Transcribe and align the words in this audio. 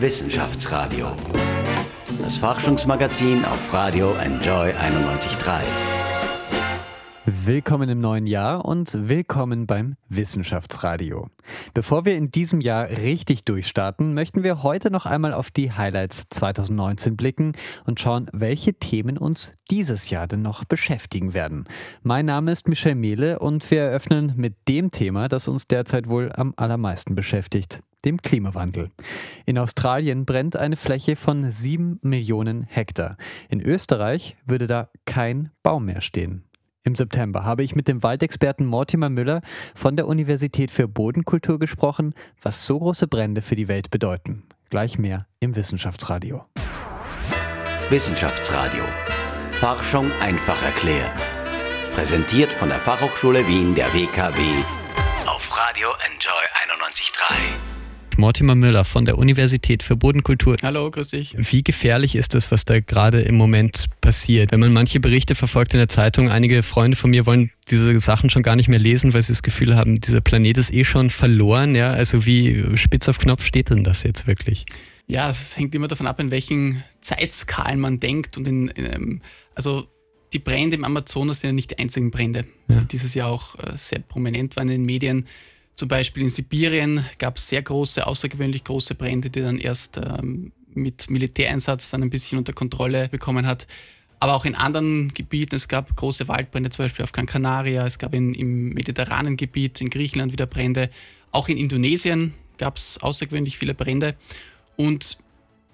Wissenschaftsradio. 0.00 1.08
Das 2.22 2.38
Forschungsmagazin 2.38 3.44
auf 3.44 3.70
Radio 3.74 4.14
Enjoy 4.14 4.70
91.3. 4.70 5.60
Willkommen 7.26 7.90
im 7.90 8.00
neuen 8.00 8.26
Jahr 8.26 8.64
und 8.64 9.08
willkommen 9.10 9.66
beim 9.66 9.96
Wissenschaftsradio. 10.08 11.28
Bevor 11.74 12.06
wir 12.06 12.16
in 12.16 12.30
diesem 12.30 12.62
Jahr 12.62 12.88
richtig 12.88 13.44
durchstarten, 13.44 14.14
möchten 14.14 14.42
wir 14.42 14.62
heute 14.62 14.90
noch 14.90 15.04
einmal 15.04 15.34
auf 15.34 15.50
die 15.50 15.70
Highlights 15.70 16.30
2019 16.30 17.18
blicken 17.18 17.52
und 17.84 18.00
schauen, 18.00 18.30
welche 18.32 18.72
Themen 18.72 19.18
uns 19.18 19.52
dieses 19.70 20.08
Jahr 20.08 20.26
denn 20.26 20.40
noch 20.40 20.64
beschäftigen 20.64 21.34
werden. 21.34 21.64
Mein 22.02 22.24
Name 22.24 22.52
ist 22.52 22.68
Michel 22.68 22.94
Mehle 22.94 23.38
und 23.38 23.70
wir 23.70 23.82
eröffnen 23.82 24.32
mit 24.34 24.66
dem 24.66 24.92
Thema, 24.92 25.28
das 25.28 25.46
uns 25.46 25.66
derzeit 25.66 26.08
wohl 26.08 26.32
am 26.32 26.54
allermeisten 26.56 27.14
beschäftigt, 27.14 27.82
dem 28.04 28.22
Klimawandel. 28.22 28.90
In 29.46 29.58
Australien 29.58 30.24
brennt 30.26 30.56
eine 30.56 30.76
Fläche 30.76 31.16
von 31.16 31.50
sieben 31.52 31.98
Millionen 32.02 32.64
Hektar. 32.64 33.16
In 33.48 33.60
Österreich 33.60 34.36
würde 34.46 34.66
da 34.66 34.90
kein 35.04 35.50
Baum 35.62 35.86
mehr 35.86 36.00
stehen. 36.00 36.44
Im 36.82 36.94
September 36.94 37.44
habe 37.44 37.62
ich 37.62 37.74
mit 37.74 37.88
dem 37.88 38.02
Waldexperten 38.02 38.64
Mortimer 38.64 39.10
Müller 39.10 39.42
von 39.74 39.96
der 39.96 40.06
Universität 40.06 40.70
für 40.70 40.88
Bodenkultur 40.88 41.58
gesprochen, 41.58 42.14
was 42.40 42.66
so 42.66 42.78
große 42.78 43.06
Brände 43.06 43.42
für 43.42 43.54
die 43.54 43.68
Welt 43.68 43.90
bedeuten. 43.90 44.44
Gleich 44.70 44.98
mehr 44.98 45.26
im 45.40 45.56
Wissenschaftsradio. 45.56 46.46
Wissenschaftsradio. 47.90 48.84
Forschung 49.50 50.06
einfach 50.22 50.62
erklärt. 50.62 51.20
Präsentiert 51.92 52.52
von 52.52 52.70
der 52.70 52.78
Fachhochschule 52.78 53.46
Wien 53.46 53.74
der 53.74 53.92
WKW 53.92 54.40
auf 55.26 55.58
Radio 55.58 55.88
Enjoy 56.06 56.44
91.3. 56.66 57.79
Mortimer 58.20 58.54
Müller 58.54 58.84
von 58.84 59.06
der 59.06 59.18
Universität 59.18 59.82
für 59.82 59.96
Bodenkultur. 59.96 60.56
Hallo, 60.62 60.90
grüß 60.90 61.08
dich. 61.08 61.34
Wie 61.36 61.64
gefährlich 61.64 62.14
ist 62.14 62.34
das, 62.34 62.52
was 62.52 62.64
da 62.64 62.78
gerade 62.78 63.22
im 63.22 63.34
Moment 63.34 63.86
passiert? 64.00 64.52
Wenn 64.52 64.60
man 64.60 64.72
manche 64.72 65.00
Berichte 65.00 65.34
verfolgt 65.34 65.72
in 65.72 65.78
der 65.78 65.88
Zeitung, 65.88 66.30
einige 66.30 66.62
Freunde 66.62 66.96
von 66.96 67.10
mir 67.10 67.26
wollen 67.26 67.50
diese 67.70 67.98
Sachen 67.98 68.30
schon 68.30 68.42
gar 68.42 68.56
nicht 68.56 68.68
mehr 68.68 68.78
lesen, 68.78 69.14
weil 69.14 69.22
sie 69.22 69.32
das 69.32 69.42
Gefühl 69.42 69.74
haben, 69.74 70.00
dieser 70.00 70.20
Planet 70.20 70.58
ist 70.58 70.72
eh 70.72 70.84
schon 70.84 71.10
verloren. 71.10 71.74
Ja, 71.74 71.90
also 71.90 72.26
wie 72.26 72.76
spitz 72.76 73.08
auf 73.08 73.18
Knopf 73.18 73.44
steht 73.44 73.70
denn 73.70 73.82
das 73.82 74.02
jetzt 74.02 74.26
wirklich? 74.26 74.66
Ja, 75.06 75.30
es 75.30 75.56
hängt 75.56 75.74
immer 75.74 75.88
davon 75.88 76.06
ab, 76.06 76.20
in 76.20 76.30
welchen 76.30 76.84
Zeitskalen 77.00 77.80
man 77.80 77.98
denkt 77.98 78.36
und 78.36 78.46
in, 78.46 78.68
in 78.68 78.86
ähm, 78.86 79.22
also 79.54 79.86
die 80.32 80.38
Brände 80.38 80.76
im 80.76 80.84
Amazonas 80.84 81.40
sind 81.40 81.48
ja 81.48 81.52
nicht 81.54 81.70
die 81.70 81.78
einzigen 81.78 82.10
Brände, 82.10 82.44
ja. 82.68 82.80
die 82.80 82.86
dieses 82.86 83.14
Jahr 83.14 83.30
auch 83.30 83.58
äh, 83.58 83.76
sehr 83.76 84.00
prominent 84.00 84.56
waren 84.56 84.68
in 84.68 84.82
den 84.82 84.84
Medien. 84.84 85.26
Zum 85.80 85.88
Beispiel 85.88 86.24
in 86.24 86.28
Sibirien 86.28 87.06
gab 87.16 87.38
es 87.38 87.48
sehr 87.48 87.62
große, 87.62 88.06
außergewöhnlich 88.06 88.64
große 88.64 88.94
Brände, 88.94 89.30
die 89.30 89.40
dann 89.40 89.56
erst 89.56 89.96
ähm, 89.96 90.52
mit 90.74 91.08
Militäreinsatz 91.08 91.88
dann 91.88 92.02
ein 92.02 92.10
bisschen 92.10 92.36
unter 92.36 92.52
Kontrolle 92.52 93.08
bekommen 93.08 93.46
hat. 93.46 93.66
Aber 94.18 94.34
auch 94.34 94.44
in 94.44 94.54
anderen 94.54 95.08
Gebieten, 95.14 95.56
es 95.56 95.68
gab 95.68 95.96
große 95.96 96.28
Waldbrände, 96.28 96.68
zum 96.68 96.84
Beispiel 96.84 97.02
auf 97.02 97.12
Gran 97.12 97.24
Canaria, 97.24 97.86
es 97.86 97.98
gab 97.98 98.12
in, 98.12 98.34
im 98.34 98.74
mediterranen 98.74 99.38
Gebiet, 99.38 99.80
in 99.80 99.88
Griechenland 99.88 100.32
wieder 100.32 100.44
Brände. 100.44 100.90
Auch 101.30 101.48
in 101.48 101.56
Indonesien 101.56 102.34
gab 102.58 102.76
es 102.76 102.98
außergewöhnlich 102.98 103.56
viele 103.56 103.72
Brände. 103.72 104.16
Und 104.76 105.16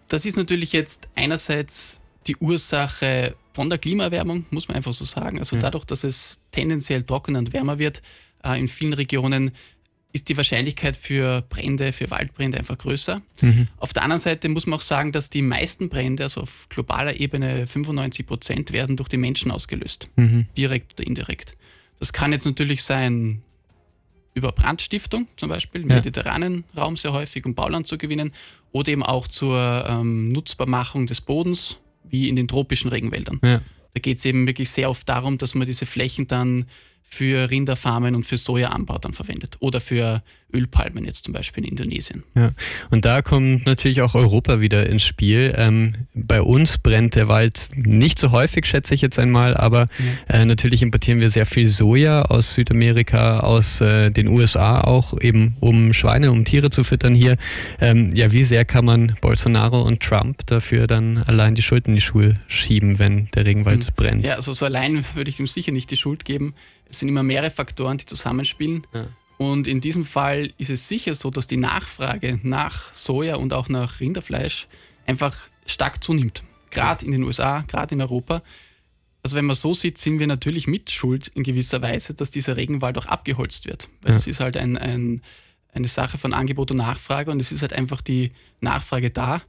das 0.07 0.25
ist 0.25 0.37
natürlich 0.37 0.73
jetzt 0.73 1.09
einerseits 1.17 2.01
die 2.29 2.37
Ursache 2.37 3.35
von 3.55 3.69
der 3.71 3.79
Klimaerwärmung, 3.79 4.47
muss 4.51 4.69
man 4.69 4.77
einfach 4.77 4.93
so 4.93 5.05
sagen. 5.05 5.41
Also 5.41 5.57
dadurch, 5.57 5.85
dass 5.85 6.05
es 6.05 6.39
tendenziell 6.53 7.03
trockener 7.03 7.41
und 7.41 7.53
wärmer 7.53 7.81
wird, 7.81 8.03
äh, 8.45 8.57
in 8.57 8.69
vielen 8.69 8.93
Regionen 8.93 9.51
ist 10.17 10.29
die 10.29 10.37
Wahrscheinlichkeit 10.37 10.97
für 10.97 11.43
Brände, 11.43 11.93
für 11.93 12.11
Waldbrände 12.11 12.59
einfach 12.59 12.79
größer. 12.79 13.21
Mhm. 13.43 13.69
Auf 13.77 13.93
der 13.93 14.03
anderen 14.03 14.21
Seite 14.21 14.49
muss 14.49 14.67
man 14.67 14.79
auch 14.79 14.83
sagen, 14.83 15.13
dass 15.13 15.31
die 15.31 15.43
meisten 15.43 15.89
Brände, 15.89 16.25
also 16.25 16.41
auf 16.41 16.67
globaler 16.69 17.21
Ebene 17.21 17.67
95 17.67 18.27
Prozent, 18.27 18.73
werden 18.73 18.97
durch 18.97 19.09
die 19.09 19.19
Menschen 19.19 19.51
ausgelöst, 19.51 20.09
mhm. 20.17 20.47
direkt 20.57 20.95
oder 20.95 21.07
indirekt. 21.07 21.53
Das 21.99 22.13
kann 22.13 22.33
jetzt 22.33 22.47
natürlich 22.47 22.83
sein 22.83 23.43
über 24.35 24.53
Brandstiftung 24.53 25.29
zum 25.37 25.49
Beispiel, 25.49 25.83
im 25.83 25.91
ja. 25.91 25.97
mediterranen 25.97 26.65
Raum 26.77 26.97
sehr 26.97 27.13
häufig, 27.13 27.45
um 27.47 27.55
Bauland 27.55 27.87
zu 27.87 27.97
gewinnen, 27.97 28.33
oder 28.73 28.93
eben 28.93 29.03
auch 29.03 29.29
zur 29.29 29.87
ähm, 29.89 30.31
Nutzbarmachung 30.33 31.07
des 31.07 31.21
Bodens, 31.21 31.79
wie 32.05 32.29
in 32.29 32.37
den 32.37 32.49
tropischen 32.49 32.91
Regenwäldern. 32.91 33.41
Ja. 33.43 33.63
Da 33.95 34.01
geht 34.01 34.19
es 34.19 34.25
eben 34.25 34.47
wirklich 34.47 34.71
sehr 34.71 34.91
oft 34.91 35.09
darum, 35.09 35.39
dass 35.39 35.55
man 35.55 35.67
diese 35.67 35.87
Flächen 35.87 36.27
dann 36.27 36.67
für 37.09 37.51
Rinderfarmen 37.51 38.15
und 38.15 38.27
für 38.27 38.37
Sojaanbau 38.37 38.99
dann 38.99 39.13
verwendet 39.13 39.57
oder 39.61 39.81
für 39.81 40.23
Ölpalmen 40.53 41.05
jetzt 41.05 41.25
zum 41.25 41.35
Beispiel 41.35 41.65
in 41.65 41.71
Indonesien. 41.71 42.23
Ja, 42.35 42.51
und 42.91 43.05
da 43.05 43.21
kommt 43.21 43.67
natürlich 43.67 44.01
auch 44.01 44.15
Europa 44.15 44.61
wieder 44.61 44.89
ins 44.89 45.03
Spiel. 45.03 45.53
Ähm, 45.57 45.95
bei 46.15 46.41
uns 46.41 46.79
brennt 46.79 47.15
der 47.15 47.29
Wald 47.29 47.69
nicht 47.75 48.19
so 48.19 48.31
häufig, 48.31 48.67
schätze 48.67 48.95
ich 48.95 49.03
jetzt 49.03 49.19
einmal, 49.19 49.57
aber 49.57 49.89
ja. 50.29 50.41
äh, 50.41 50.45
natürlich 50.45 50.83
importieren 50.83 51.21
wir 51.21 51.31
sehr 51.31 51.47
viel 51.47 51.67
Soja 51.67 52.23
aus 52.23 52.55
Südamerika, 52.55 53.41
aus 53.41 53.81
äh, 53.81 54.11
den 54.11 54.29
USA 54.29 54.81
auch, 54.81 55.19
eben 55.21 55.57
um 55.61 55.93
Schweine, 55.93 56.31
um 56.31 56.45
Tiere 56.45 56.71
zu 56.71 56.85
füttern 56.85 57.15
hier. 57.15 57.37
Ähm, 57.81 58.15
ja, 58.15 58.31
wie 58.31 58.45
sehr 58.45 58.65
kann 58.65 58.85
man 58.85 59.17
Bolsonaro 59.21 59.83
und 59.83 60.01
Trump 60.01 60.47
dafür 60.47 60.87
dann 60.87 61.19
allein 61.27 61.55
die 61.55 61.63
Schuld 61.63 61.89
in 61.89 61.95
die 61.95 62.01
Schuhe 62.01 62.35
schieben, 62.47 62.99
wenn 62.99 63.29
der 63.35 63.47
Regenwald 63.47 63.87
mhm. 63.87 63.93
brennt? 63.97 64.27
Ja, 64.27 64.35
also 64.37 64.53
so 64.53 64.65
allein 64.65 65.05
würde 65.15 65.29
ich 65.29 65.41
ihm 65.41 65.47
sicher 65.47 65.73
nicht 65.73 65.91
die 65.91 65.97
Schuld 65.97 66.25
geben. 66.25 66.55
Es 66.89 66.99
sind 66.99 67.09
immer 67.09 67.23
mehrere 67.23 67.51
Faktoren, 67.51 67.99
die 67.99 68.07
zusammenspielen. 68.07 68.87
Ja. 68.93 69.09
Und 69.39 69.67
in 69.67 69.81
diesem 69.81 70.05
Fall 70.05 70.53
ist 70.57 70.71
es 70.71 70.89
sicher 70.89 71.15
so, 71.15 71.31
dass 71.31 71.47
die 71.47 71.59
Nachfrage 71.59 72.41
nach 72.43 72.95
Soja 72.95 73.37
und 73.37 73.53
auch 73.53 73.69
nach 73.69 74.01
Rinderfleisch 74.01 74.67
einfach 75.07 75.39
stark 75.67 76.03
zunimmt. 76.03 76.43
Gerade 76.71 77.05
in 77.05 77.13
den 77.13 77.23
USA, 77.23 77.63
gerade 77.63 77.95
in 77.95 78.01
Europa. 78.01 78.43
Also 79.23 79.37
wenn 79.37 79.45
man 79.45 79.57
so 79.57 79.75
sieht, 79.75 79.99
sind 79.99 80.19
wir 80.19 80.27
natürlich 80.27 80.67
mit 80.67 80.91
Schuld 80.91 81.29
in 81.29 81.43
gewisser 81.43 81.83
Weise, 81.83 82.15
dass 82.15 82.31
dieser 82.31 82.57
Regenwald 82.57 82.97
auch 82.97 83.07
abgeholzt 83.07 83.67
wird. 83.67 83.89
Weil 84.03 84.13
ja. 84.13 84.17
es 84.17 84.27
ist 84.27 84.41
halt 84.41 84.57
ein, 84.57 84.79
ein, 84.79 85.23
eine 85.73 85.89
Sache 85.89 86.17
von 86.17 86.33
Angebot 86.33 86.71
und 86.71 86.79
Nachfrage 86.79 87.31
und 87.31 87.41
es 87.41 87.53
ist 87.53 87.63
halt 87.63 87.73
einfach 87.73 88.01
die 88.01 88.33
Nachfrage 88.61 89.11
da. 89.11 89.43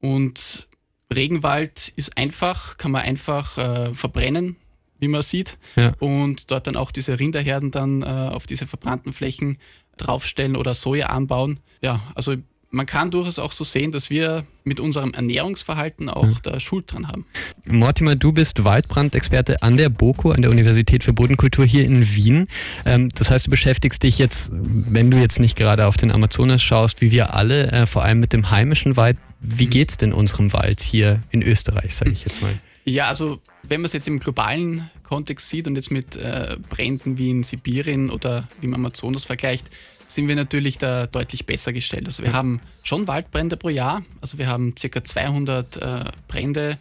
Und 0.00 0.68
Regenwald 1.14 1.92
ist 1.96 2.16
einfach, 2.16 2.76
kann 2.76 2.90
man 2.90 3.02
einfach 3.02 3.58
äh, 3.58 3.94
verbrennen, 3.94 4.56
wie 4.98 5.08
man 5.08 5.22
sieht, 5.22 5.58
ja. 5.76 5.92
und 6.00 6.50
dort 6.50 6.66
dann 6.66 6.76
auch 6.76 6.90
diese 6.90 7.18
Rinderherden 7.18 7.70
dann 7.70 8.02
äh, 8.02 8.04
auf 8.04 8.46
diese 8.46 8.66
verbrannten 8.66 9.12
Flächen 9.12 9.58
draufstellen 9.96 10.56
oder 10.56 10.74
Soja 10.74 11.08
anbauen. 11.08 11.60
Ja, 11.82 12.00
also 12.14 12.36
man 12.70 12.86
kann 12.86 13.10
durchaus 13.10 13.38
auch 13.38 13.52
so 13.52 13.64
sehen, 13.64 13.92
dass 13.92 14.10
wir 14.10 14.44
mit 14.64 14.78
unserem 14.78 15.14
Ernährungsverhalten 15.14 16.08
auch 16.10 16.26
ja. 16.26 16.36
da 16.42 16.60
Schuld 16.60 16.92
dran 16.92 17.08
haben. 17.08 17.24
Mortimer, 17.66 18.14
du 18.14 18.32
bist 18.32 18.62
Waldbrandexperte 18.62 19.62
an 19.62 19.76
der 19.76 19.88
BOKU, 19.88 20.32
an 20.32 20.42
der 20.42 20.50
Universität 20.50 21.02
für 21.02 21.12
Bodenkultur 21.12 21.64
hier 21.64 21.84
in 21.84 22.14
Wien. 22.14 22.46
Ähm, 22.84 23.08
das 23.14 23.30
heißt, 23.30 23.46
du 23.46 23.50
beschäftigst 23.50 24.02
dich 24.02 24.18
jetzt, 24.18 24.50
wenn 24.52 25.10
du 25.10 25.16
jetzt 25.16 25.40
nicht 25.40 25.56
gerade 25.56 25.86
auf 25.86 25.96
den 25.96 26.10
Amazonas 26.10 26.62
schaust, 26.62 27.00
wie 27.00 27.10
wir 27.10 27.34
alle, 27.34 27.72
äh, 27.72 27.86
vor 27.86 28.02
allem 28.04 28.20
mit 28.20 28.32
dem 28.32 28.50
heimischen 28.50 28.96
Wald. 28.96 29.16
Wie 29.40 29.66
mhm. 29.66 29.70
geht's 29.70 29.96
denn 29.96 30.12
unserem 30.12 30.52
Wald 30.52 30.82
hier 30.82 31.22
in 31.30 31.42
Österreich, 31.42 31.94
sage 31.94 32.10
ich 32.10 32.24
jetzt 32.24 32.42
mal? 32.42 32.52
Ja, 32.84 33.08
also 33.08 33.40
wenn 33.68 33.80
man 33.80 33.86
es 33.86 33.92
jetzt 33.92 34.08
im 34.08 34.18
globalen 34.18 34.90
Kontext 35.02 35.48
sieht 35.48 35.66
und 35.66 35.76
jetzt 35.76 35.90
mit 35.90 36.16
äh, 36.16 36.56
Bränden 36.68 37.18
wie 37.18 37.30
in 37.30 37.42
Sibirien 37.42 38.10
oder 38.10 38.48
wie 38.60 38.66
im 38.66 38.74
Amazonas 38.74 39.24
vergleicht, 39.24 39.68
sind 40.06 40.28
wir 40.28 40.36
natürlich 40.36 40.78
da 40.78 41.06
deutlich 41.06 41.44
besser 41.44 41.72
gestellt. 41.72 42.06
Also 42.06 42.22
wir 42.22 42.32
haben 42.32 42.60
schon 42.82 43.06
Waldbrände 43.06 43.56
pro 43.56 43.68
Jahr, 43.68 44.02
also 44.20 44.38
wir 44.38 44.46
haben 44.46 44.74
ca. 44.74 45.04
200 45.04 45.76
äh, 45.76 46.04
Brände 46.28 46.78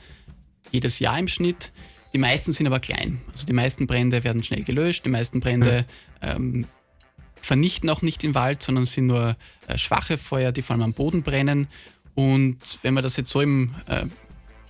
jedes 0.72 1.00
Jahr 1.00 1.20
im 1.20 1.28
Schnitt. 1.28 1.72
Die 2.14 2.18
meisten 2.18 2.54
sind 2.54 2.68
aber 2.68 2.80
klein. 2.80 3.20
Also 3.34 3.46
die 3.46 3.54
meisten 3.54 3.86
Brände 3.86 4.24
werden 4.24 4.44
schnell 4.44 4.64
gelöscht, 4.64 5.06
die 5.06 5.10
meisten 5.10 5.42
Brände 5.42 5.86
ähm, 6.22 6.66
vernichten 7.42 7.90
auch 7.90 8.02
nicht 8.02 8.24
den 8.24 8.34
Wald, 8.34 8.64
sondern 8.64 8.86
sind 8.86 9.08
nur 9.08 9.36
äh, 9.68 9.78
schwache 9.78 10.18
Feuer, 10.18 10.52
die 10.52 10.62
vor 10.62 10.76
allem 10.76 10.84
am 10.84 10.94
Boden 10.94 11.22
brennen. 11.22 11.68
Und 12.16 12.80
wenn 12.82 12.94
man 12.94 13.04
das 13.04 13.18
jetzt 13.18 13.30
so 13.30 13.42
im 13.42 13.76
äh, 13.88 14.06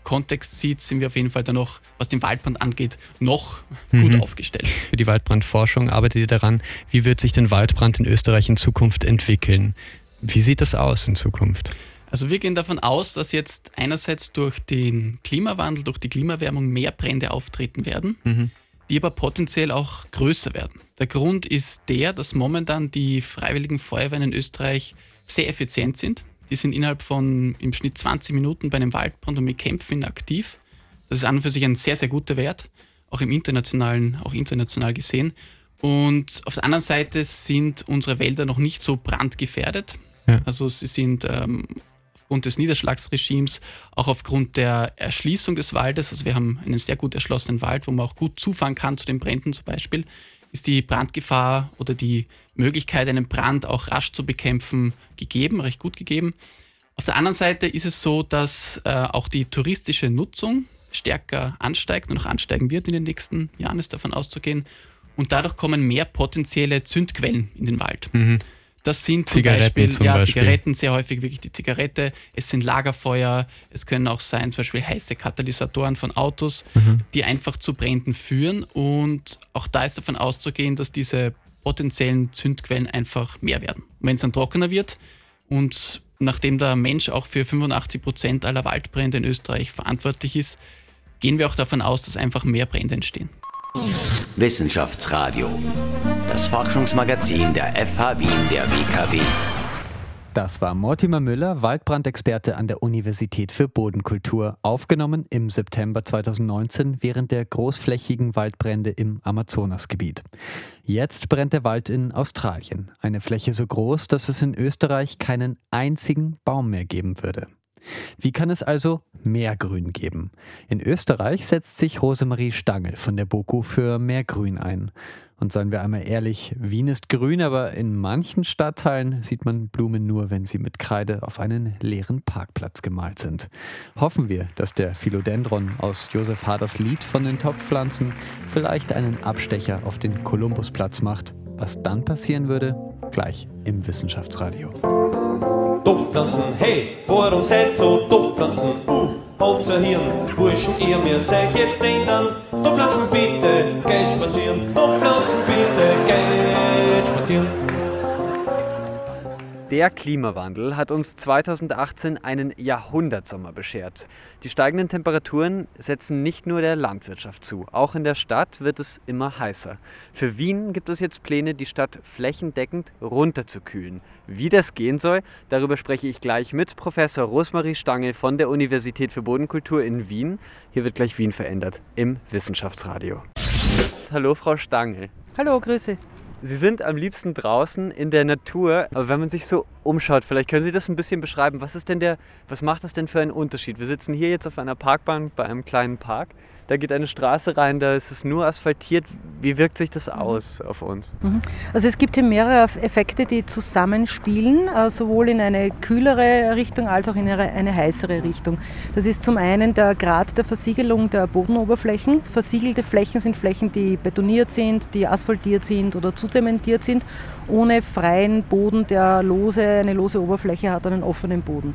Kontext 0.08 0.62
sieht, 0.62 0.80
sind 0.80 1.02
wir 1.02 1.08
auf 1.08 1.18
jeden 1.18 1.30
Fall 1.30 1.44
dann 1.44 1.56
noch, 1.56 1.82
was 1.98 2.08
den 2.08 2.22
Waldbrand 2.22 2.62
angeht, 2.62 2.98
noch 3.20 3.64
mhm. 3.92 4.04
gut 4.04 4.22
aufgestellt. 4.22 4.66
Für 4.66 4.96
die 4.96 5.06
Waldbrandforschung 5.06 5.90
arbeitet 5.90 6.22
ihr 6.22 6.28
daran, 6.28 6.64
wie 6.90 7.04
wird 7.04 7.20
sich 7.20 7.34
denn 7.34 7.52
Waldbrand 7.52 8.00
in 8.00 8.06
Österreich 8.06 8.48
in 8.48 8.56
Zukunft 8.56 9.04
entwickeln? 9.04 9.76
Wie 10.22 10.40
sieht 10.40 10.62
das 10.62 10.76
aus 10.76 11.10
in 11.10 11.18
Zukunft? 11.18 11.76
Also 12.10 12.30
wir 12.30 12.40
gehen 12.40 12.56
davon 12.56 12.80
aus, 12.80 13.12
dass 13.16 13.34
jetzt 13.34 13.72
einerseits 13.76 14.32
durch 14.32 14.60
den 14.60 15.20
Klimawandel, 15.26 15.84
durch 15.84 15.98
die 15.98 16.08
Klimaerwärmung 16.08 16.68
mehr 16.68 16.92
Brände 16.92 17.32
auftreten 17.32 17.86
werden, 17.86 18.16
mhm. 18.24 18.52
die 18.90 18.96
aber 18.96 19.12
potenziell 19.12 19.72
auch 19.72 20.10
größer 20.12 20.54
werden. 20.54 20.80
Der 21.00 21.08
Grund 21.08 21.46
ist 21.46 21.82
der, 21.90 22.14
dass 22.14 22.34
momentan 22.34 22.92
die 22.92 23.20
freiwilligen 23.20 23.78
Feuerwehren 23.78 24.24
in 24.24 24.32
Österreich 24.34 24.96
sehr 25.26 25.50
effizient 25.50 25.98
sind. 25.98 26.24
Die 26.50 26.56
sind 26.56 26.74
innerhalb 26.74 27.02
von 27.02 27.56
im 27.60 27.74
Schnitt 27.74 27.98
20 27.98 28.34
Minuten 28.34 28.70
bei 28.70 28.78
einem 28.78 28.94
Waldbrand 28.94 29.38
und 29.38 29.46
bekämpfen 29.46 30.00
ihn 30.00 30.04
aktiv. 30.04 30.58
Das 31.10 31.20
ist 31.20 31.24
an 31.26 31.38
und 31.38 31.42
für 31.42 31.50
sich 31.50 31.64
ein 31.64 31.76
sehr, 31.76 31.96
sehr 31.96 32.10
guter 32.10 32.38
Wert, 32.38 32.66
auch 33.10 33.22
im 33.22 33.32
internationalen, 33.32 34.18
auch 34.24 34.34
international 34.34 34.94
gesehen. 34.94 35.34
Und 35.82 36.42
auf 36.46 36.56
der 36.56 36.64
anderen 36.64 36.84
Seite 36.84 37.24
sind 37.24 37.88
unsere 37.88 38.20
Wälder 38.20 38.46
noch 38.46 38.58
nicht 38.58 38.82
so 38.82 38.98
brandgefährdet. 38.98 39.96
Ja. 40.28 40.42
Also 40.46 40.68
sie 40.68 40.88
sind 40.88 41.26
ähm, 41.30 41.68
aufgrund 42.16 42.46
des 42.46 42.58
Niederschlagsregimes, 42.58 43.62
auch 43.96 44.08
aufgrund 44.08 44.58
der 44.58 44.94
Erschließung 44.98 45.56
des 45.56 45.74
Waldes. 45.74 46.12
Also 46.12 46.26
wir 46.26 46.36
haben 46.36 46.60
einen 46.66 46.78
sehr 46.78 46.96
gut 46.96 47.16
erschlossenen 47.16 47.62
Wald, 47.62 47.88
wo 47.88 47.92
man 47.92 48.06
auch 48.06 48.16
gut 48.16 48.40
zufahren 48.40 48.76
kann 48.76 48.98
zu 48.98 49.06
den 49.06 49.20
Bränden 49.20 49.54
zum 49.54 49.64
Beispiel. 49.66 50.04
Ist 50.52 50.68
die 50.68 50.82
Brandgefahr 50.82 51.72
oder 51.78 51.94
die 51.94 52.26
Möglichkeit, 52.56 53.08
einen 53.08 53.28
Brand 53.28 53.66
auch 53.66 53.90
rasch 53.90 54.12
zu 54.12 54.26
bekämpfen, 54.26 54.94
gegeben, 55.16 55.62
recht 55.62 55.80
gut 55.80 55.96
gegeben. 55.96 56.34
Auf 56.96 57.06
der 57.06 57.16
anderen 57.16 57.36
Seite 57.36 57.68
ist 57.68 57.86
es 57.86 58.02
so, 58.02 58.24
dass 58.24 58.82
äh, 58.84 58.90
auch 58.90 59.28
die 59.28 59.46
touristische 59.46 60.10
Nutzung 60.10 60.66
stärker 60.92 61.56
ansteigt 61.60 62.10
und 62.10 62.18
auch 62.18 62.26
ansteigen 62.26 62.72
wird 62.72 62.88
in 62.88 62.94
den 62.94 63.04
nächsten 63.04 63.50
Jahren, 63.58 63.78
ist 63.78 63.94
davon 63.94 64.14
auszugehen. 64.14 64.66
Und 65.16 65.32
dadurch 65.32 65.56
kommen 65.56 65.82
mehr 65.82 66.06
potenzielle 66.06 66.84
Zündquellen 66.84 67.50
in 67.56 67.66
den 67.66 67.80
Wald. 67.80 68.14
Mhm. 68.14 68.40
Das 68.88 69.04
sind 69.04 69.28
zum 69.28 69.40
Zigaretten 69.40 69.64
Beispiel, 69.64 69.92
zum 69.92 70.06
ja, 70.06 70.14
Beispiel. 70.14 70.34
Zigaretten, 70.36 70.74
sehr 70.74 70.94
häufig 70.94 71.22
wirklich 71.22 71.42
die 71.42 71.52
Zigarette. 71.52 72.14
Es 72.34 72.50
sind 72.50 72.64
Lagerfeuer. 72.64 73.46
Es 73.70 73.86
können 73.86 74.08
auch 74.08 74.22
sein, 74.22 74.50
zum 74.50 74.60
Beispiel 74.62 74.82
heiße 74.82 75.18
Katalysatoren 75.18 75.98
von 75.98 76.16
Autos, 76.16 76.64
mhm. 76.74 77.02
die 77.14 77.26
einfach 77.26 77.58
zu 77.58 77.74
Bränden 77.74 78.14
führen. 78.14 78.64
Und 78.64 79.40
auch 79.52 79.68
da 79.68 79.84
ist 79.84 79.98
davon 79.98 80.16
auszugehen, 80.16 80.78
dass 80.78 80.94
diese 80.94 81.34
potenziellen 81.66 82.32
Zündquellen 82.32 82.88
einfach 82.88 83.42
mehr 83.42 83.62
werden. 83.62 83.84
Wenn 84.00 84.16
es 84.16 84.22
dann 84.22 84.32
trockener 84.32 84.70
wird 84.70 84.98
und 85.50 86.02
nachdem 86.20 86.58
der 86.58 86.78
Mensch 86.78 87.10
auch 87.10 87.26
für 87.26 87.44
85 87.44 88.02
Prozent 88.02 88.46
aller 88.46 88.64
Waldbrände 88.64 89.18
in 89.18 89.26
Österreich 89.26 89.70
verantwortlich 89.70 90.38
ist, 90.38 90.58
gehen 91.20 91.40
wir 91.40 91.48
auch 91.48 91.56
davon 91.56 91.82
aus, 91.82 92.04
dass 92.04 92.16
einfach 92.16 92.46
mehr 92.46 92.66
Brände 92.66 92.96
entstehen. 92.96 93.28
Wissenschaftsradio, 94.36 95.50
das 96.30 96.48
Forschungsmagazin 96.48 97.54
der 97.54 97.74
FH 97.74 98.20
Wien 98.20 98.30
der 98.52 98.64
WKW. 98.64 99.20
Das 100.34 100.62
war 100.62 100.76
Mortimer 100.76 101.20
Müller, 101.20 101.64
Waldbrandexperte 101.64 102.58
an 102.58 102.68
der 102.68 102.84
Universität 102.84 103.52
für 103.52 103.68
Bodenkultur, 103.68 104.60
aufgenommen 104.62 105.26
im 105.32 105.50
September 105.50 106.04
2019 106.04 106.98
während 107.02 107.32
der 107.32 107.46
großflächigen 107.46 108.36
Waldbrände 108.36 108.92
im 108.92 109.20
Amazonasgebiet. 109.24 110.22
Jetzt 110.84 111.30
brennt 111.30 111.54
der 111.54 111.64
Wald 111.64 111.90
in 111.90 112.12
Australien, 112.12 112.92
eine 113.00 113.22
Fläche 113.22 113.56
so 113.56 113.66
groß, 113.66 114.08
dass 114.08 114.30
es 114.30 114.44
in 114.44 114.54
Österreich 114.54 115.18
keinen 115.18 115.58
einzigen 115.72 116.38
Baum 116.46 116.70
mehr 116.70 116.86
geben 116.86 117.24
würde. 117.24 117.48
Wie 118.18 118.32
kann 118.32 118.50
es 118.50 118.64
also 118.64 119.02
mehr 119.24 119.56
Grün 119.56 119.94
geben? 119.94 120.32
In 120.68 120.82
Österreich 120.82 121.46
setzt 121.46 121.78
sich 121.78 122.02
Rosemarie 122.02 122.52
Stangl 122.52 122.96
von 122.96 123.18
der 123.18 123.26
BOKU 123.26 123.62
für 123.62 124.00
mehr 124.00 124.24
Grün 124.24 124.58
ein. 124.58 124.92
Und 125.40 125.54
seien 125.54 125.72
wir 125.72 125.84
einmal 125.84 126.08
ehrlich, 126.08 126.56
Wien 126.58 126.88
ist 126.88 127.10
grün, 127.10 127.42
aber 127.42 127.74
in 127.74 127.96
manchen 127.96 128.44
Stadtteilen 128.44 129.22
sieht 129.22 129.46
man 129.46 129.68
Blumen 129.68 130.08
nur, 130.08 130.32
wenn 130.32 130.46
sie 130.46 130.58
mit 130.58 130.80
Kreide 130.80 131.22
auf 131.22 131.40
einen 131.40 131.76
leeren 131.80 132.24
Parkplatz 132.24 132.82
gemalt 132.82 133.20
sind. 133.20 133.48
Hoffen 134.00 134.30
wir, 134.30 134.48
dass 134.56 134.74
der 134.74 134.96
Philodendron 134.96 135.74
aus 135.78 136.10
Josef 136.12 136.48
Haders 136.48 136.80
Lied 136.80 137.04
von 137.04 137.24
den 137.24 137.38
Topfpflanzen 137.38 138.14
vielleicht 138.48 138.94
einen 138.94 139.24
Abstecher 139.24 139.82
auf 139.86 140.00
den 140.00 140.24
Kolumbusplatz 140.24 141.04
macht. 141.04 141.36
Was 141.58 141.84
dann 141.84 142.04
passieren 142.04 142.48
würde, 142.48 142.76
gleich 143.12 143.48
im 143.64 143.86
Wissenschaftsradio. 143.86 144.72
Topfpflanzen, 145.88 146.44
hey, 146.60 146.98
warum 147.08 147.46
seid 147.46 147.74
so 147.74 148.10
Topfpflanzen? 148.10 148.82
Uh, 148.88 149.08
habt 149.40 149.70
ihr 149.70 149.80
Hirn, 149.80 150.36
Burschen, 150.36 150.74
ihr 150.80 150.98
müsst 150.98 151.32
euch 151.32 151.56
jetzt 151.56 151.82
ändern. 151.82 152.36
Topfpflanzen 152.52 153.10
bitte, 153.10 153.82
Geld 153.88 154.12
spazieren, 154.12 154.76
Topfpflanzen 154.76 155.40
bitte, 155.48 155.96
Geld 156.06 157.08
spazieren. 157.08 157.48
Der 159.72 159.90
Klimawandel 159.90 160.78
hat 160.78 160.92
uns 160.92 161.18
2018 161.18 162.24
einen 162.24 162.54
Jahrhundertsommer 162.56 163.52
beschert. 163.52 164.08
Die 164.44 164.50
steigenden 164.50 164.88
Temperaturen 164.88 165.68
setzen 165.78 166.24
nicht 166.24 166.48
nur 166.48 166.62
der 166.62 166.78
Landwirtschaft 166.78 167.44
zu, 167.44 167.66
auch 167.74 167.94
in 167.94 168.06
der 168.06 168.16
Stadt 168.16 168.62
wird 168.62 168.80
es 168.80 169.02
immer 169.08 169.40
heißer. 169.40 169.78
Für 170.14 170.38
Wien 170.38 170.72
gibt 170.72 170.88
es 170.88 171.02
jetzt 171.02 171.22
Pläne, 171.22 171.54
die 171.54 171.66
Stadt 171.66 172.00
flächendeckend 172.04 172.94
runterzukühlen. 173.02 174.00
Wie 174.26 174.48
das 174.48 174.74
gehen 174.74 175.00
soll, 175.00 175.20
darüber 175.50 175.76
spreche 175.76 176.08
ich 176.08 176.22
gleich 176.22 176.54
mit 176.54 176.78
Professor 176.78 177.26
Rosmarie 177.26 177.76
Stangl 177.76 178.14
von 178.14 178.38
der 178.38 178.48
Universität 178.48 179.12
für 179.12 179.22
Bodenkultur 179.22 179.84
in 179.84 180.08
Wien. 180.08 180.40
Hier 180.72 180.86
wird 180.86 180.96
gleich 180.96 181.18
Wien 181.18 181.34
verändert 181.34 181.82
im 181.98 182.22
Wissenschaftsradio. 182.32 183.22
Hallo 184.14 184.34
Frau 184.34 184.56
Stangl. 184.56 185.10
Hallo, 185.38 185.60
Grüße. 185.60 185.98
Sie 186.42 186.56
sind 186.56 186.84
am 186.84 186.96
liebsten 186.96 187.34
draußen 187.34 187.90
in 187.90 188.12
der 188.12 188.24
Natur, 188.24 188.88
aber 188.92 189.08
wenn 189.10 189.20
man 189.20 189.30
sich 189.30 189.48
so 189.48 189.66
umschaut, 189.88 190.26
vielleicht 190.26 190.50
können 190.50 190.64
Sie 190.64 190.72
das 190.72 190.90
ein 190.90 190.96
bisschen 190.96 191.22
beschreiben. 191.22 191.62
Was 191.62 191.76
ist 191.76 191.90
denn 191.90 192.00
der, 192.00 192.18
was 192.48 192.62
macht 192.62 192.84
das 192.84 192.94
denn 192.94 193.08
für 193.08 193.22
einen 193.22 193.32
Unterschied? 193.32 193.80
Wir 193.80 193.88
sitzen 193.88 194.14
hier 194.14 194.30
jetzt 194.30 194.46
auf 194.46 194.60
einer 194.60 194.76
Parkbank 194.76 195.36
bei 195.36 195.46
einem 195.46 195.66
kleinen 195.66 195.98
Park 195.98 196.30
da 196.68 196.76
geht 196.76 196.92
eine 196.92 197.08
Straße 197.08 197.56
rein, 197.56 197.80
da 197.80 197.96
ist 197.96 198.12
es 198.12 198.26
nur 198.26 198.46
asphaltiert. 198.46 199.06
Wie 199.42 199.58
wirkt 199.58 199.78
sich 199.78 199.90
das 199.90 200.08
mhm. 200.08 200.14
aus 200.14 200.62
auf 200.62 200.82
uns? 200.82 201.14
Mhm. 201.22 201.40
Also 201.74 201.88
es 201.88 201.98
gibt 201.98 202.16
hier 202.16 202.26
mehrere 202.26 202.64
Effekte, 202.82 203.26
die 203.26 203.46
zusammenspielen, 203.46 204.68
äh, 204.68 204.90
sowohl 204.90 205.30
in 205.30 205.40
eine 205.40 205.72
kühlere 205.72 206.56
Richtung 206.56 206.88
als 206.88 207.08
auch 207.08 207.16
in 207.16 207.30
eine, 207.30 207.54
eine 207.54 207.74
heißere 207.74 208.22
Richtung. 208.24 208.58
Das 208.96 209.06
ist 209.06 209.24
zum 209.24 209.38
einen 209.38 209.74
der 209.74 209.96
Grad 209.96 210.38
der 210.38 210.44
Versiegelung 210.44 211.10
der 211.10 211.28
Bodenoberflächen. 211.28 212.22
Versiegelte 212.24 212.84
Flächen 212.84 213.22
sind 213.22 213.38
Flächen, 213.38 213.72
die 213.72 213.96
betoniert 213.96 214.52
sind, 214.52 214.94
die 214.94 215.08
asphaltiert 215.08 215.64
sind 215.64 215.96
oder 215.96 216.16
zuzementiert 216.16 216.84
sind, 216.84 217.06
ohne 217.48 217.82
freien 217.82 218.44
Boden, 218.44 218.86
der 218.88 219.24
lose, 219.24 219.77
eine 219.80 219.94
lose 219.94 220.22
Oberfläche 220.22 220.72
hat, 220.72 220.86
einen 220.88 221.04
offenen 221.04 221.42
Boden. 221.42 221.74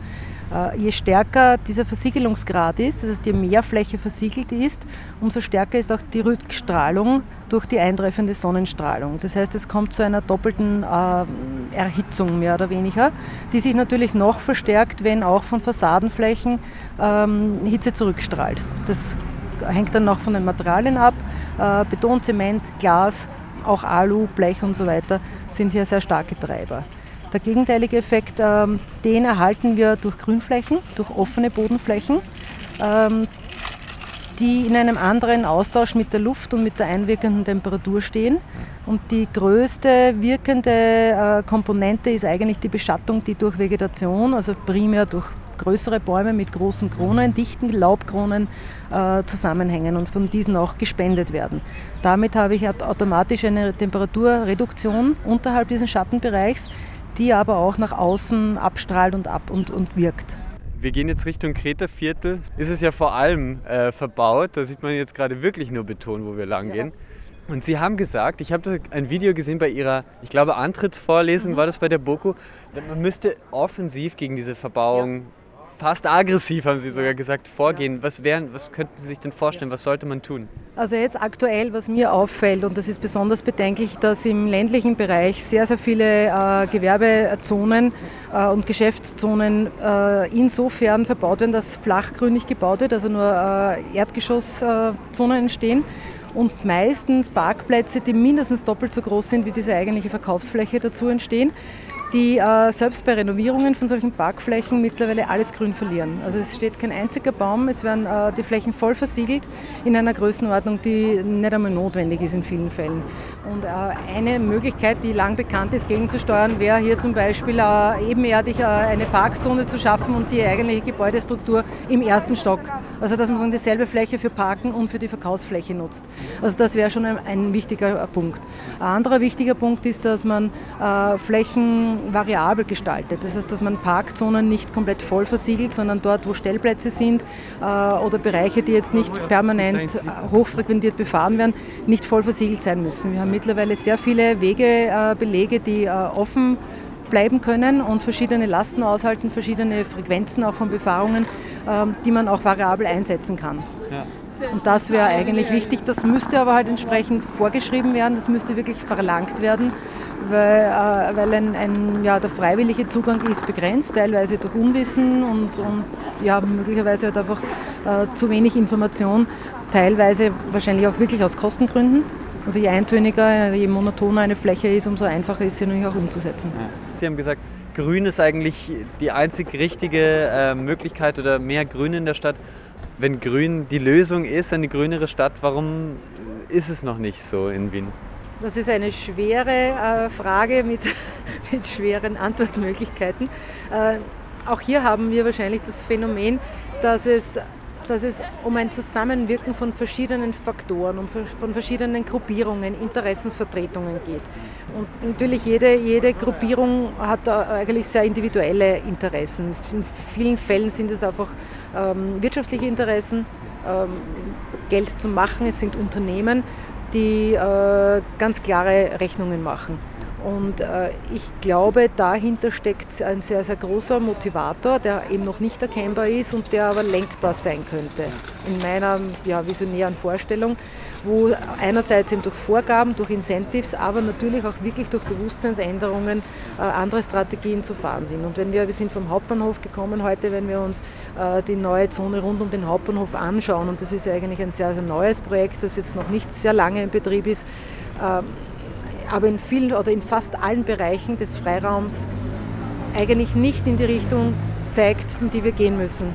Äh, 0.53 0.79
je 0.79 0.93
stärker 0.93 1.57
dieser 1.59 1.85
Versiegelungsgrad 1.85 2.81
ist, 2.81 3.03
das 3.03 3.11
heißt 3.11 3.27
je 3.27 3.33
mehr 3.33 3.63
Fläche 3.63 3.99
versiegelt 3.99 4.53
ist, 4.53 4.81
umso 5.21 5.41
stärker 5.41 5.79
ist 5.79 5.91
auch 5.91 6.01
die 6.13 6.21
Rückstrahlung 6.21 7.23
durch 7.49 7.67
die 7.67 7.79
eintreffende 7.79 8.35
Sonnenstrahlung. 8.35 9.19
Das 9.21 9.37
heißt, 9.37 9.55
es 9.55 9.69
kommt 9.69 9.93
zu 9.93 10.05
einer 10.05 10.21
doppelten 10.21 10.83
äh, 10.83 11.77
Erhitzung 11.77 12.39
mehr 12.39 12.55
oder 12.55 12.71
weniger, 12.71 13.13
die 13.53 13.61
sich 13.61 13.75
natürlich 13.75 14.15
noch 14.15 14.41
verstärkt, 14.41 15.05
wenn 15.05 15.23
auch 15.23 15.45
von 15.45 15.61
Fassadenflächen 15.61 16.59
ähm, 17.01 17.61
Hitze 17.65 17.93
zurückstrahlt. 17.93 18.61
Das 18.87 19.17
hängt 19.67 19.95
dann 19.95 20.05
noch 20.05 20.19
von 20.19 20.35
den 20.35 20.45
Materialien 20.45 20.97
ab. 20.97 21.15
Äh, 21.59 21.85
Beton, 21.89 22.23
Zement, 22.23 22.63
Glas, 22.79 23.29
auch 23.65 23.85
Alu, 23.85 24.27
Blech 24.35 24.63
und 24.63 24.75
so 24.75 24.87
weiter 24.87 25.21
sind 25.51 25.73
hier 25.73 25.87
sehr 25.87 26.01
starke 26.01 26.39
Treiber. 26.39 26.85
Der 27.33 27.41
gegenteilige 27.41 27.97
Effekt, 27.97 28.41
ähm, 28.41 28.79
den 29.05 29.25
erhalten 29.25 29.77
wir 29.77 29.97
durch 29.97 30.19
Grünflächen, 30.19 30.79
durch 30.97 31.11
offene 31.11 31.51
Bodenflächen, 31.51 32.21
ähm, 32.81 33.27
die 34.39 34.67
in 34.67 34.77
einem 34.77 34.99
anderen 34.99 35.45
Austausch 35.45 35.95
mit 35.95 36.13
der 36.13 36.21
Luft 36.21 36.53
und 36.53 36.63
mit 36.63 36.79
der 36.79 36.87
einwirkenden 36.87 37.45
Temperatur 37.45 38.03
stehen. 38.03 38.39
Und 38.85 39.01
die 39.11 39.29
größte 39.33 40.15
wirkende 40.21 40.71
äh, 40.71 41.43
Komponente 41.49 42.11
ist 42.11 42.25
eigentlich 42.25 42.59
die 42.59 42.69
Beschattung, 42.69 43.23
die 43.25 43.35
durch 43.35 43.57
Vegetation, 43.59 44.35
also 44.35 44.55
primär 44.67 45.07
durch 45.07 45.27
größere 45.59 46.01
Bäume 46.01 46.33
mit 46.33 46.51
großen 46.51 46.91
Kronen, 46.91 47.33
dichten 47.35 47.69
Laubkronen 47.69 48.49
äh, 48.91 49.23
zusammenhängen 49.25 49.97
und 49.97 50.09
von 50.09 50.29
diesen 50.29 50.57
auch 50.57 50.77
gespendet 50.77 51.33
werden. 51.33 51.61
Damit 52.03 52.35
habe 52.35 52.57
ich 52.57 52.69
automatisch 52.69 53.45
eine 53.45 53.73
Temperaturreduktion 53.73 55.17
unterhalb 55.25 55.69
dieses 55.69 55.89
Schattenbereichs, 55.89 56.69
die 57.19 57.33
aber 57.33 57.57
auch 57.57 57.79
nach 57.79 57.93
außen 57.93 58.59
abstrahlt 58.59 59.15
und 59.15 59.29
ab 59.29 59.51
und, 59.51 59.71
und 59.71 59.97
wirkt. 59.97 60.37
Wir 60.79 60.91
gehen 60.91 61.09
jetzt 61.09 61.27
Richtung 61.27 61.55
Kreta-Viertel. 61.55 62.41
Ist 62.57 62.69
es 62.69 62.81
ja 62.81 62.91
vor 62.91 63.15
allem 63.15 63.65
äh, 63.67 63.93
verbaut. 63.93 64.51
Da 64.55 64.65
sieht 64.65 64.83
man 64.83 64.95
jetzt 64.95 65.15
gerade 65.15 65.43
wirklich 65.43 65.71
nur 65.71 65.85
Beton, 65.85 66.27
wo 66.27 66.37
wir 66.37 66.47
lang 66.47 66.73
gehen. 66.73 66.89
Ja. 66.89 67.55
Und 67.55 67.63
Sie 67.63 67.79
haben 67.79 67.97
gesagt, 67.97 68.41
ich 68.41 68.53
habe 68.53 68.81
ein 68.91 69.11
Video 69.11 69.35
gesehen 69.35 69.59
bei 69.59 69.69
Ihrer, 69.69 70.05
ich 70.23 70.31
glaube, 70.31 70.57
Antrittsvorlesung 70.57 71.53
mhm. 71.53 71.57
war 71.57 71.67
das 71.67 71.79
bei 71.79 71.89
der 71.89 71.99
BOKU, 71.99 72.35
man 72.89 73.01
müsste 73.01 73.37
offensiv 73.51 74.17
gegen 74.17 74.37
diese 74.37 74.55
Verbauung 74.55 75.17
ja 75.17 75.42
fast 75.79 76.07
aggressiv, 76.07 76.65
haben 76.65 76.79
Sie 76.79 76.91
sogar 76.91 77.15
gesagt, 77.15 77.49
vorgehen. 77.49 78.03
Was, 78.03 78.23
wären, 78.23 78.53
was 78.53 78.73
könnten 78.73 78.93
Sie 78.97 79.07
sich 79.07 79.19
denn 79.19 79.33
vorstellen? 79.33 79.71
Was 79.71 79.83
sollte 79.83 80.07
man 80.07 80.23
tun? 80.23 80.49
Also 80.77 80.97
jetzt 80.97 81.21
aktuell, 81.21 81.73
was 81.73 81.89
mir 81.89 82.13
auffällt, 82.13 82.65
und 82.65 82.79
das 82.79 82.89
ist 82.89 83.01
besonders 83.01 83.43
bedenklich, 83.43 83.97
dass 83.99 84.25
im 84.25 84.47
ländlichen 84.47 84.97
Bereich 84.97 85.45
sehr, 85.45 85.67
sehr 85.67 85.79
viele 85.79 86.27
äh, 86.27 86.67
Gewerbezonen 86.67 87.93
äh, 88.33 88.47
und 88.47 88.67
Geschäftszonen 88.67 89.71
äh, 89.83 90.29
insofern 90.29 91.05
verbaut 91.05 91.41
werden, 91.41 91.53
dass 91.53 91.77
flachgrünig 91.77 92.47
gebaut 92.47 92.81
wird, 92.81 92.93
also 92.93 93.09
nur 93.09 93.23
äh, 93.23 93.97
Erdgeschosszonen 93.97 95.39
entstehen 95.39 95.85
und 96.35 96.65
meistens 96.65 97.29
Parkplätze, 97.29 98.01
die 98.01 98.13
mindestens 98.13 98.65
doppelt 98.65 98.93
so 98.93 99.03
groß 99.03 99.31
sind, 99.31 99.45
wie 99.45 99.53
diese 99.53 99.75
eigentliche 99.75 100.09
Verkaufsfläche 100.09 100.81
dazu 100.81 101.09
entstehen 101.09 101.53
die 102.13 102.39
äh, 102.39 102.73
selbst 102.73 103.05
bei 103.05 103.15
Renovierungen 103.15 103.75
von 103.75 103.89
solchen 103.89 104.13
Parkflächen 104.13 104.81
mittlerweile 104.83 105.29
alles 105.29 105.53
Grün 105.53 105.73
verlieren. 105.73 106.21
Also 106.25 106.39
es 106.39 106.55
steht 106.55 106.79
kein 106.79 106.93
einziger 106.93 107.33
Baum, 107.33 107.69
es 107.69 107.83
werden 107.85 108.07
äh, 108.07 108.33
die 108.33 108.43
Flächen 108.43 108.73
voll 108.73 108.95
versiegelt 108.95 109.43
in 109.85 109.97
einer 109.97 110.13
Größenordnung, 110.13 110.81
die 110.83 111.23
nicht 111.23 111.53
einmal 111.53 111.71
notwendig 111.71 112.21
ist 112.21 112.35
in 112.35 112.43
vielen 112.43 112.71
Fällen. 112.71 113.03
Und 113.51 113.65
äh, 113.65 113.69
eine 114.15 114.39
Möglichkeit, 114.39 114.99
die 115.03 115.13
lang 115.13 115.37
bekannt 115.37 115.73
ist, 115.73 115.89
gegenzusteuern, 115.89 116.59
wäre 116.61 116.79
hier 116.79 116.99
zum 116.99 117.15
Beispiel 117.15 117.59
äh, 117.59 118.11
ebenerdig 118.11 118.61
äh, 118.61 118.65
eine 118.65 119.05
Parkzone 119.07 119.67
zu 119.67 119.79
schaffen 119.79 120.15
und 120.15 120.31
die 120.31 120.43
eigentliche 120.43 120.83
Gebäudestruktur 120.83 121.65
im 121.89 122.03
ersten 122.03 122.37
Stock. 122.37 122.61
Also 123.01 123.17
dass 123.17 123.29
man 123.29 123.39
so 123.39 123.51
dieselbe 123.51 123.87
Fläche 123.87 124.19
für 124.19 124.31
Parken 124.31 124.73
und 124.73 124.89
für 124.89 124.99
die 124.99 125.09
Verkaufsfläche 125.09 125.75
nutzt. 125.75 126.05
Also 126.41 126.57
das 126.57 126.75
wäre 126.77 126.89
schon 126.89 127.05
ein, 127.05 127.19
ein, 127.27 127.53
wichtiger 127.53 128.07
Punkt. 128.07 128.41
Ein 128.79 128.87
anderer 128.87 129.21
wichtiger 129.21 129.55
Punkt 129.55 129.87
ist, 129.87 130.05
dass 130.05 130.25
man 130.25 130.51
äh, 130.81 131.19
Flächen 131.19 132.02
variabel 132.11 132.65
gestaltet. 132.65 133.21
Das 133.23 133.37
heißt, 133.37 133.51
dass 133.51 133.63
man 133.63 133.77
Parkzonen 133.79 134.49
nicht 134.49 134.73
komplett 134.73 135.03
voll 135.03 135.27
versiegelt, 135.27 135.73
sondern 135.73 136.03
dort, 136.03 136.27
wo 136.27 136.35
Stellplätze 136.35 136.91
sind 136.91 137.23
äh, 137.61 137.65
oder 137.65 138.19
Bereiche, 138.19 138.63
die 138.63 138.73
jetzt 138.73 138.95
nicht 138.95 139.29
permanent 139.29 140.01
hochfrequentiert 140.31 140.97
befahren 140.97 141.39
werden, 141.39 141.55
nicht 141.87 142.05
voll 142.05 142.23
versiegelt 142.23 142.63
sein 142.63 142.83
müssen. 142.83 143.13
Wir 143.13 143.21
haben 143.21 143.31
mittlerweile 143.31 143.77
sehr 143.77 143.99
viele 143.99 144.41
Wegebelege, 144.41 145.57
äh, 145.57 145.61
die 145.61 145.85
äh, 145.85 145.91
offen 145.91 146.59
bleiben 147.11 147.43
können 147.43 147.83
und 147.83 148.03
verschiedene 148.03 148.47
Lasten 148.47 148.83
aushalten, 148.83 149.31
verschiedene 149.31 149.85
Frequenzen 149.85 150.43
auch 150.45 150.55
von 150.55 150.71
Befahrungen, 150.71 151.27
ähm, 151.69 151.95
die 152.07 152.11
man 152.11 152.27
auch 152.27 152.43
variabel 152.43 152.87
einsetzen 152.87 153.37
kann. 153.37 153.63
Ja. 153.91 154.07
Und 154.51 154.67
das 154.67 154.91
wäre 154.91 155.07
eigentlich 155.07 155.51
wichtig. 155.51 155.81
Das 155.85 156.05
müsste 156.05 156.41
aber 156.41 156.55
halt 156.55 156.69
entsprechend 156.69 157.25
vorgeschrieben 157.25 157.95
werden, 157.95 158.17
das 158.17 158.29
müsste 158.29 158.57
wirklich 158.57 158.79
verlangt 158.79 159.41
werden, 159.43 159.73
weil, 160.29 160.61
äh, 160.61 161.17
weil 161.17 161.35
ein, 161.35 161.55
ein, 161.55 162.05
ja, 162.05 162.21
der 162.21 162.31
freiwillige 162.31 162.89
Zugang 162.89 163.21
ist 163.29 163.47
begrenzt, 163.47 163.95
teilweise 163.95 164.39
durch 164.39 164.55
Unwissen 164.55 165.23
und, 165.23 165.59
und 165.59 165.85
ja, 166.23 166.41
möglicherweise 166.41 167.07
halt 167.07 167.19
einfach 167.19 167.43
äh, 167.43 168.07
zu 168.15 168.31
wenig 168.31 168.57
Information, 168.57 169.27
teilweise 169.73 170.31
wahrscheinlich 170.51 170.87
auch 170.87 170.99
wirklich 170.99 171.23
aus 171.23 171.37
Kostengründen. 171.37 172.05
Also 172.45 172.59
je 172.59 172.69
eintöniger, 172.69 173.53
je 173.53 173.69
monotoner 173.69 174.23
eine 174.23 174.37
Fläche 174.37 174.69
ist, 174.69 174.87
umso 174.87 175.05
einfacher 175.05 175.45
ist 175.45 175.59
sie 175.59 175.67
natürlich 175.67 175.87
auch 175.87 175.95
umzusetzen. 175.95 176.53
Sie 176.99 177.07
haben 177.07 177.17
gesagt, 177.17 177.41
Grün 177.75 178.05
ist 178.05 178.21
eigentlich 178.21 178.73
die 179.01 179.13
einzig 179.13 179.53
richtige 179.55 180.29
äh, 180.31 180.55
Möglichkeit 180.55 181.19
oder 181.19 181.39
mehr 181.39 181.65
Grün 181.65 181.95
in 181.95 182.05
der 182.05 182.15
Stadt. 182.15 182.37
Wenn 182.99 183.21
Grün 183.21 183.67
die 183.71 183.79
Lösung 183.79 184.25
ist, 184.25 184.53
eine 184.53 184.69
grünere 184.69 185.07
Stadt, 185.07 185.33
warum 185.41 185.97
ist 186.49 186.69
es 186.69 186.83
noch 186.83 186.99
nicht 186.99 187.25
so 187.25 187.49
in 187.49 187.73
Wien? 187.73 187.87
Das 188.43 188.57
ist 188.57 188.69
eine 188.69 188.91
schwere 188.91 189.51
äh, 189.51 190.11
Frage 190.11 190.65
mit, 190.65 190.81
mit 191.53 191.69
schweren 191.69 192.17
Antwortmöglichkeiten. 192.17 193.29
Äh, 193.73 193.99
auch 194.47 194.61
hier 194.61 194.83
haben 194.83 195.13
wir 195.13 195.25
wahrscheinlich 195.25 195.63
das 195.65 195.87
Phänomen, 195.87 196.41
dass 196.83 197.07
es 197.07 197.39
dass 197.89 198.05
es 198.05 198.23
um 198.45 198.57
ein 198.57 198.71
Zusammenwirken 198.71 199.55
von 199.55 199.73
verschiedenen 199.73 200.33
Faktoren, 200.33 200.99
um 200.99 201.09
von 201.09 201.53
verschiedenen 201.53 202.05
Gruppierungen, 202.05 202.81
Interessensvertretungen 202.81 203.97
geht. 204.07 204.23
Und 204.79 204.87
natürlich 205.05 205.45
jede, 205.45 205.75
jede 205.75 206.15
Gruppierung 206.15 206.93
hat 206.97 207.29
eigentlich 207.29 207.89
sehr 207.89 208.05
individuelle 208.05 208.79
Interessen. 208.79 209.51
In 209.73 209.85
vielen 210.15 210.37
Fällen 210.37 210.71
sind 210.71 210.93
es 210.93 211.03
einfach 211.03 211.29
ähm, 211.77 212.23
wirtschaftliche 212.23 212.67
Interessen, 212.67 213.27
ähm, 213.67 213.91
Geld 214.71 215.01
zu 215.01 215.09
machen. 215.09 215.47
Es 215.47 215.61
sind 215.61 215.77
Unternehmen, 215.77 216.45
die 216.93 217.35
äh, 217.35 218.03
ganz 218.19 218.43
klare 218.43 219.01
Rechnungen 219.01 219.43
machen. 219.43 219.79
Und 220.25 220.61
äh, 220.61 220.91
ich 221.13 221.23
glaube, 221.41 221.91
dahinter 221.97 222.53
steckt 222.53 223.03
ein 223.03 223.21
sehr, 223.21 223.43
sehr 223.43 223.57
großer 223.57 223.99
Motivator, 223.99 224.79
der 224.79 225.11
eben 225.11 225.25
noch 225.25 225.41
nicht 225.41 225.61
erkennbar 225.61 226.07
ist 226.07 226.33
und 226.33 226.53
der 226.53 226.67
aber 226.67 226.85
lenkbar 226.85 227.35
sein 227.35 227.65
könnte. 227.69 228.05
In 228.47 228.59
meiner 228.59 229.01
ja, 229.25 229.45
visionären 229.45 229.97
Vorstellung, 229.97 230.57
wo 231.05 231.33
einerseits 231.61 232.13
eben 232.13 232.23
durch 232.23 232.35
Vorgaben, 232.35 232.95
durch 232.95 233.11
Incentives, 233.11 233.75
aber 233.75 234.01
natürlich 234.01 234.45
auch 234.45 234.55
wirklich 234.63 234.89
durch 234.89 235.03
Bewusstseinsänderungen 235.05 236.23
äh, 236.59 236.63
andere 236.63 237.03
Strategien 237.03 237.65
zu 237.65 237.75
fahren 237.75 238.07
sind. 238.07 238.25
Und 238.25 238.37
wenn 238.37 238.53
wir, 238.53 238.67
wir 238.67 238.75
sind 238.75 238.93
vom 238.93 239.09
Hauptbahnhof 239.09 239.61
gekommen 239.61 240.03
heute, 240.03 240.31
wenn 240.33 240.49
wir 240.49 240.61
uns 240.61 240.83
äh, 241.19 241.43
die 241.43 241.57
neue 241.57 241.89
Zone 241.91 242.21
rund 242.21 242.41
um 242.41 242.51
den 242.51 242.67
Hauptbahnhof 242.67 243.15
anschauen, 243.15 243.69
und 243.69 243.81
das 243.81 243.93
ist 243.93 244.07
ja 244.07 244.13
eigentlich 244.13 244.41
ein 244.41 244.53
sehr, 244.53 244.75
sehr 244.75 244.83
neues 244.83 245.21
Projekt, 245.21 245.63
das 245.63 245.77
jetzt 245.77 245.97
noch 245.97 246.09
nicht 246.09 246.35
sehr 246.35 246.53
lange 246.53 246.83
in 246.83 246.91
Betrieb 246.91 247.27
ist, 247.27 247.47
äh, 248.01 248.23
aber 249.11 249.27
in 249.27 249.39
vielen 249.39 249.73
oder 249.73 249.91
in 249.91 250.03
fast 250.03 250.41
allen 250.43 250.65
Bereichen 250.65 251.17
des 251.19 251.39
Freiraums 251.39 252.07
eigentlich 252.95 253.35
nicht 253.35 253.67
in 253.67 253.77
die 253.77 253.85
Richtung 253.85 254.35
zeigt, 254.71 255.21
in 255.21 255.31
die 255.31 255.45
wir 255.45 255.53
gehen 255.53 255.77
müssen. 255.77 256.09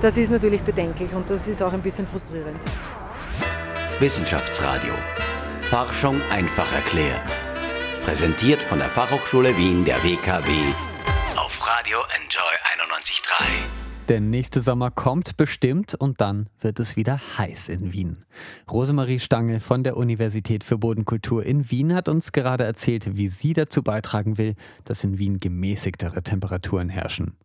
Das 0.00 0.16
ist 0.16 0.30
natürlich 0.30 0.62
bedenklich 0.62 1.12
und 1.14 1.28
das 1.28 1.46
ist 1.48 1.62
auch 1.62 1.72
ein 1.72 1.82
bisschen 1.82 2.06
frustrierend. 2.06 2.56
Wissenschaftsradio. 4.00 4.94
Forschung 5.60 6.16
einfach 6.30 6.72
erklärt. 6.72 7.30
Präsentiert 8.02 8.62
von 8.62 8.78
der 8.78 8.88
Fachhochschule 8.88 9.54
Wien 9.58 9.84
der 9.84 10.02
WKW 10.02 10.50
auf 11.36 11.68
Radio 11.68 11.98
Enjoy 12.16 12.94
91.3. 12.94 13.44
Der 14.08 14.20
nächste 14.22 14.62
Sommer 14.62 14.90
kommt 14.90 15.36
bestimmt 15.36 15.94
und 15.94 16.22
dann 16.22 16.48
wird 16.62 16.80
es 16.80 16.96
wieder 16.96 17.20
heiß 17.36 17.68
in 17.68 17.92
Wien. 17.92 18.24
Rosemarie 18.70 19.20
Stange 19.20 19.60
von 19.60 19.84
der 19.84 19.98
Universität 19.98 20.64
für 20.64 20.78
Bodenkultur 20.78 21.44
in 21.44 21.70
Wien 21.70 21.94
hat 21.94 22.08
uns 22.08 22.32
gerade 22.32 22.64
erzählt, 22.64 23.18
wie 23.18 23.28
sie 23.28 23.52
dazu 23.52 23.82
beitragen 23.82 24.38
will, 24.38 24.54
dass 24.84 25.04
in 25.04 25.18
Wien 25.18 25.40
gemäßigtere 25.40 26.22
Temperaturen 26.22 26.88
herrschen. 26.88 27.36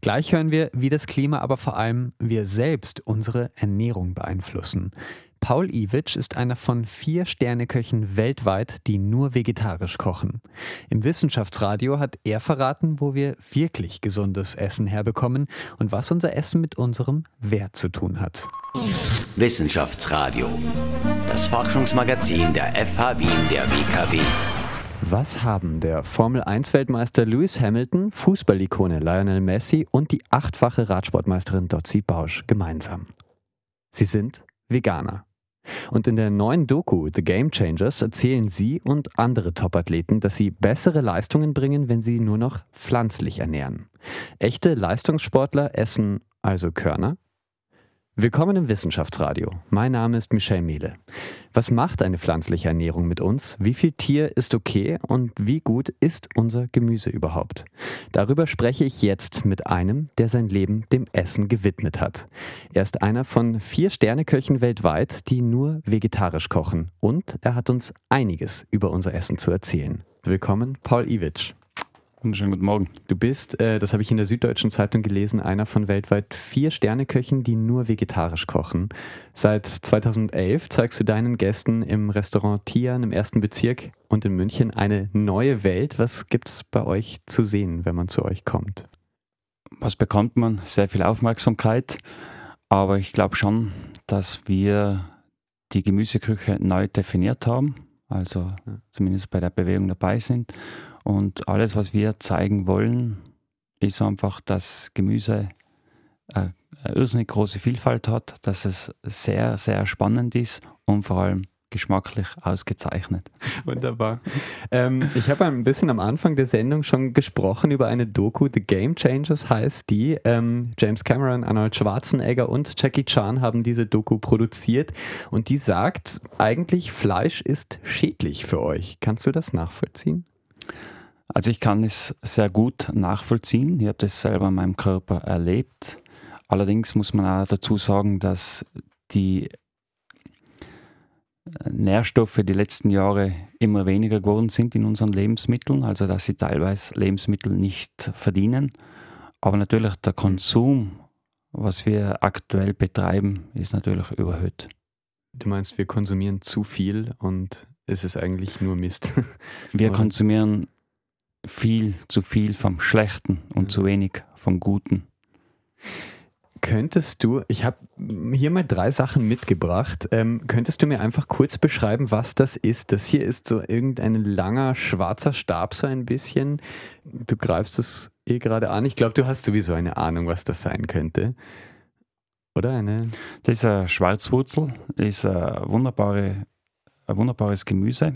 Gleich 0.00 0.32
hören 0.32 0.50
wir, 0.50 0.70
wie 0.72 0.90
das 0.90 1.06
Klima, 1.06 1.38
aber 1.38 1.56
vor 1.56 1.76
allem 1.76 2.12
wir 2.18 2.46
selbst 2.46 3.00
unsere 3.06 3.50
Ernährung 3.56 4.14
beeinflussen. 4.14 4.92
Paul 5.40 5.74
Iwitsch 5.74 6.16
ist 6.16 6.36
einer 6.36 6.56
von 6.56 6.84
vier 6.84 7.26
Sterneköchen 7.26 8.16
weltweit, 8.16 8.86
die 8.86 8.98
nur 8.98 9.34
vegetarisch 9.34 9.98
kochen. 9.98 10.40
Im 10.88 11.04
Wissenschaftsradio 11.04 11.98
hat 11.98 12.18
er 12.24 12.40
verraten, 12.40 13.00
wo 13.00 13.14
wir 13.14 13.36
wirklich 13.52 14.00
gesundes 14.00 14.54
Essen 14.54 14.86
herbekommen 14.86 15.46
und 15.78 15.92
was 15.92 16.10
unser 16.10 16.34
Essen 16.34 16.60
mit 16.60 16.76
unserem 16.76 17.24
Wert 17.40 17.76
zu 17.76 17.88
tun 17.90 18.20
hat. 18.20 18.48
Wissenschaftsradio, 19.36 20.48
das 21.28 21.46
Forschungsmagazin 21.48 22.52
der 22.52 22.72
FH 22.74 23.18
Wien 23.18 23.48
der 23.50 23.64
WKW. 23.64 24.20
Was 25.02 25.42
haben 25.42 25.80
der 25.80 26.02
Formel-1-Weltmeister 26.02 27.26
Lewis 27.26 27.60
Hamilton, 27.60 28.10
Fußballikone 28.10 29.00
Lionel 29.00 29.42
Messi 29.42 29.86
und 29.90 30.12
die 30.12 30.22
achtfache 30.30 30.88
Radsportmeisterin 30.88 31.68
Dotzi 31.68 32.00
Bausch 32.00 32.44
gemeinsam? 32.46 33.08
Sie 33.90 34.06
sind 34.06 34.44
Veganer. 34.68 35.24
Und 35.90 36.06
in 36.06 36.16
der 36.16 36.30
neuen 36.30 36.66
Doku 36.66 37.08
The 37.14 37.22
Game 37.22 37.50
Changers 37.50 38.02
erzählen 38.02 38.48
sie 38.48 38.82
und 38.82 39.18
andere 39.18 39.54
Topathleten, 39.54 40.20
dass 40.20 40.36
sie 40.36 40.50
bessere 40.50 41.00
Leistungen 41.00 41.54
bringen, 41.54 41.88
wenn 41.88 42.02
sie 42.02 42.20
nur 42.20 42.38
noch 42.38 42.60
pflanzlich 42.72 43.38
ernähren. 43.38 43.88
Echte 44.38 44.74
Leistungssportler 44.74 45.78
essen 45.78 46.20
also 46.42 46.70
Körner, 46.70 47.16
Willkommen 48.16 48.54
im 48.54 48.68
Wissenschaftsradio. 48.68 49.50
Mein 49.70 49.90
Name 49.90 50.16
ist 50.18 50.32
Michel 50.32 50.62
Mehle. 50.62 50.92
Was 51.52 51.72
macht 51.72 52.00
eine 52.00 52.16
pflanzliche 52.16 52.68
Ernährung 52.68 53.08
mit 53.08 53.20
uns? 53.20 53.56
Wie 53.58 53.74
viel 53.74 53.90
Tier 53.90 54.36
ist 54.36 54.54
okay 54.54 54.98
und 55.04 55.32
wie 55.36 55.58
gut 55.58 55.88
ist 55.98 56.28
unser 56.36 56.68
Gemüse 56.68 57.10
überhaupt? 57.10 57.64
Darüber 58.12 58.46
spreche 58.46 58.84
ich 58.84 59.02
jetzt 59.02 59.44
mit 59.44 59.66
einem, 59.66 60.10
der 60.16 60.28
sein 60.28 60.48
Leben 60.48 60.84
dem 60.92 61.06
Essen 61.12 61.48
gewidmet 61.48 62.00
hat. 62.00 62.28
Er 62.72 62.82
ist 62.82 63.02
einer 63.02 63.24
von 63.24 63.58
vier 63.58 63.90
Sterneköchen 63.90 64.60
weltweit, 64.60 65.28
die 65.28 65.42
nur 65.42 65.80
vegetarisch 65.84 66.48
kochen 66.48 66.92
und 67.00 67.40
er 67.40 67.56
hat 67.56 67.68
uns 67.68 67.92
einiges 68.10 68.64
über 68.70 68.92
unser 68.92 69.12
Essen 69.12 69.38
zu 69.38 69.50
erzählen. 69.50 70.04
Willkommen, 70.22 70.78
Paul 70.84 71.10
Iwitsch. 71.10 71.54
Wunderschönen 72.24 72.52
guten 72.52 72.64
Morgen. 72.64 72.88
Du 73.06 73.16
bist, 73.16 73.60
äh, 73.60 73.78
das 73.78 73.92
habe 73.92 74.02
ich 74.02 74.10
in 74.10 74.16
der 74.16 74.24
Süddeutschen 74.24 74.70
Zeitung 74.70 75.02
gelesen, 75.02 75.40
einer 75.40 75.66
von 75.66 75.88
weltweit 75.88 76.32
vier 76.32 76.70
Sterneköchen, 76.70 77.44
die 77.44 77.54
nur 77.54 77.86
vegetarisch 77.86 78.46
kochen. 78.46 78.88
Seit 79.34 79.66
2011 79.66 80.70
zeigst 80.70 80.98
du 80.98 81.04
deinen 81.04 81.36
Gästen 81.36 81.82
im 81.82 82.08
Restaurant 82.08 82.64
Tian 82.64 83.02
im 83.02 83.12
ersten 83.12 83.42
Bezirk 83.42 83.90
und 84.08 84.24
in 84.24 84.32
München 84.32 84.70
eine 84.70 85.10
neue 85.12 85.64
Welt. 85.64 85.98
Was 85.98 86.26
gibt 86.28 86.48
es 86.48 86.64
bei 86.64 86.82
euch 86.86 87.18
zu 87.26 87.42
sehen, 87.42 87.84
wenn 87.84 87.94
man 87.94 88.08
zu 88.08 88.24
euch 88.24 88.46
kommt? 88.46 88.84
Was 89.80 89.94
bekommt 89.94 90.38
man? 90.38 90.62
Sehr 90.64 90.88
viel 90.88 91.02
Aufmerksamkeit. 91.02 91.98
Aber 92.70 92.96
ich 92.98 93.12
glaube 93.12 93.36
schon, 93.36 93.70
dass 94.06 94.40
wir 94.46 95.04
die 95.72 95.82
Gemüseküche 95.82 96.56
neu 96.58 96.88
definiert 96.88 97.46
haben. 97.46 97.74
Also 98.08 98.50
zumindest 98.90 99.28
bei 99.28 99.40
der 99.40 99.50
Bewegung 99.50 99.88
dabei 99.88 100.20
sind 100.20 100.54
und 101.04 101.48
alles, 101.48 101.76
was 101.76 101.92
wir 101.92 102.18
zeigen 102.18 102.66
wollen, 102.66 103.18
ist 103.78 104.02
einfach, 104.02 104.40
dass 104.40 104.90
Gemüse 104.94 105.48
äh, 106.34 106.48
eine 106.82 106.94
irrsinnig 106.96 107.28
große 107.28 107.58
Vielfalt 107.58 108.08
hat, 108.08 108.34
dass 108.42 108.64
es 108.64 108.92
sehr, 109.02 109.56
sehr 109.58 109.86
spannend 109.86 110.34
ist 110.34 110.62
und 110.86 111.02
vor 111.02 111.18
allem 111.18 111.42
geschmacklich 111.70 112.28
ausgezeichnet. 112.40 113.30
Wunderbar. 113.64 114.20
Ähm, 114.70 115.10
ich 115.16 115.28
habe 115.28 115.44
ein 115.44 115.64
bisschen 115.64 115.90
am 115.90 115.98
Anfang 115.98 116.36
der 116.36 116.46
Sendung 116.46 116.84
schon 116.84 117.12
gesprochen 117.14 117.72
über 117.72 117.88
eine 117.88 118.06
Doku, 118.06 118.48
The 118.52 118.60
Game 118.60 118.94
Changers 118.94 119.50
heißt 119.50 119.90
die. 119.90 120.16
Ähm, 120.24 120.72
James 120.78 121.02
Cameron, 121.02 121.42
Arnold 121.42 121.74
Schwarzenegger 121.74 122.48
und 122.48 122.80
Jackie 122.80 123.04
Chan 123.04 123.40
haben 123.40 123.64
diese 123.64 123.86
Doku 123.86 124.18
produziert 124.18 124.92
und 125.32 125.48
die 125.48 125.58
sagt, 125.58 126.20
eigentlich 126.38 126.92
Fleisch 126.92 127.40
ist 127.40 127.80
schädlich 127.82 128.46
für 128.46 128.62
euch. 128.62 128.98
Kannst 129.00 129.26
du 129.26 129.32
das 129.32 129.52
nachvollziehen? 129.52 130.24
Also 131.28 131.50
ich 131.50 131.60
kann 131.60 131.84
es 131.84 132.14
sehr 132.22 132.50
gut 132.50 132.90
nachvollziehen. 132.92 133.80
Ich 133.80 133.86
habe 133.86 133.98
das 133.98 134.20
selber 134.20 134.48
in 134.48 134.54
meinem 134.54 134.76
Körper 134.76 135.18
erlebt. 135.18 136.02
Allerdings 136.48 136.94
muss 136.94 137.14
man 137.14 137.26
auch 137.26 137.46
dazu 137.46 137.78
sagen, 137.78 138.18
dass 138.18 138.64
die 139.12 139.48
äh, 141.44 141.70
Nährstoffe 141.70 142.40
die 142.42 142.52
letzten 142.52 142.90
Jahre 142.90 143.32
immer 143.58 143.86
weniger 143.86 144.20
geworden 144.20 144.50
sind 144.50 144.74
in 144.74 144.84
unseren 144.84 145.12
Lebensmitteln, 145.12 145.84
also 145.84 146.06
dass 146.06 146.26
sie 146.26 146.34
teilweise 146.34 146.94
Lebensmittel 146.94 147.52
nicht 147.52 148.10
verdienen. 148.12 148.72
Aber 149.40 149.56
natürlich 149.56 149.96
der 149.96 150.12
Konsum, 150.12 151.00
was 151.52 151.86
wir 151.86 152.22
aktuell 152.22 152.74
betreiben, 152.74 153.48
ist 153.54 153.72
natürlich 153.72 154.10
überhöht. 154.12 154.68
Du 155.32 155.48
meinst, 155.48 155.78
wir 155.78 155.86
konsumieren 155.86 156.40
zu 156.42 156.62
viel 156.62 157.14
und 157.18 157.66
es 157.86 158.04
ist 158.04 158.16
eigentlich 158.16 158.60
nur 158.60 158.76
Mist. 158.76 159.12
Wir 159.72 159.90
konsumieren 159.92 160.68
viel 161.46 161.94
zu 162.08 162.22
viel 162.22 162.54
vom 162.54 162.80
Schlechten 162.80 163.42
und 163.54 163.70
zu 163.70 163.84
wenig 163.84 164.22
vom 164.34 164.60
Guten. 164.60 165.06
Könntest 166.60 167.22
du, 167.22 167.42
ich 167.48 167.64
habe 167.64 167.76
hier 168.32 168.50
mal 168.50 168.64
drei 168.64 168.90
Sachen 168.90 169.28
mitgebracht, 169.28 170.08
ähm, 170.12 170.46
könntest 170.46 170.80
du 170.80 170.86
mir 170.86 171.00
einfach 171.00 171.28
kurz 171.28 171.58
beschreiben, 171.58 172.10
was 172.10 172.34
das 172.34 172.56
ist? 172.56 172.90
Das 172.90 173.04
hier 173.04 173.22
ist 173.22 173.46
so 173.46 173.60
irgendein 173.60 174.14
langer 174.24 174.74
schwarzer 174.74 175.34
Stab, 175.34 175.74
so 175.74 175.86
ein 175.86 176.06
bisschen. 176.06 176.62
Du 177.04 177.36
greifst 177.36 177.78
es 177.78 178.10
eh 178.24 178.38
gerade 178.38 178.70
an. 178.70 178.86
Ich 178.86 178.96
glaube, 178.96 179.12
du 179.12 179.26
hast 179.26 179.44
sowieso 179.44 179.74
eine 179.74 179.98
Ahnung, 179.98 180.26
was 180.26 180.44
das 180.44 180.62
sein 180.62 180.86
könnte. 180.86 181.34
Oder 182.54 182.70
eine? 182.70 183.10
Das 183.42 183.58
ist 183.58 183.64
eine 183.66 183.88
Schwarzwurzel, 183.88 184.72
das 184.96 185.06
ist 185.06 185.26
eine 185.26 185.64
wunderbare, 185.66 186.46
ein 187.06 187.16
wunderbares 187.16 187.66
Gemüse. 187.66 188.14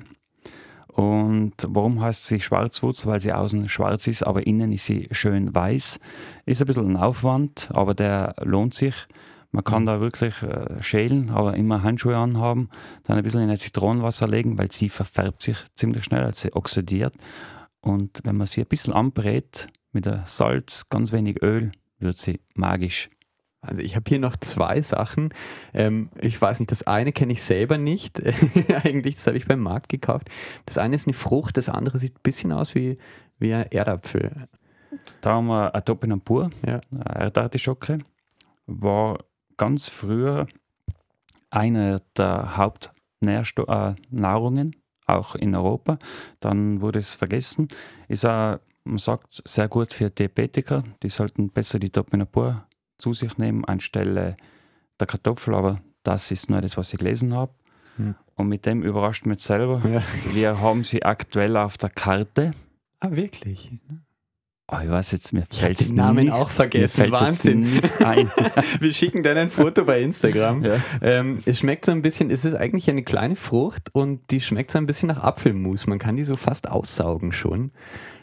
Und 0.99 1.55
warum 1.69 2.01
heißt 2.01 2.27
sie 2.27 2.41
Schwarzwurzel? 2.41 3.09
Weil 3.09 3.21
sie 3.21 3.33
außen 3.33 3.69
schwarz 3.69 4.09
ist, 4.09 4.25
aber 4.25 4.49
innen 4.49 4.73
ist 4.73 4.87
sie 4.87 5.07
schön 5.13 5.55
weiß. 5.55 6.01
Ist 6.45 6.61
ein 6.61 6.67
bisschen 6.67 6.91
ein 6.91 6.97
Aufwand, 6.97 7.71
aber 7.73 7.95
der 7.95 8.35
lohnt 8.43 8.75
sich. 8.75 9.07
Man 9.53 9.63
kann 9.63 9.87
da 9.87 10.01
wirklich 10.01 10.43
äh, 10.43 10.83
schälen, 10.83 11.31
aber 11.31 11.55
immer 11.55 11.85
Handschuhe 11.85 12.17
anhaben, 12.17 12.69
dann 13.05 13.17
ein 13.17 13.23
bisschen 13.23 13.43
in 13.43 13.49
ein 13.49 13.57
Zitronenwasser 13.57 14.27
legen, 14.27 14.59
weil 14.59 14.73
sie 14.73 14.89
verfärbt 14.89 15.41
sich 15.41 15.59
ziemlich 15.77 16.03
schnell, 16.03 16.25
als 16.25 16.41
sie 16.41 16.53
oxidiert. 16.53 17.15
Und 17.81 18.19
wenn 18.25 18.37
man 18.37 18.49
sie 18.49 18.63
ein 18.63 18.67
bisschen 18.67 18.93
anbrät, 18.93 19.69
mit 19.93 20.11
Salz, 20.25 20.89
ganz 20.89 21.13
wenig 21.13 21.41
Öl, 21.41 21.71
wird 22.01 22.17
sie 22.17 22.41
magisch. 22.55 23.09
Also 23.61 23.83
ich 23.83 23.97
habe 23.97 24.05
hier 24.09 24.21
noch 24.21 24.37
zwei 24.37 24.83
Sachen. 24.83 25.31
Ähm, 25.75 26.11
ich 26.21 26.41
weiß 26.41 26.61
nicht, 26.61 26.71
das 26.71 26.87
eine 26.87 27.13
kenne 27.13 27.33
ich 27.33 27.43
selber 27.43 27.77
nicht. 27.77 28.23
Eigentlich, 28.85 29.17
das 29.17 29.27
habe 29.27 29.37
ich 29.37 29.47
beim 29.47 29.61
Markt 29.61 29.89
gekauft. 29.89 30.29
Das 30.67 30.79
eine 30.79 30.95
ist 30.95 31.07
eine 31.07 31.15
Frucht, 31.15 31.57
das 31.57 31.69
andere 31.69 31.99
sieht 31.99 32.15
ein 32.15 32.23
bisschen 32.23 32.53
aus 32.53 32.75
wie, 32.75 32.99
wie 33.39 33.55
ein 33.55 33.67
Erdapfel. 33.71 34.49
Da 35.21 35.33
haben 35.33 35.49
wir 35.49 35.75
eine 35.75 35.85
Topinambur, 35.85 36.51
ja. 36.65 36.81
eine 36.93 37.05
Erdartischocke. 37.05 37.99
War 38.67 39.25
ganz 39.57 39.89
früher 39.89 40.47
eine 41.51 42.01
der 42.17 42.57
Hauptnahrungen, 42.57 44.77
auch 45.07 45.35
in 45.35 45.55
Europa. 45.55 45.99
Dann 46.41 46.81
wurde 46.81 47.01
es 47.01 47.15
vergessen. 47.15 47.69
Ist 48.07 48.25
auch, 48.25 48.59
man 48.85 48.99
sagt, 48.99 49.43
sehr 49.45 49.69
gut 49.69 49.93
für 49.93 50.11
Diabetiker. 50.11 50.85
Die 51.03 51.09
sollten 51.09 51.51
besser 51.51 51.79
die 51.79 51.91
Topinambur 51.91 52.68
zu 52.99 53.15
sich 53.15 53.39
nehmen 53.39 53.65
anstelle 53.65 54.35
der 55.01 55.07
Kartoffel, 55.07 55.55
aber 55.55 55.81
das 56.03 56.31
ist 56.31 56.51
nur 56.51 56.61
das, 56.61 56.77
was 56.77 56.93
ich 56.93 56.99
gelesen 56.99 57.35
habe. 57.35 57.53
Hm. 57.97 58.15
Und 58.35 58.49
mit 58.49 58.67
dem 58.67 58.83
überrascht 58.83 59.27
mich 59.27 59.41
selber. 59.41 59.83
Ja. 59.89 60.03
Wir 60.33 60.61
haben 60.61 60.85
sie 60.85 61.03
aktuell 61.03 61.57
auf 61.57 61.79
der 61.79 61.91
Karte. 61.91 62.53
Ah, 63.01 63.11
wirklich? 63.11 63.73
Oh, 64.71 64.77
ich 64.83 64.91
weiß 64.91 65.13
jetzt, 65.13 65.33
mir 65.33 65.47
fällt 65.47 65.81
den 65.81 65.97
Namen 65.97 66.25
nicht, 66.25 66.33
auch 66.33 66.51
vergessen. 66.51 67.11
Wahnsinn. 67.11 67.67
ein. 68.05 68.31
Wir 68.81 68.93
schicken 68.93 69.23
dann 69.23 69.39
ein 69.39 69.49
Foto 69.49 69.85
bei 69.85 70.03
Instagram. 70.03 70.63
Ja. 70.63 70.77
Ähm, 71.01 71.41
es 71.47 71.61
schmeckt 71.61 71.87
so 71.87 71.93
ein 71.93 72.03
bisschen, 72.03 72.31
es 72.31 72.45
ist 72.45 72.55
eigentlich 72.55 72.91
eine 72.91 73.03
kleine 73.03 73.35
Frucht 73.35 73.89
und 73.95 74.31
die 74.31 74.43
schmeckt 74.43 74.71
so 74.71 74.79
ein 74.79 74.85
bisschen 74.85 75.09
nach 75.09 75.23
Apfelmus. 75.23 75.87
Man 75.87 75.99
kann 75.99 76.17
die 76.17 76.25
so 76.25 76.37
fast 76.37 76.69
aussaugen 76.69 77.33
schon. 77.33 77.71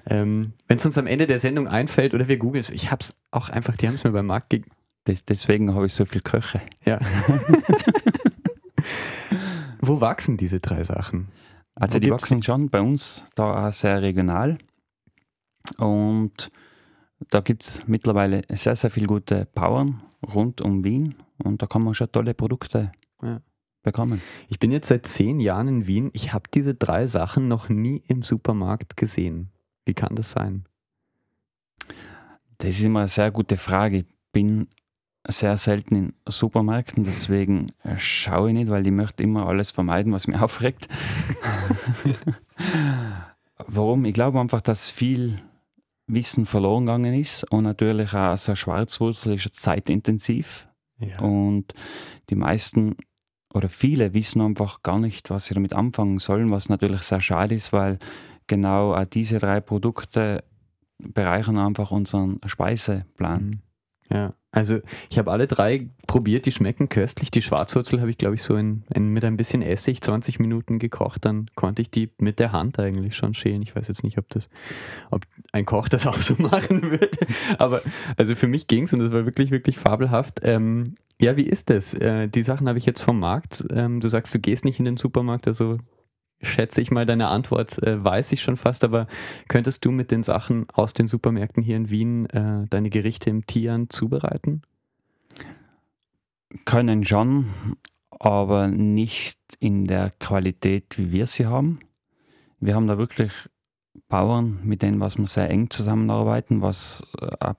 Ähm, 0.07 0.53
Wenn 0.67 0.77
es 0.77 0.85
uns 0.85 0.97
am 0.97 1.07
Ende 1.07 1.27
der 1.27 1.39
Sendung 1.39 1.67
einfällt 1.67 2.13
oder 2.13 2.27
wir 2.27 2.37
googeln 2.37 2.61
es, 2.61 2.69
ich 2.69 2.91
habe 2.91 3.01
es 3.01 3.15
auch 3.31 3.49
einfach, 3.49 3.75
die 3.77 3.87
haben 3.87 3.95
es 3.95 4.03
mir 4.03 4.11
beim 4.11 4.27
Markt 4.27 4.51
gegeben. 4.51 4.71
deswegen 5.07 5.73
habe 5.73 5.87
ich 5.87 5.93
so 5.93 6.05
viel 6.05 6.21
Köche. 6.21 6.61
Ja. 6.85 6.99
Wo 9.81 10.01
wachsen 10.01 10.37
diese 10.37 10.59
drei 10.59 10.83
Sachen? 10.83 11.29
Also 11.75 11.95
Wo 11.95 11.99
die 11.99 12.11
wachsen 12.11 12.41
schon 12.41 12.69
bei 12.69 12.81
uns 12.81 13.25
da 13.35 13.67
auch 13.67 13.71
sehr 13.73 14.01
regional. 14.01 14.57
Und 15.77 16.51
da 17.29 17.41
gibt 17.41 17.63
es 17.63 17.87
mittlerweile 17.87 18.43
sehr, 18.49 18.75
sehr 18.75 18.89
viele 18.89 19.07
gute 19.07 19.47
Bauern 19.53 20.01
rund 20.25 20.61
um 20.61 20.83
Wien 20.83 21.15
und 21.37 21.61
da 21.61 21.67
kann 21.67 21.83
man 21.83 21.93
schon 21.93 22.11
tolle 22.11 22.33
Produkte 22.33 22.91
ja. 23.21 23.41
bekommen. 23.83 24.21
Ich 24.49 24.59
bin 24.59 24.71
jetzt 24.71 24.87
seit 24.87 25.05
zehn 25.07 25.39
Jahren 25.39 25.67
in 25.67 25.87
Wien. 25.87 26.09
Ich 26.13 26.33
habe 26.33 26.49
diese 26.53 26.75
drei 26.75 27.05
Sachen 27.05 27.47
noch 27.47 27.69
nie 27.69 28.03
im 28.07 28.21
Supermarkt 28.21 28.97
gesehen. 28.97 29.51
Wie 29.85 29.93
kann 29.93 30.15
das 30.15 30.31
sein? 30.31 30.65
Das 32.57 32.69
ist 32.69 32.85
immer 32.85 32.99
eine 32.99 33.07
sehr 33.07 33.31
gute 33.31 33.57
Frage. 33.57 33.97
Ich 33.99 34.05
bin 34.31 34.67
sehr 35.27 35.57
selten 35.57 35.95
in 35.95 36.13
Supermärkten, 36.27 37.03
deswegen 37.03 37.71
schaue 37.97 38.49
ich 38.49 38.53
nicht, 38.55 38.69
weil 38.69 38.85
ich 38.85 38.93
möchte 38.93 39.23
immer 39.23 39.47
alles 39.47 39.71
vermeiden, 39.71 40.13
was 40.13 40.27
mich 40.27 40.37
aufregt. 40.39 40.87
Warum? 43.57 44.05
Ich 44.05 44.13
glaube 44.13 44.39
einfach, 44.39 44.61
dass 44.61 44.89
viel 44.89 45.39
Wissen 46.07 46.45
verloren 46.45 46.85
gegangen 46.85 47.13
ist 47.15 47.49
und 47.51 47.63
natürlich 47.63 48.13
auch 48.13 48.37
so 48.37 48.51
eine 48.51 48.55
Schwarzwurzel 48.57 49.33
ist 49.35 49.55
zeitintensiv 49.55 50.67
ja. 50.99 51.19
und 51.19 51.73
die 52.29 52.35
meisten 52.35 52.95
oder 53.53 53.69
viele 53.69 54.13
wissen 54.13 54.41
einfach 54.41 54.83
gar 54.83 54.99
nicht, 54.99 55.29
was 55.29 55.45
sie 55.45 55.53
damit 55.53 55.73
anfangen 55.73 56.19
sollen, 56.19 56.51
was 56.51 56.69
natürlich 56.69 57.01
sehr 57.01 57.21
schade 57.21 57.55
ist, 57.55 57.73
weil 57.73 57.99
genau 58.47 59.03
diese 59.05 59.39
drei 59.39 59.61
Produkte 59.61 60.43
bereichern 60.97 61.57
einfach 61.57 61.91
unseren 61.91 62.39
Speiseplan. 62.45 63.43
Mhm. 63.43 63.59
Ja, 64.11 64.33
also 64.51 64.79
ich 65.09 65.17
habe 65.17 65.31
alle 65.31 65.47
drei 65.47 65.89
probiert, 66.05 66.45
die 66.45 66.51
schmecken 66.51 66.89
köstlich. 66.89 67.31
Die 67.31 67.41
Schwarzwurzel 67.41 67.99
habe 67.99 68.11
ich, 68.11 68.17
glaube 68.17 68.35
ich, 68.35 68.43
so 68.43 68.55
in, 68.55 68.83
in, 68.93 69.09
mit 69.09 69.25
ein 69.25 69.35
bisschen 69.35 69.63
Essig 69.63 70.01
20 70.01 70.39
Minuten 70.39 70.77
gekocht. 70.77 71.25
Dann 71.25 71.49
konnte 71.55 71.81
ich 71.81 71.89
die 71.89 72.11
mit 72.19 72.39
der 72.39 72.51
Hand 72.51 72.79
eigentlich 72.79 73.15
schon 73.15 73.33
schälen. 73.33 73.63
Ich 73.63 73.75
weiß 73.75 73.87
jetzt 73.87 74.03
nicht, 74.03 74.19
ob 74.19 74.29
das, 74.29 74.49
ob 75.09 75.25
ein 75.51 75.65
Koch 75.65 75.89
das 75.89 76.05
auch 76.07 76.21
so 76.21 76.35
machen 76.37 76.83
würde. 76.83 77.17
Aber 77.57 77.81
also 78.15 78.35
für 78.35 78.47
mich 78.47 78.67
ging 78.67 78.83
es 78.83 78.93
und 78.93 78.99
das 78.99 79.11
war 79.11 79.25
wirklich, 79.25 79.49
wirklich 79.49 79.77
fabelhaft. 79.77 80.41
Ähm, 80.43 80.95
ja, 81.19 81.35
wie 81.35 81.43
ist 81.43 81.69
das? 81.71 81.93
Äh, 81.95 82.27
die 82.27 82.43
Sachen 82.43 82.69
habe 82.69 82.77
ich 82.77 82.85
jetzt 82.85 83.01
vom 83.01 83.19
Markt. 83.19 83.65
Ähm, 83.71 84.01
du 84.01 84.07
sagst, 84.07 84.35
du 84.35 84.39
gehst 84.39 84.65
nicht 84.65 84.79
in 84.79 84.85
den 84.85 84.97
Supermarkt, 84.97 85.47
also 85.47 85.77
schätze 86.41 86.81
ich 86.81 86.91
mal, 86.91 87.05
deine 87.05 87.27
Antwort 87.27 87.81
äh, 87.83 88.03
weiß 88.03 88.31
ich 88.31 88.41
schon 88.41 88.57
fast, 88.57 88.83
aber 88.83 89.07
könntest 89.47 89.85
du 89.85 89.91
mit 89.91 90.11
den 90.11 90.23
Sachen 90.23 90.67
aus 90.73 90.93
den 90.93 91.07
Supermärkten 91.07 91.63
hier 91.63 91.77
in 91.77 91.89
Wien 91.89 92.25
äh, 92.27 92.65
deine 92.69 92.89
Gerichte 92.89 93.29
im 93.29 93.45
Tian 93.45 93.89
zubereiten? 93.89 94.61
Können 96.65 97.03
schon, 97.03 97.47
aber 98.11 98.67
nicht 98.67 99.39
in 99.59 99.85
der 99.85 100.11
Qualität, 100.19 100.97
wie 100.97 101.11
wir 101.11 101.25
sie 101.25 101.45
haben. 101.45 101.79
Wir 102.59 102.75
haben 102.75 102.87
da 102.87 102.97
wirklich 102.97 103.31
Bauern, 104.07 104.59
mit 104.63 104.81
denen 104.81 104.99
was 104.99 105.17
wir 105.17 105.27
sehr 105.27 105.49
eng 105.49 105.69
zusammenarbeiten, 105.69 106.61
was 106.61 107.03
äh, 107.19 107.53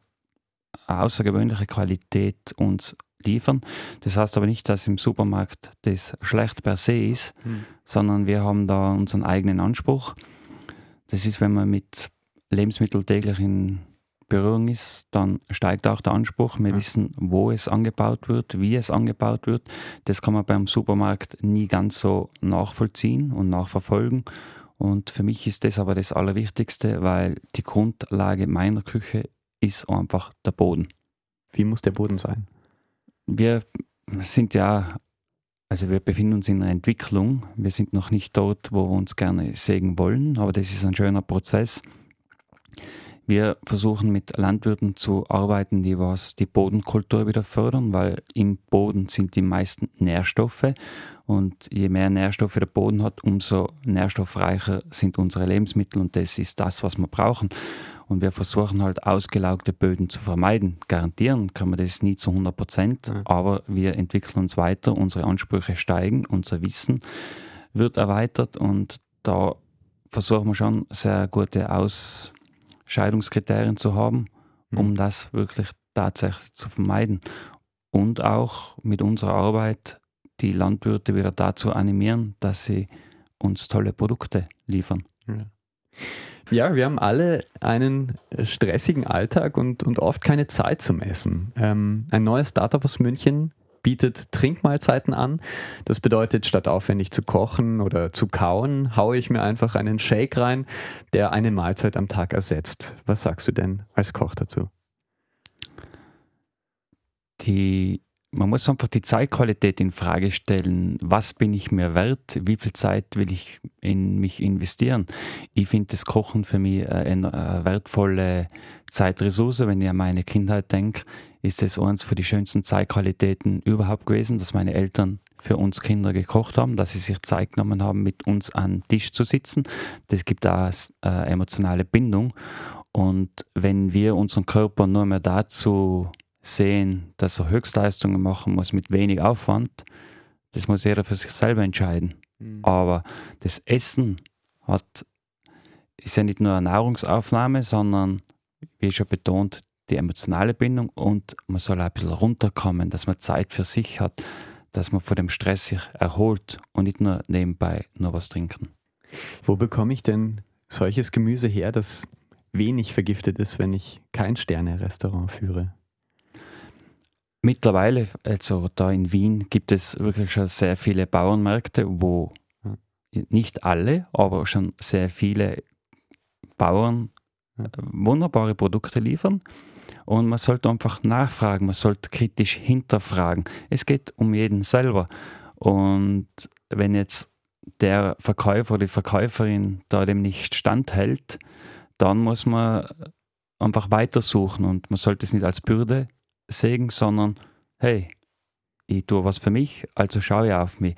eine 0.86 1.02
außergewöhnliche 1.02 1.66
Qualität 1.66 2.52
uns 2.56 2.96
liefern. 3.26 3.60
Das 4.00 4.16
heißt 4.16 4.36
aber 4.36 4.46
nicht, 4.46 4.68
dass 4.68 4.86
im 4.86 4.98
Supermarkt 4.98 5.70
das 5.82 6.16
schlecht 6.20 6.62
per 6.62 6.76
se 6.76 6.96
ist, 6.96 7.34
mhm. 7.44 7.64
sondern 7.84 8.26
wir 8.26 8.42
haben 8.42 8.66
da 8.66 8.92
unseren 8.92 9.24
eigenen 9.24 9.60
Anspruch. 9.60 10.14
Das 11.08 11.26
ist, 11.26 11.40
wenn 11.40 11.52
man 11.52 11.68
mit 11.68 12.10
Lebensmitteln 12.50 13.04
täglich 13.06 13.38
in 13.38 13.80
Berührung 14.28 14.68
ist, 14.68 15.06
dann 15.12 15.40
steigt 15.50 15.86
auch 15.86 16.00
der 16.00 16.12
Anspruch. 16.12 16.58
Wir 16.58 16.70
ja. 16.70 16.76
wissen, 16.76 17.12
wo 17.16 17.50
es 17.50 17.68
angebaut 17.68 18.28
wird, 18.28 18.60
wie 18.60 18.74
es 18.74 18.90
angebaut 18.90 19.46
wird. 19.46 19.68
Das 20.04 20.20
kann 20.20 20.34
man 20.34 20.44
beim 20.44 20.66
Supermarkt 20.66 21.42
nie 21.42 21.68
ganz 21.68 22.00
so 22.00 22.30
nachvollziehen 22.40 23.32
und 23.32 23.48
nachverfolgen. 23.48 24.24
Und 24.78 25.10
für 25.10 25.22
mich 25.22 25.46
ist 25.46 25.64
das 25.64 25.78
aber 25.78 25.94
das 25.94 26.12
Allerwichtigste, 26.12 27.02
weil 27.02 27.36
die 27.54 27.62
Grundlage 27.62 28.46
meiner 28.46 28.82
Küche 28.82 29.28
ist 29.60 29.88
einfach 29.88 30.32
der 30.44 30.52
Boden. 30.52 30.88
Wie 31.52 31.64
muss 31.64 31.80
der 31.80 31.92
Boden 31.92 32.18
sein? 32.18 32.46
Wir 33.26 33.62
sind 34.20 34.54
ja 34.54 34.98
also 35.68 35.90
wir 35.90 35.98
befinden 35.98 36.34
uns 36.34 36.48
in 36.48 36.62
einer 36.62 36.70
Entwicklung. 36.70 37.44
Wir 37.56 37.72
sind 37.72 37.92
noch 37.92 38.12
nicht 38.12 38.36
dort, 38.36 38.70
wo 38.70 38.88
wir 38.88 38.96
uns 38.96 39.16
gerne 39.16 39.54
sägen 39.54 39.98
wollen, 39.98 40.38
aber 40.38 40.52
das 40.52 40.70
ist 40.70 40.84
ein 40.84 40.94
schöner 40.94 41.22
Prozess. 41.22 41.82
Wir 43.26 43.56
versuchen 43.66 44.10
mit 44.10 44.36
Landwirten 44.36 44.94
zu 44.94 45.28
arbeiten, 45.28 45.82
die 45.82 45.98
was 45.98 46.36
die 46.36 46.46
Bodenkultur 46.46 47.26
wieder 47.26 47.42
fördern, 47.42 47.92
weil 47.92 48.22
im 48.34 48.58
Boden 48.70 49.08
sind 49.08 49.34
die 49.34 49.42
meisten 49.42 49.90
Nährstoffe 49.98 50.72
und 51.24 51.66
je 51.72 51.88
mehr 51.88 52.08
Nährstoffe 52.08 52.54
der 52.54 52.66
Boden 52.66 53.02
hat, 53.02 53.24
umso 53.24 53.70
nährstoffreicher 53.84 54.84
sind 54.92 55.18
unsere 55.18 55.46
Lebensmittel 55.46 56.00
und 56.00 56.14
das 56.14 56.38
ist 56.38 56.60
das, 56.60 56.84
was 56.84 56.96
wir 56.98 57.08
brauchen. 57.08 57.48
Und 58.08 58.22
wir 58.22 58.30
versuchen 58.30 58.82
halt 58.82 59.02
ausgelaugte 59.02 59.72
Böden 59.72 60.08
zu 60.08 60.20
vermeiden. 60.20 60.78
Garantieren 60.86 61.52
kann 61.54 61.70
man 61.70 61.78
das 61.78 62.02
nie 62.02 62.16
zu 62.16 62.30
100 62.30 62.56
Prozent, 62.56 63.08
ja. 63.08 63.22
aber 63.24 63.62
wir 63.66 63.96
entwickeln 63.96 64.38
uns 64.38 64.56
weiter, 64.56 64.96
unsere 64.96 65.26
Ansprüche 65.26 65.74
steigen, 65.74 66.24
unser 66.24 66.62
Wissen 66.62 67.00
wird 67.72 67.96
erweitert 67.96 68.56
und 68.56 68.98
da 69.22 69.56
versuchen 70.08 70.46
wir 70.46 70.54
schon 70.54 70.86
sehr 70.90 71.26
gute 71.28 71.70
Ausscheidungskriterien 71.70 73.76
zu 73.76 73.94
haben, 73.94 74.26
um 74.74 74.90
mhm. 74.90 74.94
das 74.94 75.32
wirklich 75.32 75.70
tatsächlich 75.94 76.52
zu 76.54 76.68
vermeiden. 76.68 77.20
Und 77.90 78.22
auch 78.22 78.76
mit 78.82 79.02
unserer 79.02 79.34
Arbeit 79.34 80.00
die 80.40 80.52
Landwirte 80.52 81.14
wieder 81.14 81.30
dazu 81.30 81.72
animieren, 81.72 82.36
dass 82.40 82.64
sie 82.64 82.86
uns 83.38 83.68
tolle 83.68 83.92
Produkte 83.92 84.48
liefern. 84.66 85.04
Ja. 85.26 85.46
Ja, 86.50 86.74
wir 86.74 86.84
haben 86.84 86.98
alle 86.98 87.44
einen 87.60 88.18
stressigen 88.44 89.06
Alltag 89.06 89.56
und, 89.56 89.82
und 89.82 89.98
oft 89.98 90.22
keine 90.22 90.46
Zeit 90.46 90.80
zum 90.80 91.00
Essen. 91.00 91.52
Ähm, 91.56 92.06
ein 92.12 92.22
neues 92.22 92.50
Startup 92.50 92.84
aus 92.84 93.00
München 93.00 93.52
bietet 93.82 94.32
Trinkmahlzeiten 94.32 95.14
an. 95.14 95.40
Das 95.84 96.00
bedeutet, 96.00 96.46
statt 96.46 96.68
aufwendig 96.68 97.10
zu 97.10 97.22
kochen 97.22 97.80
oder 97.80 98.12
zu 98.12 98.26
kauen, 98.26 98.96
haue 98.96 99.16
ich 99.16 99.30
mir 99.30 99.42
einfach 99.42 99.74
einen 99.74 99.98
Shake 99.98 100.36
rein, 100.36 100.66
der 101.12 101.32
eine 101.32 101.50
Mahlzeit 101.50 101.96
am 101.96 102.08
Tag 102.08 102.32
ersetzt. 102.32 102.96
Was 103.06 103.22
sagst 103.22 103.46
du 103.48 103.52
denn 103.52 103.82
als 103.94 104.12
Koch 104.12 104.34
dazu? 104.34 104.70
Die 107.42 108.02
man 108.32 108.50
muss 108.50 108.68
einfach 108.68 108.88
die 108.88 109.02
Zeitqualität 109.02 109.80
in 109.80 109.90
Frage 109.90 110.30
stellen. 110.30 110.98
Was 111.00 111.32
bin 111.32 111.54
ich 111.54 111.70
mir 111.70 111.94
wert? 111.94 112.40
Wie 112.42 112.56
viel 112.56 112.72
Zeit 112.72 113.16
will 113.16 113.32
ich 113.32 113.60
in 113.80 114.18
mich 114.18 114.42
investieren? 114.42 115.06
Ich 115.54 115.68
finde 115.68 115.88
das 115.88 116.04
Kochen 116.04 116.44
für 116.44 116.58
mich 116.58 116.88
eine 116.88 117.32
wertvolle 117.64 118.48
Zeitressource. 118.90 119.60
Wenn 119.60 119.80
ich 119.80 119.88
an 119.88 119.96
meine 119.96 120.22
Kindheit 120.22 120.70
denke, 120.72 121.02
ist 121.42 121.62
es 121.62 121.78
eines 121.78 122.02
für 122.02 122.14
die 122.14 122.24
schönsten 122.24 122.62
Zeitqualitäten 122.62 123.60
überhaupt 123.62 124.06
gewesen, 124.06 124.38
dass 124.38 124.54
meine 124.54 124.74
Eltern 124.74 125.20
für 125.38 125.56
uns 125.56 125.80
Kinder 125.80 126.12
gekocht 126.12 126.58
haben, 126.58 126.76
dass 126.76 126.92
sie 126.92 126.98
sich 126.98 127.22
Zeit 127.22 127.52
genommen 127.52 127.82
haben, 127.82 128.02
mit 128.02 128.26
uns 128.26 128.50
am 128.50 128.86
Tisch 128.88 129.12
zu 129.12 129.22
sitzen. 129.24 129.64
Das 130.08 130.24
gibt 130.24 130.46
auch 130.46 130.70
eine 131.02 131.26
emotionale 131.26 131.84
Bindung. 131.84 132.32
Und 132.92 133.30
wenn 133.54 133.92
wir 133.92 134.16
unseren 134.16 134.46
Körper 134.46 134.86
nur 134.86 135.04
mehr 135.06 135.20
dazu 135.20 136.10
sehen, 136.46 137.12
dass 137.16 137.38
er 137.40 137.50
Höchstleistungen 137.50 138.20
machen 138.20 138.54
muss 138.54 138.72
mit 138.72 138.90
wenig 138.90 139.20
Aufwand, 139.20 139.84
das 140.52 140.68
muss 140.68 140.84
jeder 140.84 141.04
für 141.04 141.14
sich 141.14 141.32
selber 141.32 141.62
entscheiden. 141.62 142.14
Mhm. 142.38 142.60
Aber 142.62 143.02
das 143.40 143.58
Essen 143.66 144.20
hat, 144.62 145.04
ist 145.96 146.16
ja 146.16 146.22
nicht 146.22 146.40
nur 146.40 146.52
eine 146.52 146.70
Nahrungsaufnahme, 146.70 147.62
sondern, 147.62 148.22
wie 148.78 148.92
schon 148.92 149.06
betont, 149.06 149.60
die 149.90 149.96
emotionale 149.96 150.54
Bindung 150.54 150.88
und 150.90 151.36
man 151.46 151.58
soll 151.58 151.80
ein 151.80 151.90
bisschen 151.92 152.12
runterkommen, 152.12 152.90
dass 152.90 153.06
man 153.06 153.18
Zeit 153.18 153.52
für 153.52 153.64
sich 153.64 154.00
hat, 154.00 154.22
dass 154.72 154.92
man 154.92 155.00
vor 155.00 155.14
dem 155.14 155.28
Stress 155.28 155.66
sich 155.66 155.80
erholt 155.94 156.58
und 156.72 156.84
nicht 156.84 157.00
nur 157.00 157.22
nebenbei 157.28 157.86
nur 157.94 158.12
was 158.12 158.28
trinken. 158.28 158.70
Wo 159.42 159.56
bekomme 159.56 159.92
ich 159.92 160.02
denn 160.02 160.40
solches 160.68 161.12
Gemüse 161.12 161.48
her, 161.48 161.70
das 161.70 162.06
wenig 162.52 162.92
vergiftet 162.92 163.38
ist, 163.38 163.58
wenn 163.58 163.72
ich 163.72 164.00
kein 164.12 164.36
Sterne-Restaurant 164.36 165.30
führe? 165.30 165.75
Mittlerweile, 167.46 168.08
also 168.24 168.68
da 168.74 168.90
in 168.90 169.12
Wien, 169.12 169.48
gibt 169.50 169.70
es 169.70 170.00
wirklich 170.00 170.32
schon 170.32 170.48
sehr 170.48 170.76
viele 170.76 171.06
Bauernmärkte, 171.06 171.84
wo 171.86 172.32
nicht 173.12 173.62
alle, 173.62 174.08
aber 174.12 174.46
schon 174.46 174.72
sehr 174.80 175.08
viele 175.08 175.62
Bauern 176.58 177.10
äh, 177.56 177.68
wunderbare 177.76 178.56
Produkte 178.56 178.98
liefern. 178.98 179.42
Und 180.06 180.26
man 180.26 180.40
sollte 180.40 180.68
einfach 180.68 181.04
nachfragen, 181.04 181.66
man 181.66 181.74
sollte 181.76 182.10
kritisch 182.10 182.56
hinterfragen. 182.56 183.44
Es 183.70 183.86
geht 183.86 184.12
um 184.16 184.34
jeden 184.34 184.64
selber. 184.64 185.06
Und 185.54 186.26
wenn 186.68 186.96
jetzt 186.96 187.32
der 187.80 188.16
Verkäufer 188.18 188.74
oder 188.74 188.86
die 188.86 188.92
Verkäuferin 188.92 189.82
da 189.88 190.04
dem 190.04 190.20
nicht 190.20 190.56
standhält, 190.56 191.38
dann 191.96 192.18
muss 192.18 192.44
man 192.44 192.88
einfach 193.60 193.88
weitersuchen 193.92 194.64
und 194.64 194.90
man 194.90 194.96
sollte 194.96 195.24
es 195.24 195.32
nicht 195.32 195.44
als 195.44 195.60
Bürde 195.60 196.08
Segen, 196.48 196.90
sondern 196.90 197.38
hey, 197.78 198.08
ich 198.86 199.06
tue 199.06 199.24
was 199.24 199.38
für 199.38 199.50
mich, 199.50 199.86
also 199.94 200.20
schaue 200.20 200.48
ich 200.48 200.52
auf 200.52 200.80
mich. 200.80 200.94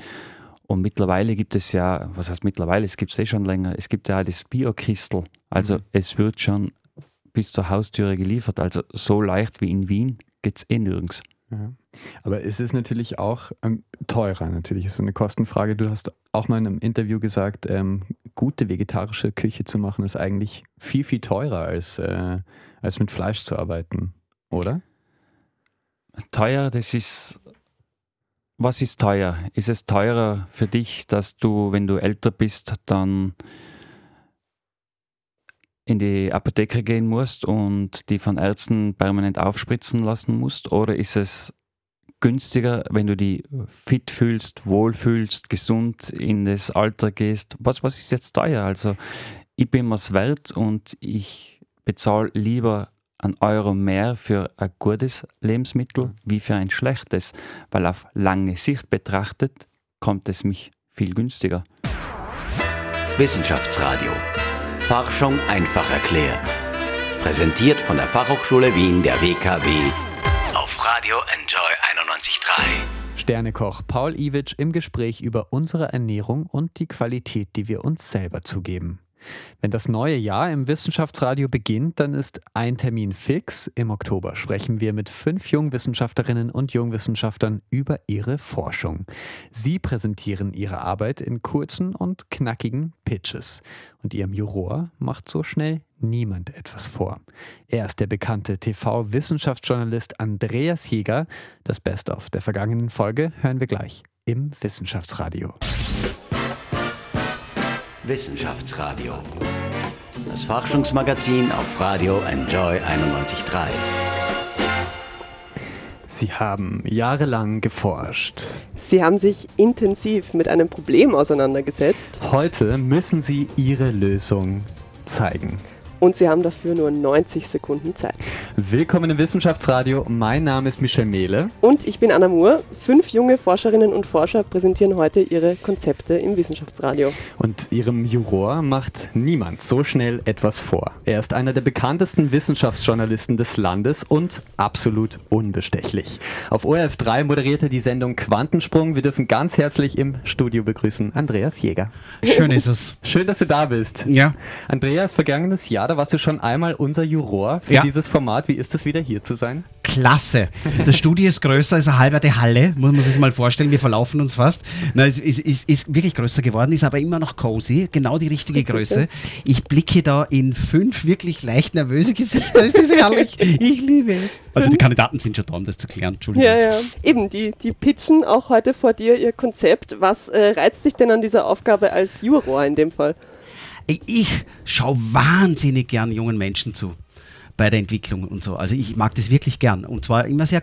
Und 0.66 0.82
mittlerweile 0.82 1.34
gibt 1.34 1.54
es 1.54 1.72
ja, 1.72 2.10
was 2.14 2.28
heißt 2.28 2.44
mittlerweile, 2.44 2.84
es 2.84 2.98
gibt 2.98 3.12
es 3.12 3.18
eh 3.18 3.26
schon 3.26 3.46
länger, 3.46 3.74
es 3.76 3.88
gibt 3.88 4.08
ja 4.08 4.22
das 4.22 4.44
Biokristel. 4.44 5.24
Also 5.48 5.76
mhm. 5.76 5.82
es 5.92 6.18
wird 6.18 6.40
schon 6.40 6.72
bis 7.32 7.52
zur 7.52 7.70
Haustüre 7.70 8.16
geliefert. 8.16 8.60
Also 8.60 8.82
so 8.92 9.22
leicht 9.22 9.60
wie 9.60 9.70
in 9.70 9.88
Wien 9.88 10.18
geht 10.42 10.58
es 10.58 10.66
eh 10.68 10.78
nirgends. 10.78 11.22
Ja. 11.50 11.72
Aber 12.22 12.44
es 12.44 12.60
ist 12.60 12.74
natürlich 12.74 13.18
auch 13.18 13.52
ähm, 13.62 13.84
teurer, 14.06 14.50
natürlich 14.50 14.84
ist 14.84 14.96
so 14.96 15.02
eine 15.02 15.14
Kostenfrage. 15.14 15.74
Du 15.74 15.88
hast 15.88 16.12
auch 16.32 16.48
mal 16.48 16.58
in 16.58 16.66
einem 16.66 16.78
Interview 16.78 17.20
gesagt, 17.20 17.64
ähm, 17.70 18.02
gute 18.34 18.68
vegetarische 18.68 19.32
Küche 19.32 19.64
zu 19.64 19.78
machen 19.78 20.04
ist 20.04 20.16
eigentlich 20.16 20.64
viel, 20.78 21.04
viel 21.04 21.20
teurer 21.20 21.60
als, 21.60 21.98
äh, 21.98 22.38
als 22.82 22.98
mit 22.98 23.10
Fleisch 23.10 23.44
zu 23.44 23.58
arbeiten, 23.58 24.12
oder? 24.50 24.82
Teuer, 26.30 26.70
das 26.70 26.94
ist. 26.94 27.40
Was 28.60 28.82
ist 28.82 29.00
teuer? 29.00 29.38
Ist 29.54 29.68
es 29.68 29.86
teurer 29.86 30.48
für 30.50 30.66
dich, 30.66 31.06
dass 31.06 31.36
du, 31.36 31.70
wenn 31.70 31.86
du 31.86 31.96
älter 31.96 32.32
bist, 32.32 32.74
dann 32.86 33.34
in 35.84 36.00
die 36.00 36.32
Apotheke 36.32 36.82
gehen 36.82 37.06
musst 37.06 37.44
und 37.44 38.10
die 38.10 38.18
von 38.18 38.36
Ärzten 38.36 38.94
permanent 38.94 39.38
aufspritzen 39.38 40.02
lassen 40.02 40.36
musst? 40.36 40.72
Oder 40.72 40.96
ist 40.96 41.16
es 41.16 41.54
günstiger, 42.20 42.84
wenn 42.90 43.06
du 43.06 43.16
die 43.16 43.44
fit 43.66 44.10
fühlst, 44.10 44.66
wohl 44.66 44.92
fühlst, 44.92 45.48
gesund 45.48 46.10
in 46.10 46.44
das 46.44 46.72
Alter 46.72 47.12
gehst? 47.12 47.56
Was, 47.60 47.82
was 47.84 47.98
ist 47.98 48.10
jetzt 48.10 48.32
teuer? 48.32 48.64
Also 48.64 48.96
ich 49.56 49.70
bin 49.70 49.86
mir's 49.86 50.12
wert 50.12 50.50
und 50.50 50.96
ich 51.00 51.60
bezahle 51.84 52.30
lieber 52.34 52.90
ein 53.18 53.36
Euro 53.40 53.74
mehr 53.74 54.16
für 54.16 54.50
ein 54.56 54.72
gutes 54.78 55.26
Lebensmittel 55.40 56.14
wie 56.24 56.40
für 56.40 56.54
ein 56.54 56.70
schlechtes, 56.70 57.32
weil 57.70 57.86
auf 57.86 58.06
lange 58.14 58.56
Sicht 58.56 58.90
betrachtet 58.90 59.68
kommt 60.00 60.28
es 60.28 60.44
mich 60.44 60.70
viel 60.90 61.14
günstiger. 61.14 61.64
Wissenschaftsradio. 63.16 64.12
Forschung 64.78 65.38
einfach 65.48 65.90
erklärt. 65.90 66.48
Präsentiert 67.20 67.80
von 67.80 67.96
der 67.96 68.06
Fachhochschule 68.06 68.74
Wien 68.74 69.02
der 69.02 69.20
WKW 69.20 69.68
auf 70.54 70.86
Radio 70.86 71.16
Enjoy 71.34 71.70
91.3. 72.06 73.18
Sternekoch 73.18 73.82
Paul 73.86 74.14
Iwitsch 74.18 74.54
im 74.58 74.70
Gespräch 74.70 75.22
über 75.22 75.48
unsere 75.50 75.92
Ernährung 75.92 76.46
und 76.46 76.78
die 76.78 76.86
Qualität, 76.86 77.48
die 77.56 77.68
wir 77.68 77.84
uns 77.84 78.10
selber 78.10 78.42
zugeben. 78.42 79.00
Wenn 79.60 79.70
das 79.70 79.88
neue 79.88 80.16
Jahr 80.16 80.50
im 80.50 80.68
Wissenschaftsradio 80.68 81.48
beginnt, 81.48 81.98
dann 82.00 82.14
ist 82.14 82.40
ein 82.54 82.76
Termin 82.76 83.12
fix. 83.12 83.70
Im 83.74 83.90
Oktober 83.90 84.36
sprechen 84.36 84.80
wir 84.80 84.92
mit 84.92 85.08
fünf 85.08 85.50
Jungwissenschaftlerinnen 85.50 86.50
und 86.50 86.72
Jungwissenschaftlern 86.72 87.62
über 87.70 88.00
ihre 88.06 88.38
Forschung. 88.38 89.06
Sie 89.50 89.78
präsentieren 89.78 90.52
ihre 90.52 90.78
Arbeit 90.78 91.20
in 91.20 91.42
kurzen 91.42 91.94
und 91.94 92.30
knackigen 92.30 92.92
Pitches. 93.04 93.62
Und 94.02 94.14
ihrem 94.14 94.32
Juror 94.32 94.90
macht 94.98 95.28
so 95.28 95.42
schnell 95.42 95.82
niemand 95.98 96.54
etwas 96.54 96.86
vor. 96.86 97.20
Er 97.66 97.86
ist 97.86 98.00
der 98.00 98.06
bekannte 98.06 98.58
TV-Wissenschaftsjournalist 98.58 100.20
Andreas 100.20 100.88
Jäger. 100.90 101.26
Das 101.64 101.80
Best-of 101.80 102.30
der 102.30 102.42
vergangenen 102.42 102.90
Folge 102.90 103.32
hören 103.40 103.60
wir 103.60 103.66
gleich 103.66 104.02
im 104.24 104.50
Wissenschaftsradio. 104.60 105.54
Wissenschaftsradio. 108.04 109.14
Das 110.30 110.44
Forschungsmagazin 110.44 111.50
auf 111.50 111.80
Radio 111.80 112.20
Enjoy 112.20 112.78
91.3. 112.78 113.66
Sie 116.06 116.32
haben 116.32 116.82
jahrelang 116.86 117.60
geforscht. 117.60 118.42
Sie 118.76 119.02
haben 119.02 119.18
sich 119.18 119.48
intensiv 119.56 120.32
mit 120.32 120.48
einem 120.48 120.68
Problem 120.68 121.14
auseinandergesetzt. 121.14 122.20
Heute 122.30 122.78
müssen 122.78 123.20
Sie 123.20 123.48
Ihre 123.56 123.90
Lösung 123.90 124.64
zeigen. 125.04 125.58
Und 126.00 126.16
Sie 126.16 126.28
haben 126.28 126.42
dafür 126.42 126.74
nur 126.74 126.90
90 126.90 127.46
Sekunden 127.46 127.94
Zeit. 127.94 128.14
Willkommen 128.56 129.10
im 129.10 129.18
Wissenschaftsradio. 129.18 130.04
Mein 130.08 130.44
Name 130.44 130.68
ist 130.68 130.80
Michel 130.80 131.04
Mehle. 131.04 131.48
Und 131.60 131.86
ich 131.86 131.98
bin 131.98 132.12
Anna 132.12 132.28
Moore. 132.28 132.62
Fünf 132.80 133.08
junge 133.08 133.38
Forscherinnen 133.38 133.92
und 133.92 134.06
Forscher 134.06 134.42
präsentieren 134.42 134.96
heute 134.96 135.20
ihre 135.20 135.56
Konzepte 135.56 136.14
im 136.14 136.36
Wissenschaftsradio. 136.36 137.12
Und 137.38 137.68
ihrem 137.70 138.04
Juror 138.04 138.62
macht 138.62 139.10
niemand 139.14 139.62
so 139.62 139.84
schnell 139.84 140.20
etwas 140.24 140.58
vor. 140.58 140.92
Er 141.04 141.20
ist 141.20 141.32
einer 141.32 141.52
der 141.52 141.60
bekanntesten 141.60 142.32
Wissenschaftsjournalisten 142.32 143.36
des 143.36 143.56
Landes 143.56 144.04
und 144.04 144.42
absolut 144.56 145.18
unbestechlich. 145.28 146.18
Auf 146.50 146.64
ORF 146.64 146.96
3 146.96 147.24
moderiert 147.24 147.62
er 147.62 147.68
die 147.68 147.80
Sendung 147.80 148.16
Quantensprung. 148.16 148.94
Wir 148.94 149.02
dürfen 149.02 149.28
ganz 149.28 149.58
herzlich 149.58 149.98
im 149.98 150.16
Studio 150.24 150.62
begrüßen 150.62 151.14
Andreas 151.14 151.60
Jäger. 151.62 151.90
Schön 152.22 152.50
ist 152.50 152.66
es. 152.66 152.96
Schön, 153.02 153.26
dass 153.26 153.38
du 153.38 153.46
da 153.46 153.66
bist. 153.66 154.04
Ja. 154.06 154.34
Andreas, 154.68 155.12
vergangenes 155.12 155.68
Jahr, 155.68 155.87
da 155.88 155.96
warst 155.96 156.12
du 156.12 156.18
schon 156.18 156.40
einmal 156.40 156.74
unser 156.74 157.02
Juror 157.02 157.60
für 157.64 157.74
Ja. 157.74 157.82
dieses 157.82 158.06
Format. 158.06 158.46
Wie 158.48 158.52
ist 158.54 158.74
es 158.74 158.84
wieder 158.84 159.00
hier 159.00 159.22
zu 159.24 159.34
sein? 159.34 159.64
Klasse. 159.82 160.48
Das 160.84 160.98
Studio 160.98 161.26
ist 161.28 161.40
größer 161.40 161.76
als 161.76 161.88
eine 161.88 161.98
halbe 161.98 162.20
Halle, 162.40 162.74
muss 162.76 162.92
man 162.92 163.00
sich 163.00 163.18
mal 163.18 163.32
vorstellen. 163.32 163.70
Wir 163.70 163.78
verlaufen 163.78 164.20
uns 164.20 164.34
fast. 164.34 164.62
Na, 164.94 165.06
es 165.06 165.18
ist, 165.18 165.38
ist, 165.40 165.68
ist 165.68 165.92
wirklich 165.94 166.14
größer 166.14 166.42
geworden, 166.42 166.72
ist 166.72 166.84
aber 166.84 166.98
immer 166.98 167.18
noch 167.18 167.36
cozy, 167.36 167.88
genau 167.90 168.18
die 168.18 168.28
richtige 168.28 168.62
Größe. 168.64 169.08
Ich 169.44 169.64
blicke 169.64 170.02
da 170.02 170.24
in 170.24 170.52
fünf 170.52 171.06
wirklich 171.06 171.42
leicht 171.42 171.74
nervöse 171.74 172.12
Gesichter. 172.12 172.66
Es 172.66 172.74
ist 172.74 172.94
herrlich. 172.94 173.40
Ich 173.40 173.80
liebe 173.80 174.12
es. 174.12 174.40
Also 174.54 174.68
die 174.68 174.76
Kandidaten 174.76 175.18
sind 175.18 175.36
schon 175.36 175.46
dran, 175.46 175.64
das 175.64 175.78
zu 175.78 175.86
klären. 175.86 176.14
Entschuldigung. 176.14 176.46
Ja, 176.46 176.56
ja. 176.56 176.72
Eben, 177.02 177.30
die, 177.30 177.52
die 177.62 177.72
pitchen 177.72 178.24
auch 178.24 178.50
heute 178.50 178.74
vor 178.74 178.92
dir 178.92 179.16
ihr 179.16 179.32
Konzept. 179.32 179.96
Was 180.00 180.28
äh, 180.28 180.50
reizt 180.50 180.84
dich 180.84 180.94
denn 180.94 181.10
an 181.10 181.22
dieser 181.22 181.46
Aufgabe 181.46 181.92
als 181.92 182.20
Juror 182.20 182.64
in 182.64 182.74
dem 182.74 182.92
Fall? 182.92 183.14
Ich 183.88 184.44
schaue 184.64 184.98
wahnsinnig 185.12 185.88
gern 185.88 186.12
jungen 186.12 186.36
Menschen 186.36 186.74
zu 186.74 186.94
bei 187.56 187.70
der 187.70 187.80
Entwicklung 187.80 188.24
und 188.24 188.44
so. 188.44 188.56
Also 188.56 188.74
ich 188.74 188.96
mag 188.96 189.14
das 189.14 189.30
wirklich 189.30 189.58
gern 189.58 189.84
und 189.84 190.04
zwar 190.04 190.26
immer 190.26 190.46
sehr 190.46 190.60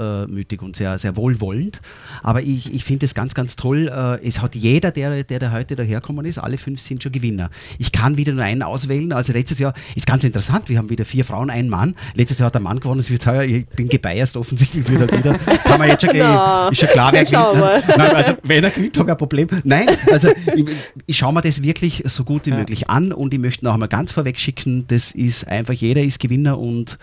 gutmütig 0.00 0.62
und 0.62 0.76
sehr, 0.76 0.98
sehr 0.98 1.16
wohlwollend. 1.16 1.80
Aber 2.22 2.42
ich, 2.42 2.72
ich 2.72 2.84
finde 2.84 3.06
es 3.06 3.14
ganz, 3.14 3.34
ganz 3.34 3.56
toll. 3.56 3.88
Äh, 3.88 4.26
es 4.26 4.40
hat 4.40 4.54
jeder, 4.54 4.90
der, 4.90 5.24
der 5.24 5.38
da 5.38 5.52
heute 5.52 5.76
daherkommen 5.76 6.24
ist, 6.26 6.38
alle 6.38 6.58
fünf 6.58 6.80
sind 6.80 7.02
schon 7.02 7.12
Gewinner. 7.12 7.50
Ich 7.78 7.92
kann 7.92 8.16
wieder 8.16 8.32
nur 8.32 8.44
einen 8.44 8.62
auswählen. 8.62 9.12
Also 9.12 9.32
letztes 9.32 9.58
Jahr 9.58 9.74
ist 9.94 10.06
ganz 10.06 10.24
interessant. 10.24 10.68
Wir 10.68 10.78
haben 10.78 10.90
wieder 10.90 11.04
vier 11.04 11.24
Frauen, 11.24 11.50
einen 11.50 11.68
Mann. 11.68 11.94
Letztes 12.14 12.38
Jahr 12.38 12.46
hat 12.46 12.54
der 12.54 12.62
Mann 12.62 12.80
gewonnen. 12.80 13.00
Es 13.00 13.10
wird 13.10 13.26
heuer, 13.26 13.44
ich 13.44 13.66
bin 13.68 13.88
gebiased 13.88 14.36
offensichtlich 14.36 14.88
wieder 14.90 15.10
wieder. 15.10 15.38
Kann 15.38 15.78
man 15.78 15.88
jetzt 15.88 16.02
schon 16.02 16.10
gleich, 16.10 16.22
Na, 16.22 16.68
ist 16.68 16.80
schon 16.80 16.88
klar, 16.88 17.12
wer 17.12 17.24
gewinnt. 17.24 17.54
Ne? 17.54 17.82
Nein, 17.96 18.16
also 18.16 18.36
wenn 18.42 18.64
er 18.64 18.70
gewinnt, 18.70 18.96
habe 18.98 19.08
ich 19.08 19.12
ein 19.12 19.18
Problem. 19.18 19.48
Nein, 19.64 19.88
also 20.10 20.28
ich, 20.54 20.66
ich 21.06 21.16
schaue 21.16 21.32
mir 21.32 21.42
das 21.42 21.62
wirklich 21.62 22.02
so 22.06 22.24
gut 22.24 22.46
wie 22.46 22.52
möglich 22.52 22.88
an 22.88 23.12
und 23.12 23.34
ich 23.34 23.40
möchte 23.40 23.64
noch 23.64 23.74
einmal 23.74 23.88
ganz 23.88 24.12
vorweg 24.12 24.38
schicken, 24.38 24.86
das 24.88 25.12
ist 25.12 25.46
einfach, 25.46 25.74
jeder 25.74 26.02
ist 26.02 26.20
Gewinner 26.20 26.58
und, 26.58 26.98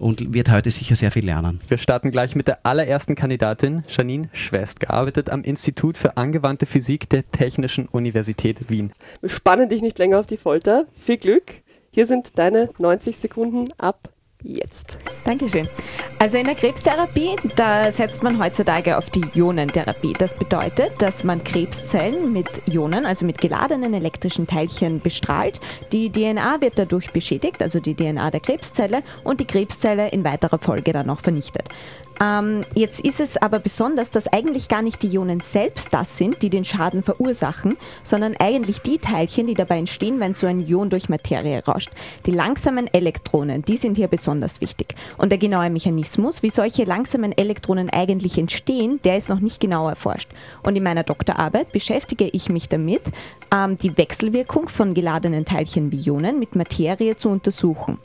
und 0.00 0.32
wird 0.32 0.50
heute 0.50 0.70
sicher 0.70 0.96
sehr 0.96 1.10
viel 1.10 1.24
lernen. 1.24 1.60
Wir 1.68 1.78
starten 1.78 2.10
gleich 2.10 2.34
mit 2.34 2.48
der 2.48 2.64
allerersten 2.64 3.14
Kandidatin, 3.14 3.84
Janine 3.86 4.30
Schwest, 4.32 4.80
gearbeitet 4.80 5.30
am 5.30 5.42
Institut 5.42 5.96
für 5.96 6.16
angewandte 6.16 6.66
Physik 6.66 7.08
der 7.10 7.30
Technischen 7.30 7.86
Universität 7.86 8.70
Wien. 8.70 8.92
Wir 9.20 9.28
spannen 9.28 9.68
dich 9.68 9.82
nicht 9.82 9.98
länger 9.98 10.18
auf 10.18 10.26
die 10.26 10.38
Folter. 10.38 10.86
Viel 10.98 11.18
Glück. 11.18 11.62
Hier 11.92 12.06
sind 12.06 12.38
deine 12.38 12.70
90 12.78 13.18
Sekunden 13.18 13.66
ab 13.78 14.10
jetzt. 14.42 14.98
Dankeschön. 15.24 15.68
Also 16.18 16.38
in 16.38 16.46
der 16.46 16.54
Krebstherapie, 16.54 17.36
da 17.56 17.90
setzt 17.92 18.22
man 18.22 18.42
heutzutage 18.42 18.96
auf 18.96 19.10
die 19.10 19.24
Ionentherapie. 19.34 20.12
Das 20.12 20.34
bedeutet, 20.34 21.00
dass 21.00 21.24
man 21.24 21.42
Krebszellen 21.44 22.32
mit 22.32 22.62
Ionen, 22.66 23.06
also 23.06 23.24
mit 23.24 23.38
geladenen 23.38 23.94
elektrischen 23.94 24.46
Teilchen 24.46 25.00
bestrahlt. 25.00 25.60
Die 25.92 26.10
DNA 26.10 26.60
wird 26.60 26.78
dadurch 26.78 27.10
beschädigt, 27.10 27.62
also 27.62 27.80
die 27.80 27.94
DNA 27.94 28.30
der 28.30 28.40
Krebszelle, 28.40 29.02
und 29.24 29.40
die 29.40 29.46
Krebszelle 29.46 30.08
in 30.08 30.24
weiterer 30.24 30.58
Folge 30.58 30.92
dann 30.92 31.06
noch 31.06 31.20
vernichtet. 31.20 31.68
Ähm, 32.20 32.64
jetzt 32.74 33.00
ist 33.00 33.18
es 33.18 33.38
aber 33.38 33.58
besonders, 33.58 34.10
dass 34.10 34.26
eigentlich 34.26 34.68
gar 34.68 34.82
nicht 34.82 35.02
die 35.02 35.08
Ionen 35.08 35.40
selbst 35.40 35.94
das 35.94 36.18
sind, 36.18 36.42
die 36.42 36.50
den 36.50 36.66
Schaden 36.66 37.02
verursachen, 37.02 37.78
sondern 38.02 38.36
eigentlich 38.38 38.80
die 38.82 38.98
Teilchen, 38.98 39.46
die 39.46 39.54
dabei 39.54 39.78
entstehen, 39.78 40.20
wenn 40.20 40.34
so 40.34 40.46
ein 40.46 40.60
Ion 40.60 40.90
durch 40.90 41.08
Materie 41.08 41.64
rauscht. 41.64 41.90
Die 42.26 42.30
langsamen 42.30 42.92
Elektronen, 42.92 43.62
die 43.62 43.78
sind 43.78 43.96
hier 43.96 44.08
besonders 44.08 44.60
wichtig. 44.60 44.94
Und 45.16 45.30
der 45.30 45.38
genaue 45.38 45.70
Mechanismus, 45.70 46.42
wie 46.42 46.50
solche 46.50 46.84
langsamen 46.84 47.36
Elektronen 47.36 47.88
eigentlich 47.88 48.36
entstehen, 48.36 49.00
der 49.04 49.16
ist 49.16 49.30
noch 49.30 49.40
nicht 49.40 49.60
genau 49.60 49.88
erforscht. 49.88 50.28
Und 50.62 50.76
in 50.76 50.82
meiner 50.82 51.04
Doktorarbeit 51.04 51.72
beschäftige 51.72 52.28
ich 52.28 52.50
mich 52.50 52.68
damit, 52.68 53.02
ähm, 53.52 53.76
die 53.76 53.96
Wechselwirkung 53.96 54.68
von 54.68 54.92
geladenen 54.92 55.46
Teilchen 55.46 55.90
wie 55.90 56.08
Ionen 56.08 56.38
mit 56.38 56.54
Materie 56.54 57.16
zu 57.16 57.30
untersuchen. 57.30 57.98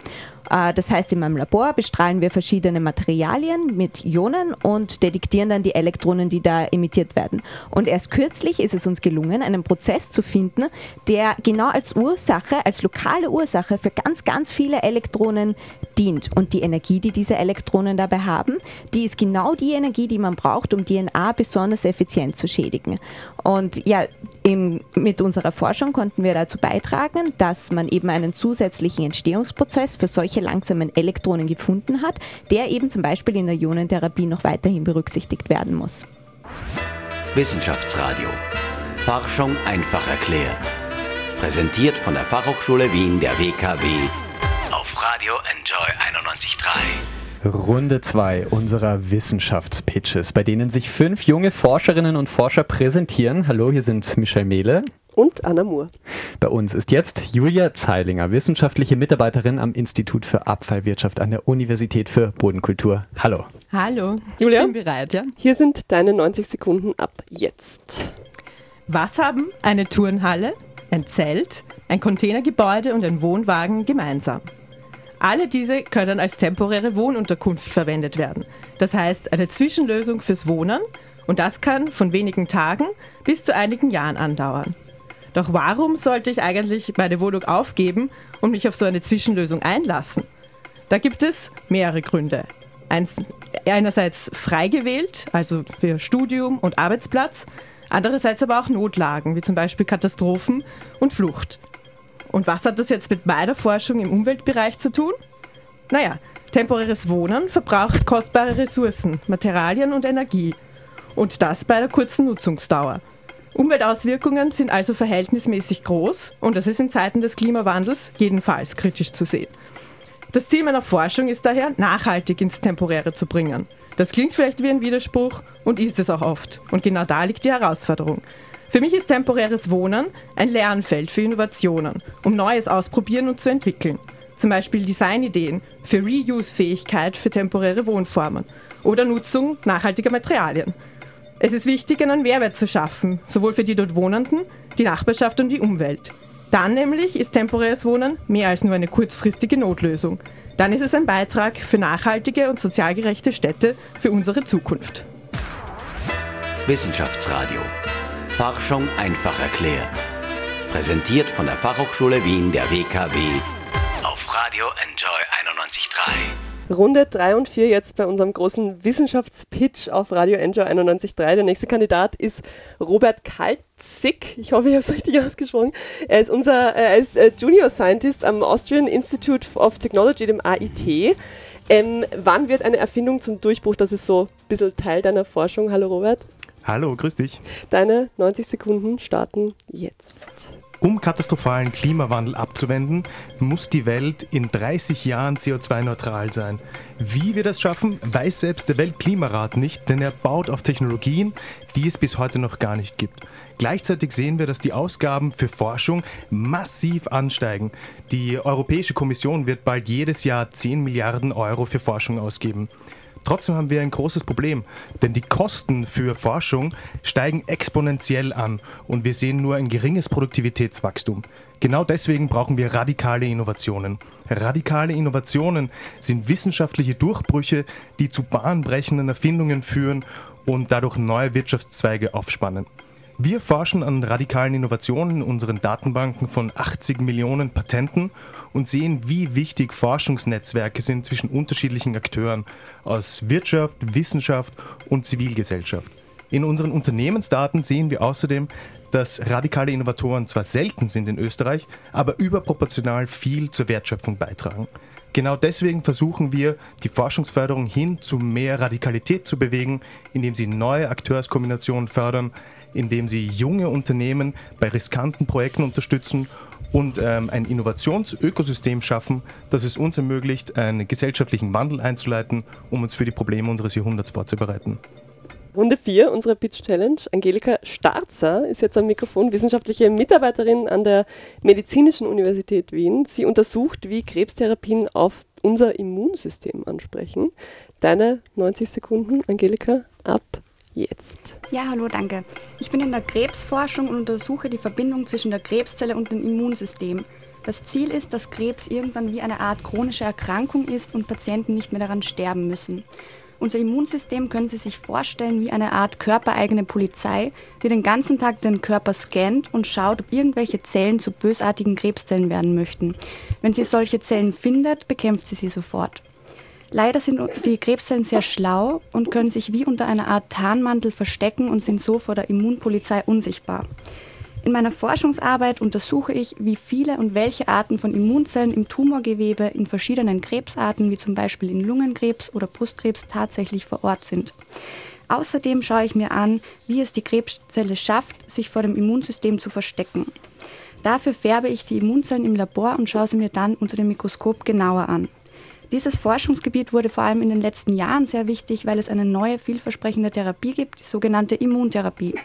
Äh, 0.49 0.73
Das 0.73 0.91
heißt, 0.91 1.13
in 1.13 1.19
meinem 1.19 1.38
Labor 1.38 1.73
bestrahlen 1.73 2.21
wir 2.21 2.29
verschiedene 2.29 2.79
Materialien 2.79 3.75
mit 3.75 4.05
Ionen 4.05 4.53
und 4.53 5.03
detektieren 5.03 5.49
dann 5.49 5.63
die 5.63 5.75
Elektronen, 5.75 6.29
die 6.29 6.41
da 6.41 6.65
emittiert 6.65 7.15
werden. 7.15 7.41
Und 7.71 7.88
erst 7.88 8.12
kürzlich 8.12 8.60
ist 8.60 8.73
es 8.73 8.88
uns 8.88 9.01
gelungen, 9.01 9.41
einen 9.41 9.63
Prozess 9.63 10.12
zu 10.12 10.21
finden, 10.21 10.65
der 11.08 11.36
genau 11.43 11.69
als 11.69 11.95
Ursache, 11.95 12.65
als 12.65 12.84
lokale 12.84 13.29
Ursache 13.29 13.77
für 13.77 13.91
ganz, 13.91 14.23
ganz 14.23 14.51
viele 14.51 14.81
Elektronen 14.81 15.55
dient. 15.97 16.29
Und 16.36 16.53
die 16.53 16.62
Energie, 16.62 16.99
die 16.99 17.12
diese 17.12 17.36
Elektronen 17.36 17.97
dabei 17.97 18.19
haben, 18.19 18.58
die 18.93 19.05
ist 19.05 19.17
genau 19.17 19.55
die 19.55 19.73
Energie, 19.73 20.08
die 20.08 20.19
man 20.19 20.36
braucht, 20.36 20.73
um 20.73 20.86
DNA 20.86 21.31
besonders 21.34 21.86
effizient 21.86 22.36
zu 22.36 22.47
schädigen. 22.47 22.99
Und 23.43 23.86
ja, 23.86 24.05
im, 24.45 24.79
mit 24.93 25.21
unserer 25.21 25.51
Forschung 25.51 25.91
konnten 25.91 26.23
wir 26.23 26.36
dazu 26.36 26.60
beitragen, 26.60 27.34
dass 27.39 27.71
man 27.71 27.88
eben 27.88 28.10
einen 28.12 28.31
zusätzlichen 28.31 29.05
Entstehungsprozess 29.05 29.95
für 29.95 30.08
solche 30.08 30.39
langsamen 30.39 30.95
Elektronen 30.95 31.47
gefunden 31.47 32.03
hat, 32.03 32.19
der 32.51 32.69
eben 32.69 32.91
zum 32.91 33.01
Beispiel 33.01 33.36
in 33.38 33.47
der 33.47 33.55
Ionentherapie 33.55 34.27
noch 34.27 34.43
weiterhin 34.43 34.84
berücksichtigt 34.84 35.49
werden 35.49 35.73
muss. 35.73 36.05
Wissenschaftsradio. 37.34 38.29
Forschung 38.95 39.51
einfach 39.65 40.08
erklärt. 40.08 40.71
Präsentiert 41.39 41.97
von 41.97 42.13
der 42.13 42.23
Fachhochschule 42.23 42.91
Wien 42.93 43.19
der 43.19 43.38
WKW 43.39 43.86
auf 44.71 44.95
Radio 45.03 45.34
Enjoy 45.51 45.88
91.3. 46.21 47.14
Runde 47.45 48.01
2 48.01 48.47
unserer 48.47 49.12
Wissenschaftspitches, 49.12 50.34
bei 50.34 50.43
denen 50.43 50.71
sich 50.71 50.89
fünf 50.89 51.23
junge 51.23 51.51
Forscherinnen 51.51 52.15
und 52.15 52.27
Forscher 52.27 52.63
präsentieren. 52.63 53.47
Hallo, 53.47 53.71
hier 53.71 53.84
sind 53.84 54.17
Michelle 54.17 54.45
Mehle. 54.45 54.81
Und 55.13 55.45
Anna 55.45 55.63
Moore. 55.63 55.89
Bei 56.39 56.47
uns 56.47 56.73
ist 56.73 56.91
jetzt 56.91 57.36
Julia 57.36 57.73
Zeilinger, 57.73 58.31
wissenschaftliche 58.31 58.95
Mitarbeiterin 58.95 59.60
am 59.60 59.73
Institut 59.73 60.25
für 60.25 60.47
Abfallwirtschaft 60.47 61.21
an 61.21 61.29
der 61.29 61.47
Universität 61.47 62.10
für 62.10 62.31
Bodenkultur. 62.38 62.99
Hallo. 63.17 63.45
Hallo, 63.71 64.17
Julia? 64.39 64.62
ich 64.65 64.73
bin 64.73 64.84
bereit, 64.84 65.13
ja. 65.13 65.23
Hier 65.38 65.53
sind 65.55 65.91
deine 65.91 66.13
90 66.13 66.47
Sekunden 66.47 66.93
ab 66.97 67.23
jetzt. 67.29 68.12
Was 68.88 69.19
haben 69.19 69.51
eine 69.62 69.86
Turnhalle, 69.86 70.53
ein 70.89 71.05
Zelt, 71.05 71.63
ein 71.89 71.99
Containergebäude 71.99 72.93
und 72.95 73.05
ein 73.05 73.21
Wohnwagen 73.21 73.86
gemeinsam? 73.86 74.41
Alle 75.19 75.47
diese 75.47 75.84
können 75.84 76.19
als 76.19 76.38
temporäre 76.38 76.95
Wohnunterkunft 76.95 77.67
verwendet 77.67 78.17
werden. 78.17 78.45
Das 78.78 78.93
heißt, 78.93 79.34
eine 79.34 79.47
Zwischenlösung 79.47 80.21
fürs 80.21 80.47
Wohnen 80.47 80.80
und 81.28 81.39
das 81.39 81.62
kann 81.62 81.89
von 81.89 82.13
wenigen 82.13 82.47
Tagen 82.47 82.86
bis 83.23 83.43
zu 83.43 83.56
einigen 83.56 83.91
Jahren 83.91 84.17
andauern. 84.17 84.75
Doch 85.34 85.51
warum 85.51 85.95
sollte 85.95 86.30
ich 86.30 86.41
eigentlich 86.41 86.93
meine 86.97 87.19
Wohnung 87.19 87.43
aufgeben 87.43 88.10
und 88.41 88.51
mich 88.51 88.67
auf 88.67 88.75
so 88.75 88.86
eine 88.86 89.01
Zwischenlösung 89.01 89.62
einlassen? 89.62 90.23
Da 90.89 90.97
gibt 90.97 91.23
es 91.23 91.51
mehrere 91.67 92.01
Gründe. 92.01 92.45
Eins, 92.89 93.15
einerseits 93.67 94.30
frei 94.34 94.67
gewählt, 94.67 95.25
also 95.32 95.63
für 95.80 95.99
Studium 95.99 96.60
und 96.60 96.78
Arbeitsplatz, 96.78 97.45
andererseits 97.89 98.43
aber 98.43 98.60
auch 98.60 98.69
Notlagen, 98.69 99.36
wie 99.36 99.41
zum 99.41 99.56
Beispiel 99.56 99.86
Katastrophen 99.86 100.63
und 100.99 101.12
Flucht. 101.12 101.60
Und 102.36 102.48
was 102.48 102.65
hat 102.65 102.80
das 102.80 102.89
jetzt 102.89 103.10
mit 103.10 103.26
meiner 103.26 103.56
Forschung 103.56 104.02
im 104.02 104.12
Umweltbereich 104.12 104.78
zu 104.78 104.91
tun? 104.91 105.13
Naja, 105.89 106.19
temporäres 106.52 107.08
Wohnen 107.08 107.48
verbraucht 107.48 108.06
kostbare 108.06 108.58
Ressourcen, 108.58 109.21
Materialien 109.28 109.93
und 109.93 110.04
Energie. 110.04 110.54
Und 111.15 111.41
das 111.41 111.63
bei 111.63 111.76
einer 111.76 111.88
kurzen 111.88 112.26
Nutzungsdauer. 112.26 113.00
Umweltauswirkungen 113.54 114.52
sind 114.52 114.69
also 114.69 114.93
verhältnismäßig 114.93 115.86
groß 115.86 116.34
und 116.41 116.58
das 116.58 116.67
ist 116.67 116.82
in 116.82 116.89
Zeiten 116.89 117.21
des 117.21 117.38
Klimawandels 117.38 118.12
jedenfalls 118.17 118.76
kritisch 118.76 119.13
zu 119.13 119.24
sehen. 119.24 119.48
Das 120.34 120.50
Ziel 120.50 120.65
meiner 120.65 120.82
Forschung 120.82 121.30
ist 121.30 121.45
daher, 121.45 121.71
nachhaltig 121.78 122.41
ins 122.41 122.60
Temporäre 122.60 123.13
zu 123.13 123.28
bringen. 123.28 123.65
Das 123.95 124.12
klingt 124.12 124.34
vielleicht 124.34 124.62
wie 124.62 124.69
ein 124.69 124.82
Widerspruch 124.82 125.41
und 125.63 125.80
ist 125.80 126.00
es 126.00 126.10
auch 126.10 126.21
oft. 126.21 126.60
Und 126.69 126.84
genau 126.84 127.06
da 127.06 127.24
liegt 127.24 127.45
die 127.45 127.54
Herausforderung. 127.54 128.21
Für 128.69 128.82
mich 128.82 128.93
ist 128.93 129.08
temporäres 129.08 129.69
Wohnen 129.69 130.08
ein 130.36 130.49
Lernfeld 130.49 131.12
für 131.12 131.21
Innovationen, 131.21 132.01
um 132.23 132.36
Neues 132.36 132.67
ausprobieren 132.67 133.30
und 133.30 133.39
zu 133.39 133.49
entwickeln. 133.49 133.99
Zum 134.36 134.49
Beispiel 134.49 134.86
Designideen 134.86 135.62
für 135.84 136.04
Reuse-Fähigkeit 136.04 137.15
für 137.15 137.30
temporäre 137.30 137.88
Wohnformen 137.88 138.45
oder 138.84 139.06
Nutzung 139.06 139.58
nachhaltiger 139.65 140.12
Materialien. 140.12 140.73
Es 141.39 141.54
ist 141.54 141.65
wichtig, 141.65 142.01
einen 142.01 142.21
Mehrwert 142.21 142.56
zu 142.56 142.67
schaffen, 142.67 143.19
sowohl 143.25 143.54
für 143.54 143.63
die 143.63 143.75
dort 143.75 143.95
Wohnenden, 143.95 144.41
die 144.78 144.84
Nachbarschaft 144.84 145.39
und 145.39 145.49
die 145.49 145.60
Umwelt. 145.60 146.12
Dann 146.51 146.73
nämlich 146.73 147.19
ist 147.19 147.32
temporäres 147.32 147.86
Wohnen 147.86 148.17
mehr 148.28 148.49
als 148.49 148.63
nur 148.63 148.73
eine 148.73 148.88
kurzfristige 148.88 149.58
Notlösung. 149.58 150.19
Dann 150.58 150.71
ist 150.71 150.82
es 150.82 150.93
ein 150.93 151.06
Beitrag 151.06 151.58
für 151.58 151.78
nachhaltige 151.78 152.49
und 152.49 152.60
sozial 152.60 152.95
gerechte 152.95 153.34
Städte 153.34 153.75
für 153.99 154.12
unsere 154.12 154.43
Zukunft. 154.43 155.06
Wissenschaftsradio. 156.67 157.60
Forschung 158.38 158.86
einfach 158.98 159.39
erklärt. 159.39 159.98
Präsentiert 160.69 161.30
von 161.30 161.45
der 161.45 161.56
Fachhochschule 161.56 162.21
Wien 162.26 162.52
der 162.52 162.69
WKW 162.69 163.17
auf 164.04 164.28
Radio 164.36 164.65
Enjoy 164.84 165.10
91.3. 166.69 166.76
Runde 166.76 167.06
3 167.06 167.38
und 167.38 167.48
4 167.48 167.69
jetzt 167.69 167.95
bei 167.95 168.06
unserem 168.06 168.34
großen 168.34 168.84
Wissenschaftspitch 168.84 169.88
auf 169.88 170.12
Radio 170.12 170.38
Enjoy 170.38 170.65
91.3. 170.65 171.36
Der 171.36 171.43
nächste 171.45 171.65
Kandidat 171.65 172.17
ist 172.17 172.41
Robert 172.82 173.24
Kalzig. 173.24 174.38
Ich 174.38 174.52
hoffe, 174.52 174.67
ich 174.67 174.76
habe 174.76 174.84
es 174.84 174.91
richtig 174.93 175.17
ausgesprochen. 175.21 175.71
Er 176.10 176.19
ist 176.19 176.30
unser 176.30 176.76
er 176.76 176.98
ist 176.98 177.15
äh, 177.15 177.32
Junior 177.38 177.69
Scientist 177.69 178.26
am 178.26 178.43
Austrian 178.43 178.88
Institute 178.88 179.48
of 179.56 179.80
Technology, 179.80 180.26
dem 180.26 180.41
AIT. 180.43 181.15
Ähm, 181.69 182.04
wann 182.17 182.50
wird 182.50 182.63
eine 182.63 182.76
Erfindung 182.76 183.21
zum 183.21 183.39
Durchbruch? 183.39 183.78
Das 183.78 183.93
ist 183.93 184.06
so 184.06 184.24
ein 184.24 184.48
bisschen 184.50 184.76
Teil 184.76 185.02
deiner 185.02 185.24
Forschung. 185.24 185.71
Hallo 185.71 185.88
Robert. 185.88 186.19
Hallo, 186.65 186.95
grüß 186.95 187.13
dich. 187.13 187.41
Deine 187.69 188.10
90 188.17 188.47
Sekunden 188.47 188.97
starten 188.97 189.54
jetzt. 189.71 190.25
Um 190.80 190.99
katastrophalen 190.99 191.71
Klimawandel 191.71 192.36
abzuwenden, 192.36 193.04
muss 193.39 193.69
die 193.69 193.86
Welt 193.86 194.28
in 194.32 194.49
30 194.51 195.06
Jahren 195.06 195.38
CO2-neutral 195.38 196.34
sein. 196.34 196.60
Wie 196.97 197.36
wir 197.36 197.43
das 197.43 197.62
schaffen, 197.62 197.99
weiß 198.04 198.39
selbst 198.39 198.67
der 198.67 198.78
Weltklimarat 198.78 199.58
nicht, 199.58 199.89
denn 199.89 200.01
er 200.01 200.12
baut 200.12 200.49
auf 200.49 200.63
Technologien, 200.63 201.34
die 201.75 201.88
es 201.88 201.99
bis 201.99 202.17
heute 202.17 202.39
noch 202.39 202.58
gar 202.58 202.75
nicht 202.75 202.97
gibt. 202.97 203.21
Gleichzeitig 203.58 204.12
sehen 204.12 204.38
wir, 204.38 204.47
dass 204.47 204.60
die 204.60 204.73
Ausgaben 204.73 205.32
für 205.32 205.47
Forschung 205.47 206.04
massiv 206.30 207.08
ansteigen. 207.08 207.71
Die 208.12 208.39
Europäische 208.39 208.93
Kommission 208.93 209.45
wird 209.45 209.65
bald 209.65 209.88
jedes 209.88 210.23
Jahr 210.23 210.51
10 210.51 210.84
Milliarden 210.84 211.32
Euro 211.32 211.65
für 211.65 211.80
Forschung 211.80 212.19
ausgeben. 212.19 212.69
Trotzdem 213.26 213.56
haben 213.56 213.72
wir 213.72 213.82
ein 213.82 213.92
großes 213.92 214.24
Problem, 214.24 214.64
denn 215.02 215.14
die 215.14 215.22
Kosten 215.22 215.86
für 215.86 216.16
Forschung 216.16 216.74
steigen 217.02 217.44
exponentiell 217.48 218.32
an 218.32 218.62
und 218.88 219.04
wir 219.04 219.16
sehen 219.16 219.42
nur 219.42 219.56
ein 219.56 219.68
geringes 219.68 220.08
Produktivitätswachstum. 220.10 221.24
Genau 221.60 221.84
deswegen 221.84 222.28
brauchen 222.28 222.58
wir 222.58 222.74
radikale 222.74 223.26
Innovationen. 223.26 223.98
Radikale 224.30 224.94
Innovationen 224.94 225.72
sind 226.00 226.30
wissenschaftliche 226.30 226.94
Durchbrüche, 226.94 227.66
die 228.00 228.10
zu 228.10 228.22
bahnbrechenden 228.24 229.10
Erfindungen 229.10 229.64
führen 229.64 230.06
und 230.46 230.72
dadurch 230.72 230.98
neue 230.98 231.34
Wirtschaftszweige 231.34 232.14
aufspannen. 232.14 232.68
Wir 233.17 233.39
forschen 233.39 233.82
an 233.82 234.04
radikalen 234.04 234.56
Innovationen 234.56 235.17
in 235.17 235.21
unseren 235.21 235.62
Datenbanken 235.62 236.28
von 236.28 236.51
80 236.54 236.99
Millionen 236.99 237.49
Patenten 237.49 238.12
und 238.51 238.67
sehen, 238.67 239.04
wie 239.06 239.36
wichtig 239.36 239.71
Forschungsnetzwerke 239.71 240.82
sind 240.82 241.06
zwischen 241.06 241.30
unterschiedlichen 241.30 241.95
Akteuren 241.95 242.43
aus 242.84 243.30
Wirtschaft, 243.30 243.78
Wissenschaft 243.80 244.51
und 244.89 245.06
Zivilgesellschaft. 245.06 245.89
In 246.30 246.43
unseren 246.43 246.73
Unternehmensdaten 246.73 247.63
sehen 247.63 247.89
wir 247.89 248.01
außerdem, 248.01 248.49
dass 248.91 249.25
radikale 249.25 249.71
Innovatoren 249.71 250.28
zwar 250.28 250.43
selten 250.43 250.89
sind 250.89 251.08
in 251.08 251.17
Österreich, 251.17 251.67
aber 251.93 252.19
überproportional 252.19 253.08
viel 253.08 253.49
zur 253.49 253.69
Wertschöpfung 253.69 254.17
beitragen. 254.17 254.67
Genau 255.13 255.38
deswegen 255.38 255.82
versuchen 255.82 256.34
wir, 256.34 256.58
die 256.84 256.89
Forschungsförderung 256.89 257.67
hin 257.67 258.01
zu 258.01 258.17
mehr 258.17 258.60
Radikalität 258.60 259.25
zu 259.25 259.39
bewegen, 259.39 259.80
indem 260.12 260.36
sie 260.36 260.45
neue 260.45 260.89
Akteurskombinationen 260.89 261.88
fördern, 261.88 262.32
indem 262.76 263.08
sie 263.08 263.28
junge 263.28 263.70
Unternehmen 263.70 264.34
bei 264.60 264.70
riskanten 264.70 265.26
Projekten 265.26 265.64
unterstützen 265.64 266.28
und 266.72 267.00
ähm, 267.02 267.30
ein 267.30 267.46
Innovationsökosystem 267.46 268.82
schaffen, 268.82 269.24
das 269.50 269.64
es 269.64 269.78
uns 269.78 269.98
ermöglicht, 269.98 270.58
einen 270.58 270.88
gesellschaftlichen 270.88 271.54
Wandel 271.54 271.80
einzuleiten, 271.80 272.44
um 272.70 272.84
uns 272.84 272.94
für 272.94 273.06
die 273.06 273.12
Probleme 273.12 273.50
unseres 273.50 273.76
Jahrhunderts 273.76 274.12
vorzubereiten. 274.12 274.80
Runde 275.56 275.78
4 275.78 276.12
unserer 276.12 276.36
Pitch 276.36 276.64
Challenge. 276.64 276.98
Angelika 277.14 277.60
Starzer 277.64 278.46
ist 278.48 278.62
jetzt 278.62 278.78
am 278.78 278.88
Mikrofon, 278.88 279.32
wissenschaftliche 279.32 279.90
Mitarbeiterin 279.90 280.68
an 280.68 280.84
der 280.84 281.06
Medizinischen 281.42 282.08
Universität 282.08 282.74
Wien. 282.74 283.06
Sie 283.08 283.24
untersucht, 283.24 283.88
wie 283.88 284.04
Krebstherapien 284.04 284.90
auf 284.94 285.24
unser 285.42 285.80
Immunsystem 285.80 286.64
ansprechen. 286.68 287.32
Deine 287.80 288.22
90 288.36 288.70
Sekunden, 288.70 289.22
Angelika, 289.28 289.86
ab 290.04 290.24
jetzt. 290.76 291.36
Ja, 291.52 291.66
hallo, 291.70 291.88
danke. 291.88 292.24
Ich 292.60 292.70
bin 292.70 292.82
in 292.82 292.92
der 292.92 293.02
Krebsforschung 293.02 293.88
und 293.88 293.96
untersuche 293.96 294.50
die 294.50 294.58
Verbindung 294.58 295.08
zwischen 295.08 295.32
der 295.32 295.40
Krebszelle 295.40 295.96
und 295.96 296.12
dem 296.12 296.22
Immunsystem. 296.22 297.06
Das 297.46 297.64
Ziel 297.64 297.92
ist, 297.92 298.14
dass 298.14 298.30
Krebs 298.30 298.68
irgendwann 298.68 299.12
wie 299.12 299.22
eine 299.22 299.40
Art 299.40 299.64
chronische 299.64 300.04
Erkrankung 300.04 300.68
ist 300.68 300.96
und 300.96 301.08
Patienten 301.08 301.54
nicht 301.54 301.72
mehr 301.72 301.80
daran 301.80 302.02
sterben 302.02 302.48
müssen. 302.48 302.84
Unser 303.38 303.60
Immunsystem 303.60 304.30
können 304.30 304.48
Sie 304.48 304.58
sich 304.58 304.78
vorstellen 304.78 305.42
wie 305.42 305.52
eine 305.52 305.74
Art 305.74 306.00
körpereigene 306.00 306.64
Polizei, 306.64 307.34
die 307.62 307.70
den 307.70 307.84
ganzen 307.84 308.18
Tag 308.18 308.42
den 308.42 308.62
Körper 308.62 308.94
scannt 308.94 309.54
und 309.54 309.68
schaut, 309.68 310.02
ob 310.02 310.14
irgendwelche 310.14 310.64
Zellen 310.64 311.00
zu 311.00 311.12
bösartigen 311.12 311.76
Krebszellen 311.76 312.30
werden 312.30 312.56
möchten. 312.56 312.96
Wenn 313.42 313.54
sie 313.54 313.66
solche 313.66 314.00
Zellen 314.00 314.34
findet, 314.34 314.88
bekämpft 314.88 315.28
sie 315.28 315.36
sie 315.36 315.50
sofort. 315.50 316.02
Leider 316.71 316.99
sind 316.99 317.19
die 317.45 317.58
Krebszellen 317.58 318.04
sehr 318.04 318.21
schlau 318.21 318.82
und 318.91 319.12
können 319.12 319.30
sich 319.30 319.54
wie 319.54 319.65
unter 319.65 319.88
einer 319.88 320.08
Art 320.08 320.30
Tarnmantel 320.30 320.91
verstecken 320.91 321.49
und 321.49 321.62
sind 321.62 321.82
so 321.82 321.99
vor 321.99 322.15
der 322.15 322.30
Immunpolizei 322.30 323.04
unsichtbar. 323.06 323.65
In 324.45 324.51
meiner 324.51 324.71
Forschungsarbeit 324.71 325.60
untersuche 325.60 326.13
ich, 326.13 326.36
wie 326.38 326.56
viele 326.56 326.97
und 326.97 327.15
welche 327.15 327.47
Arten 327.47 327.80
von 327.80 327.95
Immunzellen 327.95 328.51
im 328.51 328.67
Tumorgewebe 328.67 329.45
in 329.45 329.65
verschiedenen 329.65 330.21
Krebsarten, 330.21 330.91
wie 330.91 330.97
zum 330.97 331.15
Beispiel 331.15 331.49
in 331.49 331.62
Lungenkrebs 331.62 332.32
oder 332.36 332.45
Brustkrebs, 332.45 333.08
tatsächlich 333.08 333.65
vor 333.65 333.84
Ort 333.84 334.06
sind. 334.06 334.36
Außerdem 335.08 335.63
schaue 335.63 335.86
ich 335.86 335.95
mir 335.95 336.12
an, 336.12 336.41
wie 336.67 336.82
es 336.82 336.91
die 336.91 337.01
Krebszelle 337.01 337.75
schafft, 337.75 338.30
sich 338.30 338.49
vor 338.49 338.62
dem 338.62 338.75
Immunsystem 338.75 339.39
zu 339.39 339.49
verstecken. 339.49 340.06
Dafür 340.84 341.15
färbe 341.15 341.47
ich 341.47 341.65
die 341.65 341.78
Immunzellen 341.78 342.25
im 342.25 342.36
Labor 342.36 342.75
und 342.78 342.88
schaue 342.88 343.08
sie 343.08 343.17
mir 343.17 343.30
dann 343.30 343.56
unter 343.56 343.75
dem 343.75 343.88
Mikroskop 343.88 344.45
genauer 344.45 344.89
an. 344.89 345.08
Dieses 345.71 345.97
Forschungsgebiet 345.97 346.73
wurde 346.73 346.89
vor 346.89 347.04
allem 347.04 347.21
in 347.21 347.30
den 347.30 347.41
letzten 347.41 347.73
Jahren 347.73 348.06
sehr 348.06 348.28
wichtig, 348.28 348.65
weil 348.65 348.80
es 348.80 348.89
eine 348.89 349.06
neue, 349.06 349.39
vielversprechende 349.39 350.12
Therapie 350.12 350.54
gibt, 350.54 350.80
die 350.80 350.84
sogenannte 350.84 351.36
Immuntherapie. 351.36 352.15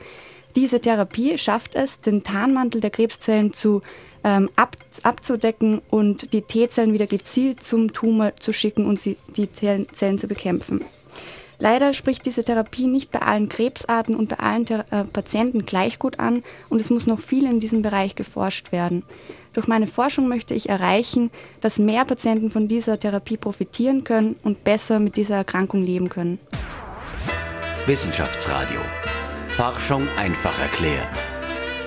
Diese 0.57 0.81
Therapie 0.81 1.39
schafft 1.39 1.75
es, 1.75 2.01
den 2.01 2.23
Tarnmantel 2.23 2.81
der 2.81 2.91
Krebszellen 2.91 3.53
zu 3.53 3.83
ähm, 4.25 4.51
ab, 4.57 4.77
abzudecken 5.03 5.81
und 5.91 6.33
die 6.33 6.43
T-Zellen 6.43 6.93
wieder 6.93 7.07
gezielt 7.07 7.63
zum 7.63 7.93
Tumor 7.93 8.33
zu 8.37 8.53
schicken 8.53 8.87
und 8.87 8.99
sie, 8.99 9.17
die 9.37 9.51
Zellen, 9.51 9.87
Zellen 9.93 10.19
zu 10.19 10.27
bekämpfen. 10.27 10.85
Leider 11.59 11.93
spricht 11.93 12.25
diese 12.25 12.43
Therapie 12.43 12.87
nicht 12.87 13.11
bei 13.11 13.21
allen 13.21 13.51
Krebsarten 13.51 14.17
und 14.17 14.31
bei 14.31 14.37
allen 14.37 14.65
Thera 14.65 14.85
äh, 14.91 15.05
Patienten 15.05 15.67
gleich 15.67 15.99
gut 15.99 16.19
an 16.19 16.43
und 16.71 16.81
es 16.81 16.91
muss 16.91 17.07
noch 17.07 17.21
viel 17.21 17.45
in 17.45 17.61
diesem 17.61 17.83
Bereich 17.83 18.15
geforscht 18.15 18.73
werden. 18.73 19.05
Durch 19.53 19.67
meine 19.67 19.87
Forschung 19.87 20.29
möchte 20.29 20.55
ich 20.55 20.69
erreichen, 20.69 21.31
dass 21.61 21.79
mehr 21.79 22.05
Patienten 22.05 22.51
von 22.51 22.69
dieser 22.69 22.99
Therapie 22.99 23.37
profitieren 23.37 24.05
können 24.05 24.37
und 24.43 24.65
besser 24.65 25.01
mit 25.01 25.17
dieser 25.17 25.37
Erkrankung 25.37 25.83
leben 25.83 26.09
können. 26.09 26.39
Wissenschaftsradio. 27.87 28.81
Forschung 29.49 30.07
einfach 30.17 30.59
erklärt. 30.61 31.19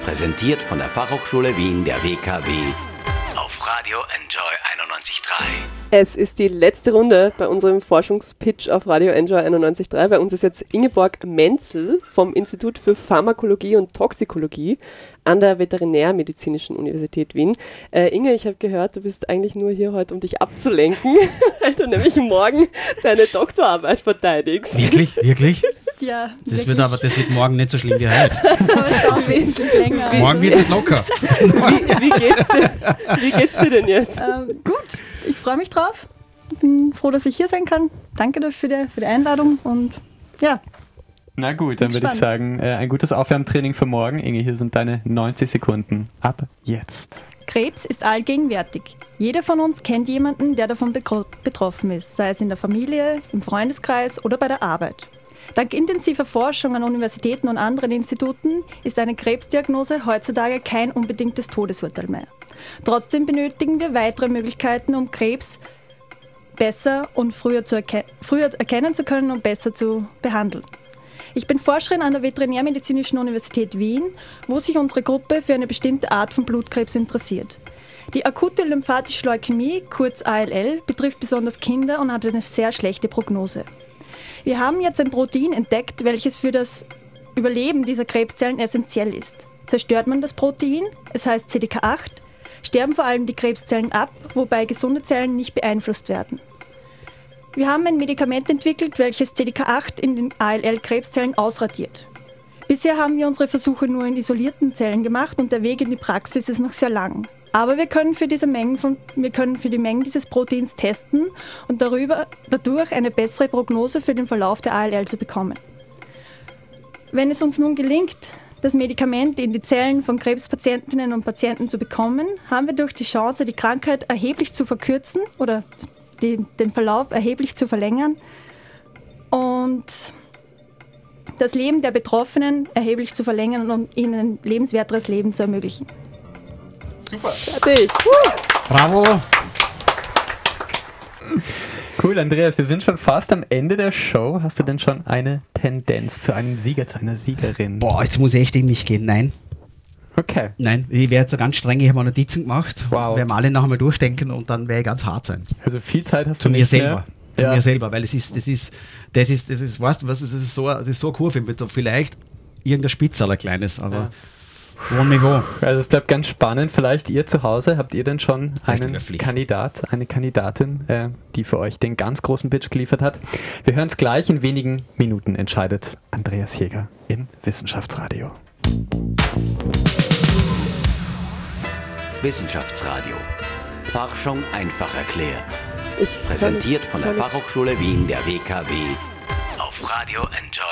Präsentiert 0.04 0.62
von 0.62 0.80
der 0.80 0.90
Fachhochschule 0.90 1.56
Wien 1.56 1.86
der 1.86 2.04
WKW 2.04 2.50
auf 3.38 3.68
Radio 3.68 4.00
Enjoy 4.16 4.54
91.3. 5.04 5.44
Es 5.92 6.16
ist 6.16 6.40
die 6.40 6.48
letzte 6.48 6.94
Runde 6.94 7.34
bei 7.38 7.48
unserem 7.48 7.82
Forschungspitch 7.82 8.70
auf 8.70 8.88
Radio 8.88 9.12
Enjoy 9.12 9.38
91.3. 9.40 10.08
Bei 10.08 10.20
uns 10.20 10.32
ist 10.32 10.44
jetzt 10.44 10.66
Ingeborg 10.72 11.26
Menzel 11.26 12.00
vom 12.10 12.34
Institut 12.34 12.80
für 12.80 12.96
Pharmakologie 12.96 13.76
und 13.76 13.94
Toxikologie 13.94 14.80
an 15.26 15.40
der 15.40 15.60
Veterinärmedizinischen 15.60 16.76
Universität 16.76 17.36
Wien. 17.36 17.56
Äh, 17.92 18.16
Inge, 18.16 18.34
ich 18.34 18.46
habe 18.46 18.56
gehört, 18.58 18.96
du 18.96 19.02
bist 19.02 19.30
eigentlich 19.30 19.56
nur 19.56 19.72
hier 19.72 19.92
heute, 19.92 20.14
um 20.14 20.20
dich 20.20 20.42
abzulenken, 20.42 21.18
weil 21.62 21.74
du 21.74 21.86
nämlich 21.86 22.16
morgen 22.16 22.68
deine 23.04 23.28
Doktorarbeit 23.28 24.02
verteidigst. 24.02 24.78
Wirklich? 24.78 25.16
Wirklich? 25.18 25.64
Ja, 26.04 26.32
Das 26.46 26.68
wird 26.68 26.80
aber 26.80 26.98
das 26.98 27.16
wird 27.16 27.30
morgen 27.30 27.56
nicht 27.56 27.72
so 27.72 27.78
schlimm 27.78 28.00
wie 28.00 28.10
heute. 28.10 28.36
aber. 29.10 29.22
Morgen 30.20 30.42
wird 30.42 30.56
es 30.56 30.68
locker. 30.70 31.06
Wie, 31.22 32.02
wie, 32.02 32.10
geht's 32.10 32.48
dir, 32.48 32.98
wie 33.20 33.32
geht's 33.32 33.58
dir 33.58 33.70
denn 33.70 33.88
jetzt? 33.88 34.20
Ähm, 34.20 34.60
gut, 34.64 34.98
ich 35.28 35.38
freue 35.38 35.58
mich 35.58 35.70
drauf. 35.70 36.08
Bin 36.60 36.94
froh, 36.94 37.12
dass 37.12 37.26
ich 37.26 37.38
hier 37.38 37.48
sein 37.48 37.66
kann. 37.66 37.90
Danke 38.18 38.40
dafür 38.40 38.54
für 38.54 38.68
die, 38.68 38.90
für 38.94 39.00
die 39.02 39.06
Einladung 39.06 39.60
und 39.64 39.94
ja, 40.42 40.62
Na 41.36 41.54
gut, 41.54 41.80
dann 41.82 41.94
würde 41.94 42.08
ich 42.08 42.14
sagen, 42.14 42.60
äh, 42.60 42.76
ein 42.76 42.90
gutes 42.90 43.12
Aufwärmtraining 43.12 43.74
für 43.74 43.86
morgen. 43.86 44.20
Inge, 44.20 44.42
hier 44.42 44.58
sind 44.58 44.76
deine 44.76 45.02
90 45.06 45.50
Sekunden. 45.50 46.10
Ab 46.22 46.44
jetzt. 46.64 47.16
Krebs 47.48 47.86
ist 47.86 48.04
allgegenwärtig. 48.04 48.98
Jeder 49.18 49.44
von 49.44 49.60
uns 49.60 49.84
kennt 49.84 50.10
jemanden, 50.10 50.56
der 50.56 50.68
davon 50.68 50.94
betroffen 50.94 51.92
ist, 51.92 52.16
sei 52.16 52.30
es 52.30 52.42
in 52.42 52.48
der 52.50 52.58
Familie, 52.58 53.22
im 53.32 53.42
Freundeskreis 53.42 54.24
oder 54.24 54.38
bei 54.38 54.48
der 54.48 54.64
Arbeit. 54.64 55.08
Dank 55.56 55.74
intensiver 55.74 56.26
Forschung 56.26 56.76
an 56.76 56.84
Universitäten 56.84 57.48
und 57.48 57.58
anderen 57.58 57.92
Instituten 57.92 58.64
ist 58.84 58.98
eine 58.98 59.14
Krebsdiagnose 59.14 60.06
heutzutage 60.06 60.60
kein 60.60 60.92
unbedingtes 60.92 61.48
Todesurteil 61.48 62.08
mehr. 62.08 62.28
Trotzdem 62.84 63.26
benötigen 63.26 63.80
wir 63.80 63.94
weitere 63.94 64.30
Möglichkeiten, 64.30 64.96
um 64.96 65.12
Krebs 65.12 65.60
besser 66.56 67.10
und 67.14 67.34
früher, 67.34 67.66
zu 67.66 67.76
erken 67.76 68.04
früher 68.22 68.52
erkennen 68.58 68.96
zu 68.96 69.04
können 69.04 69.32
und 69.32 69.44
besser 69.44 69.74
zu 69.76 70.08
behandeln. 70.22 70.64
Ich 71.36 71.48
bin 71.48 71.60
Forscherin 71.60 72.02
an 72.02 72.14
der 72.14 72.22
Veterinärmedizinischen 72.22 73.18
Universität 73.18 73.78
Wien, 73.78 74.04
wo 74.48 74.60
sich 74.60 74.78
unsere 74.78 75.02
Gruppe 75.02 75.42
für 75.42 75.54
eine 75.54 75.68
bestimmte 75.68 76.12
Art 76.12 76.34
von 76.34 76.46
Blutkrebs 76.46 76.96
interessiert. 76.96 77.58
Die 78.14 78.26
akute 78.26 78.64
lymphatische 78.64 79.26
Leukämie, 79.26 79.82
kurz 79.90 80.22
ALL, 80.24 80.82
betrifft 80.86 81.20
besonders 81.20 81.60
Kinder 81.60 82.00
und 82.00 82.12
hat 82.12 82.26
eine 82.26 82.42
sehr 82.42 82.72
schlechte 82.72 83.08
Prognose. 83.08 83.66
Wir 84.44 84.60
haben 84.60 84.82
jetzt 84.82 85.00
ein 85.00 85.10
Protein 85.10 85.54
entdeckt, 85.54 86.04
welches 86.04 86.36
für 86.36 86.52
das 86.52 86.86
Überleben 87.36 87.86
dieser 87.86 88.04
Krebszellen 88.04 88.60
essentiell 88.60 89.14
ist. 89.14 89.36
Zerstört 89.68 90.06
man 90.06 90.20
das 90.20 90.34
Protein, 90.34 90.84
es 91.14 91.26
heißt 91.26 91.50
CDK8, 91.50 92.12
sterben 92.62 92.94
vor 92.94 93.06
allem 93.06 93.26
die 93.26 93.34
Krebszellen 93.34 93.92
ab, 93.94 94.12
wobei 94.34 94.66
gesunde 94.66 95.02
Zellen 95.02 95.38
nicht 95.38 95.56
beeinflusst 95.56 96.10
werden. 96.10 96.42
Wir 97.56 97.70
haben 97.70 97.88
ein 97.88 97.98
Medikament 97.98 98.50
entwickelt, 98.50 99.00
welches 99.00 99.34
CDK8 99.34 100.02
in 100.02 100.16
den 100.16 100.34
ALL-Krebszellen 100.40 101.38
ausradiert. 101.38 102.08
Bisher 102.68 102.98
haben 102.98 103.18
wir 103.18 103.28
unsere 103.28 103.48
Versuche 103.48 103.88
nur 103.88 104.06
in 104.06 104.18
isolierten 104.18 104.74
Zellen 104.76 105.04
gemacht 105.04 105.40
und 105.40 105.52
der 105.52 105.64
Weg 105.64 105.82
in 105.82 105.90
die 105.90 105.96
Praxis 105.96 106.50
ist 106.50 106.60
noch 106.60 106.74
sehr 106.74 106.90
lang. 106.90 107.28
Aber 107.54 107.78
wir 107.78 107.86
können 107.86 108.16
für, 108.16 108.28
diese 108.28 108.48
Mengen 108.48 108.78
von, 108.80 108.98
wir 109.16 109.30
können 109.30 109.58
für 109.58 109.70
die 109.70 109.78
Mengen 109.78 110.04
dieses 110.04 110.26
Proteins 110.26 110.76
testen 110.76 111.28
und 111.68 111.84
darüber, 111.84 112.26
dadurch 112.50 112.92
eine 112.92 113.12
bessere 113.12 113.48
Prognose 113.48 114.02
für 114.02 114.16
den 114.16 114.26
Verlauf 114.28 114.62
der 114.62 114.74
ALL 114.74 115.08
zu 115.08 115.18
bekommen. 115.18 115.54
Wenn 117.12 117.30
es 117.30 117.44
uns 117.44 117.60
nun 117.60 117.76
gelingt, 117.76 118.18
das 118.64 118.74
Medikament 118.74 119.40
in 119.40 119.54
die 119.54 119.62
Zellen 119.62 120.04
von 120.04 120.18
Krebspatientinnen 120.18 121.14
und 121.14 121.26
Patienten 121.26 121.68
zu 121.70 121.78
bekommen, 121.78 122.26
haben 122.50 122.66
wir 122.66 122.74
durch 122.74 122.94
die 122.94 123.04
Chance, 123.04 123.46
die 123.46 123.54
Krankheit 123.54 124.10
erheblich 124.10 124.52
zu 124.54 124.66
verkürzen 124.66 125.22
oder 125.38 125.64
die, 126.24 126.44
den 126.58 126.72
Verlauf 126.72 127.12
erheblich 127.12 127.56
zu 127.56 127.68
verlängern 127.68 128.18
und 129.30 130.14
das 131.38 131.54
Leben 131.54 131.84
der 131.84 131.92
Betroffenen 131.92 132.68
erheblich 132.74 133.14
zu 133.14 133.24
verlängern 133.24 133.70
und 133.70 133.96
ihnen 133.96 134.20
ein 134.20 134.40
lebenswerteres 134.44 135.08
Leben 135.08 135.36
zu 135.36 135.44
ermöglichen. 135.44 135.86
Super. 137.14 137.30
Fertig. 137.30 137.92
Bravo. 138.68 139.06
Cool, 142.02 142.18
Andreas, 142.18 142.58
wir 142.58 142.66
sind 142.66 142.82
schon 142.84 142.98
fast 142.98 143.32
am 143.32 143.46
Ende 143.50 143.78
der 143.78 143.92
Show. 143.92 144.40
Hast 144.42 144.58
du 144.58 144.64
denn 144.64 144.80
schon 144.80 145.06
eine 145.06 145.44
Tendenz 145.54 146.22
zu 146.22 146.34
einem 146.34 146.58
Sieger, 146.58 146.88
zu 146.88 147.00
einer 147.00 147.16
Siegerin? 147.16 147.78
Boah, 147.78 148.04
jetzt 148.04 148.18
muss 148.18 148.34
ich 148.34 148.42
echt 148.42 148.56
in 148.56 148.66
mich 148.66 148.86
gehen. 148.88 149.06
Nein. 149.06 149.32
Okay. 150.16 150.50
Nein, 150.58 150.86
ich 150.90 151.12
werde 151.12 151.30
so 151.30 151.38
ganz 151.38 151.56
streng, 151.56 151.80
ich 151.80 151.90
habe 151.90 152.04
Notizen 152.04 152.44
gemacht. 152.44 152.88
Wow. 152.90 153.12
Wir 153.14 153.18
werden 153.18 153.32
alle 153.32 153.52
noch 153.52 153.64
einmal 153.64 153.78
durchdenken 153.78 154.32
und 154.32 154.50
dann 154.50 154.68
werde 154.68 154.80
ich 154.82 154.86
ganz 154.86 155.06
hart 155.06 155.28
sein. 155.28 155.46
Also 155.66 155.80
viel 155.80 156.04
Zeit 156.04 156.26
hast 156.28 156.42
Zu 156.42 156.50
du 156.50 156.54
mir 156.54 156.60
nicht 156.60 156.70
selber. 156.70 156.96
Mehr. 156.96 157.06
Zu 157.38 157.44
Ja. 157.44 157.54
mir 157.54 157.62
selber, 157.62 157.92
weil 157.92 158.04
es 158.04 158.14
ist, 158.16 158.36
das 158.36 158.48
ist, 158.48 158.74
das 159.14 159.30
ist, 159.30 159.50
das 159.52 159.62
ist, 159.62 159.80
weißt 159.80 160.02
du, 160.02 160.08
was, 160.08 160.20
das 160.22 160.34
ist 160.34 160.54
so, 160.54 160.68
das 160.68 160.88
ist 160.88 161.00
so 161.00 161.08
eine 161.10 161.18
Kurve 161.18 161.44
vielleicht 161.68 162.18
irgendein 162.64 162.90
Spitzaler 162.90 163.38
kleines, 163.38 163.80
aber 163.80 164.10
hohem 164.92 165.10
Niveau. 165.10 165.42
Also 165.62 165.80
es 165.80 165.88
bleibt 165.88 166.08
ganz 166.08 166.28
spannend. 166.28 166.72
Vielleicht 166.72 167.10
ihr 167.10 167.26
zu 167.26 167.44
Hause, 167.44 167.78
habt 167.78 167.94
ihr 167.94 168.04
denn 168.04 168.20
schon 168.20 168.54
einen. 168.66 168.98
Kandidat, 169.18 169.92
eine 169.92 170.06
Kandidatin, 170.06 170.88
äh, 170.88 171.10
die 171.36 171.44
für 171.44 171.60
euch 171.60 171.80
den 171.80 171.98
ganz 171.98 172.22
großen 172.22 172.50
Pitch 172.50 172.70
geliefert 172.70 173.02
hat? 173.02 173.20
Wir 173.64 173.76
hören 173.76 173.88
es 173.88 173.98
gleich. 173.98 174.30
In 174.30 174.42
wenigen 174.42 174.84
Minuten 174.98 175.36
entscheidet 175.36 175.98
Andreas 176.12 176.58
Jäger 176.60 176.88
im 177.08 177.28
Wissenschaftsradio. 177.44 178.32
Wissenschaftsradio. 182.22 183.16
Forschung 183.84 184.40
einfach 184.54 184.96
erklärt. 184.96 185.44
Ich 186.02 186.10
Präsentiert 186.26 186.84
von 186.86 187.02
der 187.02 187.14
Fachhochschule 187.14 187.80
Wien 187.80 188.08
der 188.08 188.26
WKW 188.26 188.74
auf 189.60 189.92
Radio 189.92 190.22
Enjoy 190.22 190.66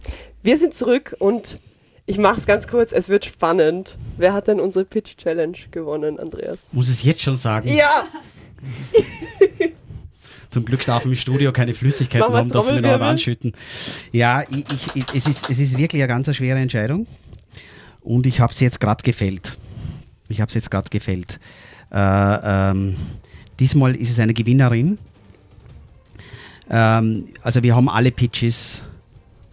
91.3. 0.00 0.02
Wir 0.42 0.56
sind 0.56 0.74
zurück 0.74 1.14
und 1.18 1.58
ich 2.08 2.16
mache 2.16 2.40
es 2.40 2.46
ganz 2.46 2.66
kurz, 2.66 2.92
es 2.92 3.10
wird 3.10 3.26
spannend. 3.26 3.96
Wer 4.16 4.32
hat 4.32 4.48
denn 4.48 4.60
unsere 4.60 4.86
Pitch 4.86 5.18
Challenge 5.18 5.58
gewonnen, 5.70 6.18
Andreas? 6.18 6.58
Muss 6.72 6.88
es 6.88 7.02
jetzt 7.02 7.20
schon 7.20 7.36
sagen? 7.36 7.68
Ja! 7.68 8.06
Zum 10.50 10.64
Glück 10.64 10.86
darf 10.86 11.04
im 11.04 11.14
Studio 11.14 11.52
keine 11.52 11.74
Flüssigkeiten 11.74 12.32
haben, 12.32 12.48
dass 12.48 12.68
wir 12.68 12.76
noch 12.76 12.80
Trommelwirbel. 12.80 13.06
anschütten. 13.06 13.52
Ja, 14.10 14.42
ich, 14.48 14.64
ich, 14.94 15.04
es, 15.14 15.28
ist, 15.28 15.50
es 15.50 15.58
ist 15.58 15.76
wirklich 15.76 16.00
eine 16.02 16.08
ganz 16.08 16.34
schwere 16.34 16.58
Entscheidung. 16.58 17.06
Und 18.00 18.26
ich 18.26 18.40
habe 18.40 18.54
es 18.54 18.60
jetzt 18.60 18.80
gerade 18.80 19.02
gefällt. 19.02 19.58
Ich 20.30 20.40
habe 20.40 20.48
es 20.48 20.54
jetzt 20.54 20.70
gerade 20.70 20.88
gefällt. 20.88 21.38
Äh, 21.92 21.98
ähm, 21.98 22.96
diesmal 23.60 23.94
ist 23.94 24.08
es 24.08 24.18
eine 24.18 24.32
Gewinnerin. 24.32 24.96
Ähm, 26.70 27.28
also 27.42 27.62
wir 27.62 27.76
haben 27.76 27.90
alle 27.90 28.10
Pitches 28.10 28.80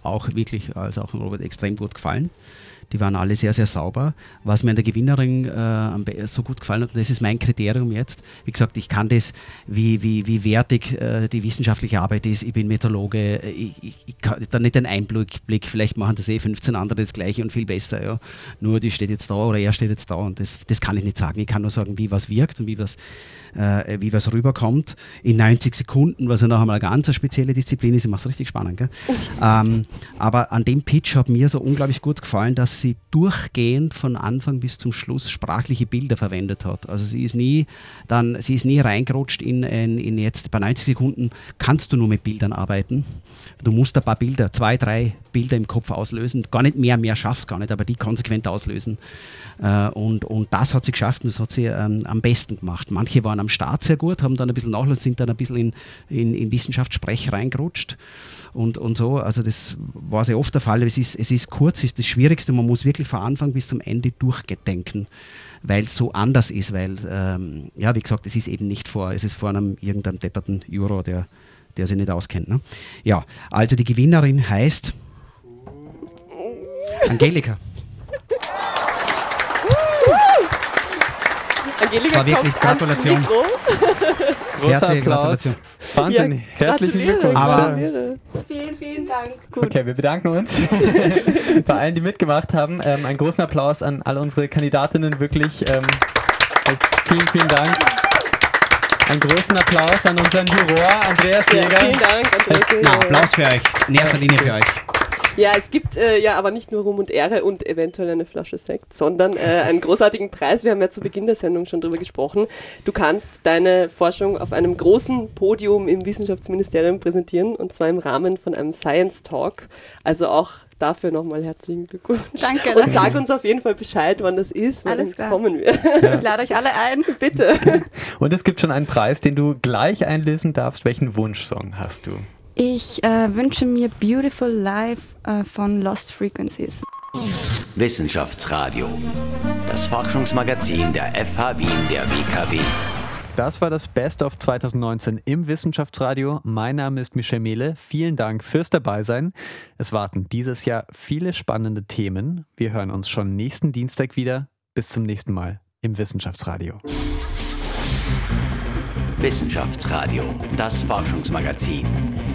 auch 0.05 0.29
wirklich, 0.33 0.75
also 0.77 1.01
auch 1.01 1.13
Robert, 1.13 1.41
extrem 1.41 1.75
gut 1.75 1.95
gefallen. 1.95 2.29
Die 2.95 3.01
waren 3.01 3.17
alle 3.17 3.35
sehr, 3.35 3.51
sehr 3.51 3.65
sauber. 3.67 4.13
Was 4.45 4.63
mir 4.63 4.69
an 4.69 4.77
der 4.77 4.85
Gewinnerin 4.85 5.43
äh, 5.43 6.27
so 6.27 6.43
gut 6.43 6.61
gefallen 6.61 6.83
hat, 6.83 6.91
und 6.91 6.97
das 6.97 7.09
ist 7.09 7.19
mein 7.19 7.37
Kriterium 7.39 7.91
jetzt. 7.91 8.21
Wie 8.45 8.53
gesagt, 8.53 8.77
ich 8.77 8.87
kann 8.87 9.09
das, 9.09 9.33
wie, 9.67 10.01
wie, 10.01 10.25
wie 10.27 10.45
wertig 10.45 10.93
äh, 11.01 11.27
die 11.27 11.43
wissenschaftliche 11.43 11.99
Arbeit 11.99 12.25
ist. 12.25 12.41
Ich 12.41 12.53
bin 12.53 12.69
Meteorologe. 12.69 13.43
äh, 13.43 13.49
Ich, 13.49 13.73
ich, 13.83 13.97
ich 14.05 14.17
kann 14.19 14.47
da 14.49 14.59
nicht 14.59 14.77
einen 14.77 14.85
Einblick, 14.85 15.45
Blick, 15.45 15.65
vielleicht 15.65 15.97
machen 15.97 16.15
das 16.15 16.29
eh 16.29 16.39
15 16.39 16.73
andere 16.73 16.95
das 17.01 17.11
Gleiche 17.11 17.41
und 17.41 17.51
viel 17.51 17.65
besser. 17.65 18.01
Ja. 18.01 18.17
Nur 18.61 18.79
die 18.79 18.91
steht 18.91 19.09
jetzt 19.09 19.29
da 19.29 19.35
oder 19.35 19.59
er 19.59 19.73
steht 19.73 19.89
jetzt 19.89 20.09
da 20.09 20.15
und 20.15 20.39
das, 20.39 20.59
das 20.65 20.79
kann 20.79 20.95
ich 20.95 21.03
nicht 21.03 21.17
sagen. 21.17 21.37
Ich 21.41 21.47
kann 21.47 21.63
nur 21.63 21.71
sagen, 21.71 21.97
wie 21.97 22.11
was 22.11 22.29
wirkt 22.29 22.61
und 22.61 22.67
wie 22.67 22.79
was, 22.79 22.95
äh, 23.55 23.97
wie 23.99 24.13
was 24.13 24.31
rüberkommt. 24.31 24.95
In 25.23 25.37
90 25.37 25.75
Sekunden, 25.75 26.29
was 26.29 26.41
ja 26.41 26.47
noch 26.47 26.61
einmal 26.61 26.79
eine 26.79 26.89
ganz 26.89 27.13
spezielle 27.13 27.53
Disziplin 27.53 27.93
ist. 27.93 28.05
Ich 28.05 28.11
mache 28.11 28.21
es 28.21 28.27
richtig 28.27 28.47
spannend. 28.47 28.81
Ähm, 29.41 29.85
aber 30.17 30.51
an 30.51 30.65
dem 30.65 30.81
Pitch 30.81 31.15
hat 31.15 31.29
mir 31.29 31.49
so 31.49 31.59
unglaublich 31.59 32.01
gut 32.01 32.21
gefallen, 32.21 32.55
dass 32.55 32.81
sie 32.81 32.95
durchgehend 33.11 33.93
von 33.93 34.15
Anfang 34.15 34.59
bis 34.59 34.77
zum 34.77 34.91
Schluss 34.91 35.29
sprachliche 35.29 35.85
Bilder 35.85 36.17
verwendet 36.17 36.65
hat. 36.65 36.89
Also 36.89 37.05
sie 37.05 37.23
ist 37.23 37.35
nie 37.35 37.65
dann, 38.07 38.37
sie 38.41 38.55
ist 38.55 38.65
nie 38.65 38.79
reingerutscht 38.79 39.41
in, 39.41 39.63
in, 39.63 39.97
in 39.97 40.17
jetzt 40.17 40.51
bei 40.51 40.59
90 40.59 40.85
Sekunden 40.85 41.29
kannst 41.57 41.93
du 41.93 41.97
nur 41.97 42.07
mit 42.07 42.23
Bildern 42.23 42.53
arbeiten. 42.53 43.05
Du 43.63 43.71
musst 43.71 43.97
ein 43.97 44.03
paar 44.03 44.15
Bilder, 44.15 44.51
zwei, 44.51 44.77
drei 44.77 45.13
Bilder 45.31 45.57
im 45.57 45.67
Kopf 45.67 45.91
auslösen. 45.91 46.45
Gar 46.49 46.63
nicht 46.63 46.77
mehr, 46.77 46.97
mehr 46.97 47.15
schaffst 47.15 47.47
gar 47.47 47.59
nicht, 47.59 47.71
aber 47.71 47.85
die 47.85 47.95
konsequent 47.95 48.47
auslösen. 48.47 48.97
Äh, 49.61 49.89
und, 49.89 50.25
und 50.25 50.51
das 50.51 50.73
hat 50.73 50.85
sie 50.85 50.91
geschafft 50.91 51.23
und 51.23 51.29
das 51.29 51.39
hat 51.39 51.51
sie 51.51 51.65
ähm, 51.65 52.03
am 52.05 52.21
besten 52.21 52.57
gemacht. 52.57 52.91
Manche 52.91 53.23
waren 53.23 53.39
am 53.45 53.49
Start 53.49 53.83
sehr 53.83 53.97
gut, 53.97 54.23
haben 54.23 54.35
dann 54.35 54.49
ein 54.49 54.53
bisschen 54.53 54.71
nachgelassen, 54.71 55.03
sind 55.03 55.19
dann 55.19 55.29
ein 55.29 55.35
bisschen 55.35 55.55
in, 55.55 55.73
in, 56.09 56.33
in 56.33 56.51
Wissenschaftssprech 56.51 57.31
reingerutscht 57.31 57.97
und, 58.53 58.77
und 58.77 58.97
so. 58.97 59.17
Also 59.17 59.43
das 59.43 59.77
war 59.93 60.25
sehr 60.25 60.37
oft 60.39 60.53
der 60.53 60.61
Fall. 60.61 60.81
Es 60.83 60.97
ist, 60.97 61.15
es 61.15 61.31
ist 61.31 61.49
kurz, 61.49 61.83
ist 61.83 61.99
das 61.99 62.05
Schwierigste. 62.05 62.51
Man 62.51 62.65
muss 62.65 62.85
wirklich 62.85 63.07
von 63.07 63.19
Anfang 63.19 63.53
bis 63.53 63.67
zum 63.67 63.81
Ende 63.81 64.11
durchgedenken, 64.11 65.07
weil 65.61 65.85
es 65.85 65.95
so 65.95 66.11
anders 66.11 66.51
ist. 66.51 66.73
Weil, 66.73 66.95
ähm, 67.09 67.69
ja, 67.75 67.93
wie 67.95 68.01
gesagt, 68.01 68.25
es 68.25 68.35
ist 68.35 68.47
eben 68.47 68.67
nicht 68.67 68.87
vor, 68.87 69.11
es 69.11 69.23
ist 69.23 69.33
vor 69.33 69.49
einem 69.49 69.77
irgendeinem 69.81 70.19
depperten 70.19 70.61
Euro, 70.71 71.03
der, 71.03 71.27
der 71.77 71.87
sich 71.87 71.97
nicht 71.97 72.09
auskennt. 72.09 72.47
Ne? 72.47 72.61
Ja, 73.03 73.25
also 73.51 73.75
die 73.75 73.83
Gewinnerin 73.83 74.49
heißt 74.49 74.93
Angelika. 77.07 77.57
Angelika 81.85 82.15
war 82.17 82.25
wirklich 82.25 82.53
kommt 82.53 82.81
ans 82.81 83.03
Gratulation. 83.03 83.19
Mikro. 83.19 83.33
Großer 84.61 84.71
Herzliche 84.71 84.99
Applaus. 85.01 85.15
Gratulation. 85.21 85.55
Wahnsinn. 85.95 86.31
Ja, 86.31 86.65
Herzlichen 86.67 87.01
Glückwunsch. 87.01 87.35
Aber-. 87.35 87.77
Vielen, 88.47 88.75
vielen 88.75 89.05
Dank. 89.07 89.31
Gut. 89.51 89.65
Okay, 89.65 89.85
wir 89.85 89.93
bedanken 89.93 90.27
uns 90.29 90.55
bei 91.65 91.73
allen, 91.73 91.95
die 91.95 92.01
mitgemacht 92.01 92.53
haben. 92.53 92.79
Ähm, 92.83 93.05
einen 93.05 93.17
großen 93.17 93.43
Applaus 93.43 93.83
an 93.83 94.01
alle 94.03 94.19
unsere 94.21 94.47
Kandidatinnen, 94.47 95.19
wirklich. 95.19 95.61
Ähm, 95.69 95.83
vielen, 97.07 97.27
vielen 97.27 97.47
Dank. 97.47 97.77
Einen 99.09 99.19
großen 99.19 99.55
Applaus 99.57 100.05
an 100.05 100.17
unseren 100.17 100.47
Juror, 100.47 100.89
Andreas 101.07 101.45
Ja, 101.51 101.55
Jäger. 101.61 101.77
vielen 101.77 101.99
Dank, 101.99 102.33
Andreas. 102.33 102.81
Na, 102.81 102.91
Applaus 102.93 103.35
für 103.35 103.43
euch. 103.43 103.61
In 103.87 103.95
erster 103.95 104.17
Linie 104.17 104.37
für 104.37 104.53
euch. 104.53 104.63
Ja, 105.37 105.51
es 105.57 105.69
gibt 105.69 105.97
äh, 105.97 106.17
ja 106.17 106.35
aber 106.37 106.51
nicht 106.51 106.71
nur 106.71 106.83
Ruhm 106.83 106.99
und 106.99 107.11
Ehre 107.11 107.43
und 107.43 107.67
eventuell 107.67 108.09
eine 108.09 108.25
Flasche 108.25 108.57
Sekt, 108.57 108.93
sondern 108.93 109.35
äh, 109.35 109.63
einen 109.65 109.81
großartigen 109.81 110.31
Preis. 110.31 110.63
Wir 110.63 110.71
haben 110.71 110.81
ja 110.81 110.89
zu 110.89 111.01
Beginn 111.01 111.25
der 111.25 111.35
Sendung 111.35 111.65
schon 111.65 111.81
drüber 111.81 111.97
gesprochen. 111.97 112.47
Du 112.85 112.91
kannst 112.91 113.29
deine 113.43 113.89
Forschung 113.89 114.37
auf 114.37 114.53
einem 114.53 114.77
großen 114.77 115.33
Podium 115.35 115.87
im 115.89 116.05
Wissenschaftsministerium 116.05 116.99
präsentieren 116.99 117.55
und 117.55 117.73
zwar 117.73 117.89
im 117.89 117.97
Rahmen 117.97 118.37
von 118.37 118.55
einem 118.55 118.71
Science 118.71 119.23
Talk. 119.23 119.67
Also 120.03 120.29
auch 120.29 120.51
dafür 120.79 121.11
nochmal 121.11 121.43
herzlichen 121.43 121.87
Glückwunsch. 121.87 122.21
Danke, 122.39 122.69
Und 122.69 122.77
danke. 122.77 122.91
sag 122.91 123.15
uns 123.15 123.29
auf 123.31 123.43
jeden 123.43 123.61
Fall 123.61 123.75
Bescheid, 123.75 124.21
wann 124.21 124.37
das 124.37 124.51
ist, 124.51 124.85
wann 124.85 125.09
klar. 125.11 125.29
kommen 125.29 125.59
wird. 125.59 125.79
Ich 126.15 126.21
lade 126.21 126.43
euch 126.43 126.55
alle 126.55 126.73
ein. 126.73 127.03
Bitte. 127.19 127.55
Und 128.19 128.33
es 128.33 128.43
gibt 128.43 128.59
schon 128.59 128.71
einen 128.71 128.85
Preis, 128.85 129.21
den 129.21 129.35
du 129.35 129.55
gleich 129.61 130.05
einlösen 130.05 130.53
darfst. 130.53 130.85
Welchen 130.85 131.15
Wunschsong 131.15 131.77
hast 131.77 132.07
du? 132.07 132.11
Ich 132.57 133.03
äh, 133.03 133.35
wünsche 133.35 133.65
mir 133.65 133.89
Beautiful 133.99 134.49
Life 134.49 135.13
äh, 135.23 135.43
von 135.43 135.81
Lost 135.81 136.13
Frequencies. 136.13 136.81
Wissenschaftsradio. 137.75 138.87
Das 139.67 139.87
Forschungsmagazin 139.87 140.93
der 140.93 141.13
FH 141.13 141.59
Wien 141.59 141.67
der 141.91 142.03
WKW. 142.03 142.61
Das 143.35 143.59
war 143.59 143.69
das 143.69 143.89
Best 143.89 144.23
of 144.23 144.39
2019 144.39 145.19
im 145.25 145.47
Wissenschaftsradio. 145.47 146.39
Mein 146.43 146.77
Name 146.77 147.01
ist 147.01 147.17
Michel 147.17 147.41
Mehle. 147.41 147.73
Vielen 147.75 148.15
Dank 148.15 148.41
fürs 148.41 148.69
Dabeisein. 148.69 149.33
Es 149.77 149.91
warten 149.91 150.29
dieses 150.31 150.63
Jahr 150.63 150.87
viele 150.93 151.33
spannende 151.33 151.83
Themen. 151.83 152.45
Wir 152.55 152.71
hören 152.71 152.89
uns 152.89 153.09
schon 153.09 153.35
nächsten 153.35 153.73
Dienstag 153.73 154.15
wieder. 154.15 154.47
Bis 154.73 154.87
zum 154.87 155.03
nächsten 155.03 155.33
Mal 155.33 155.59
im 155.81 155.97
Wissenschaftsradio. 155.97 156.79
Wissenschaftsradio, 159.17 160.23
das 160.55 160.83
Forschungsmagazin. 160.83 161.85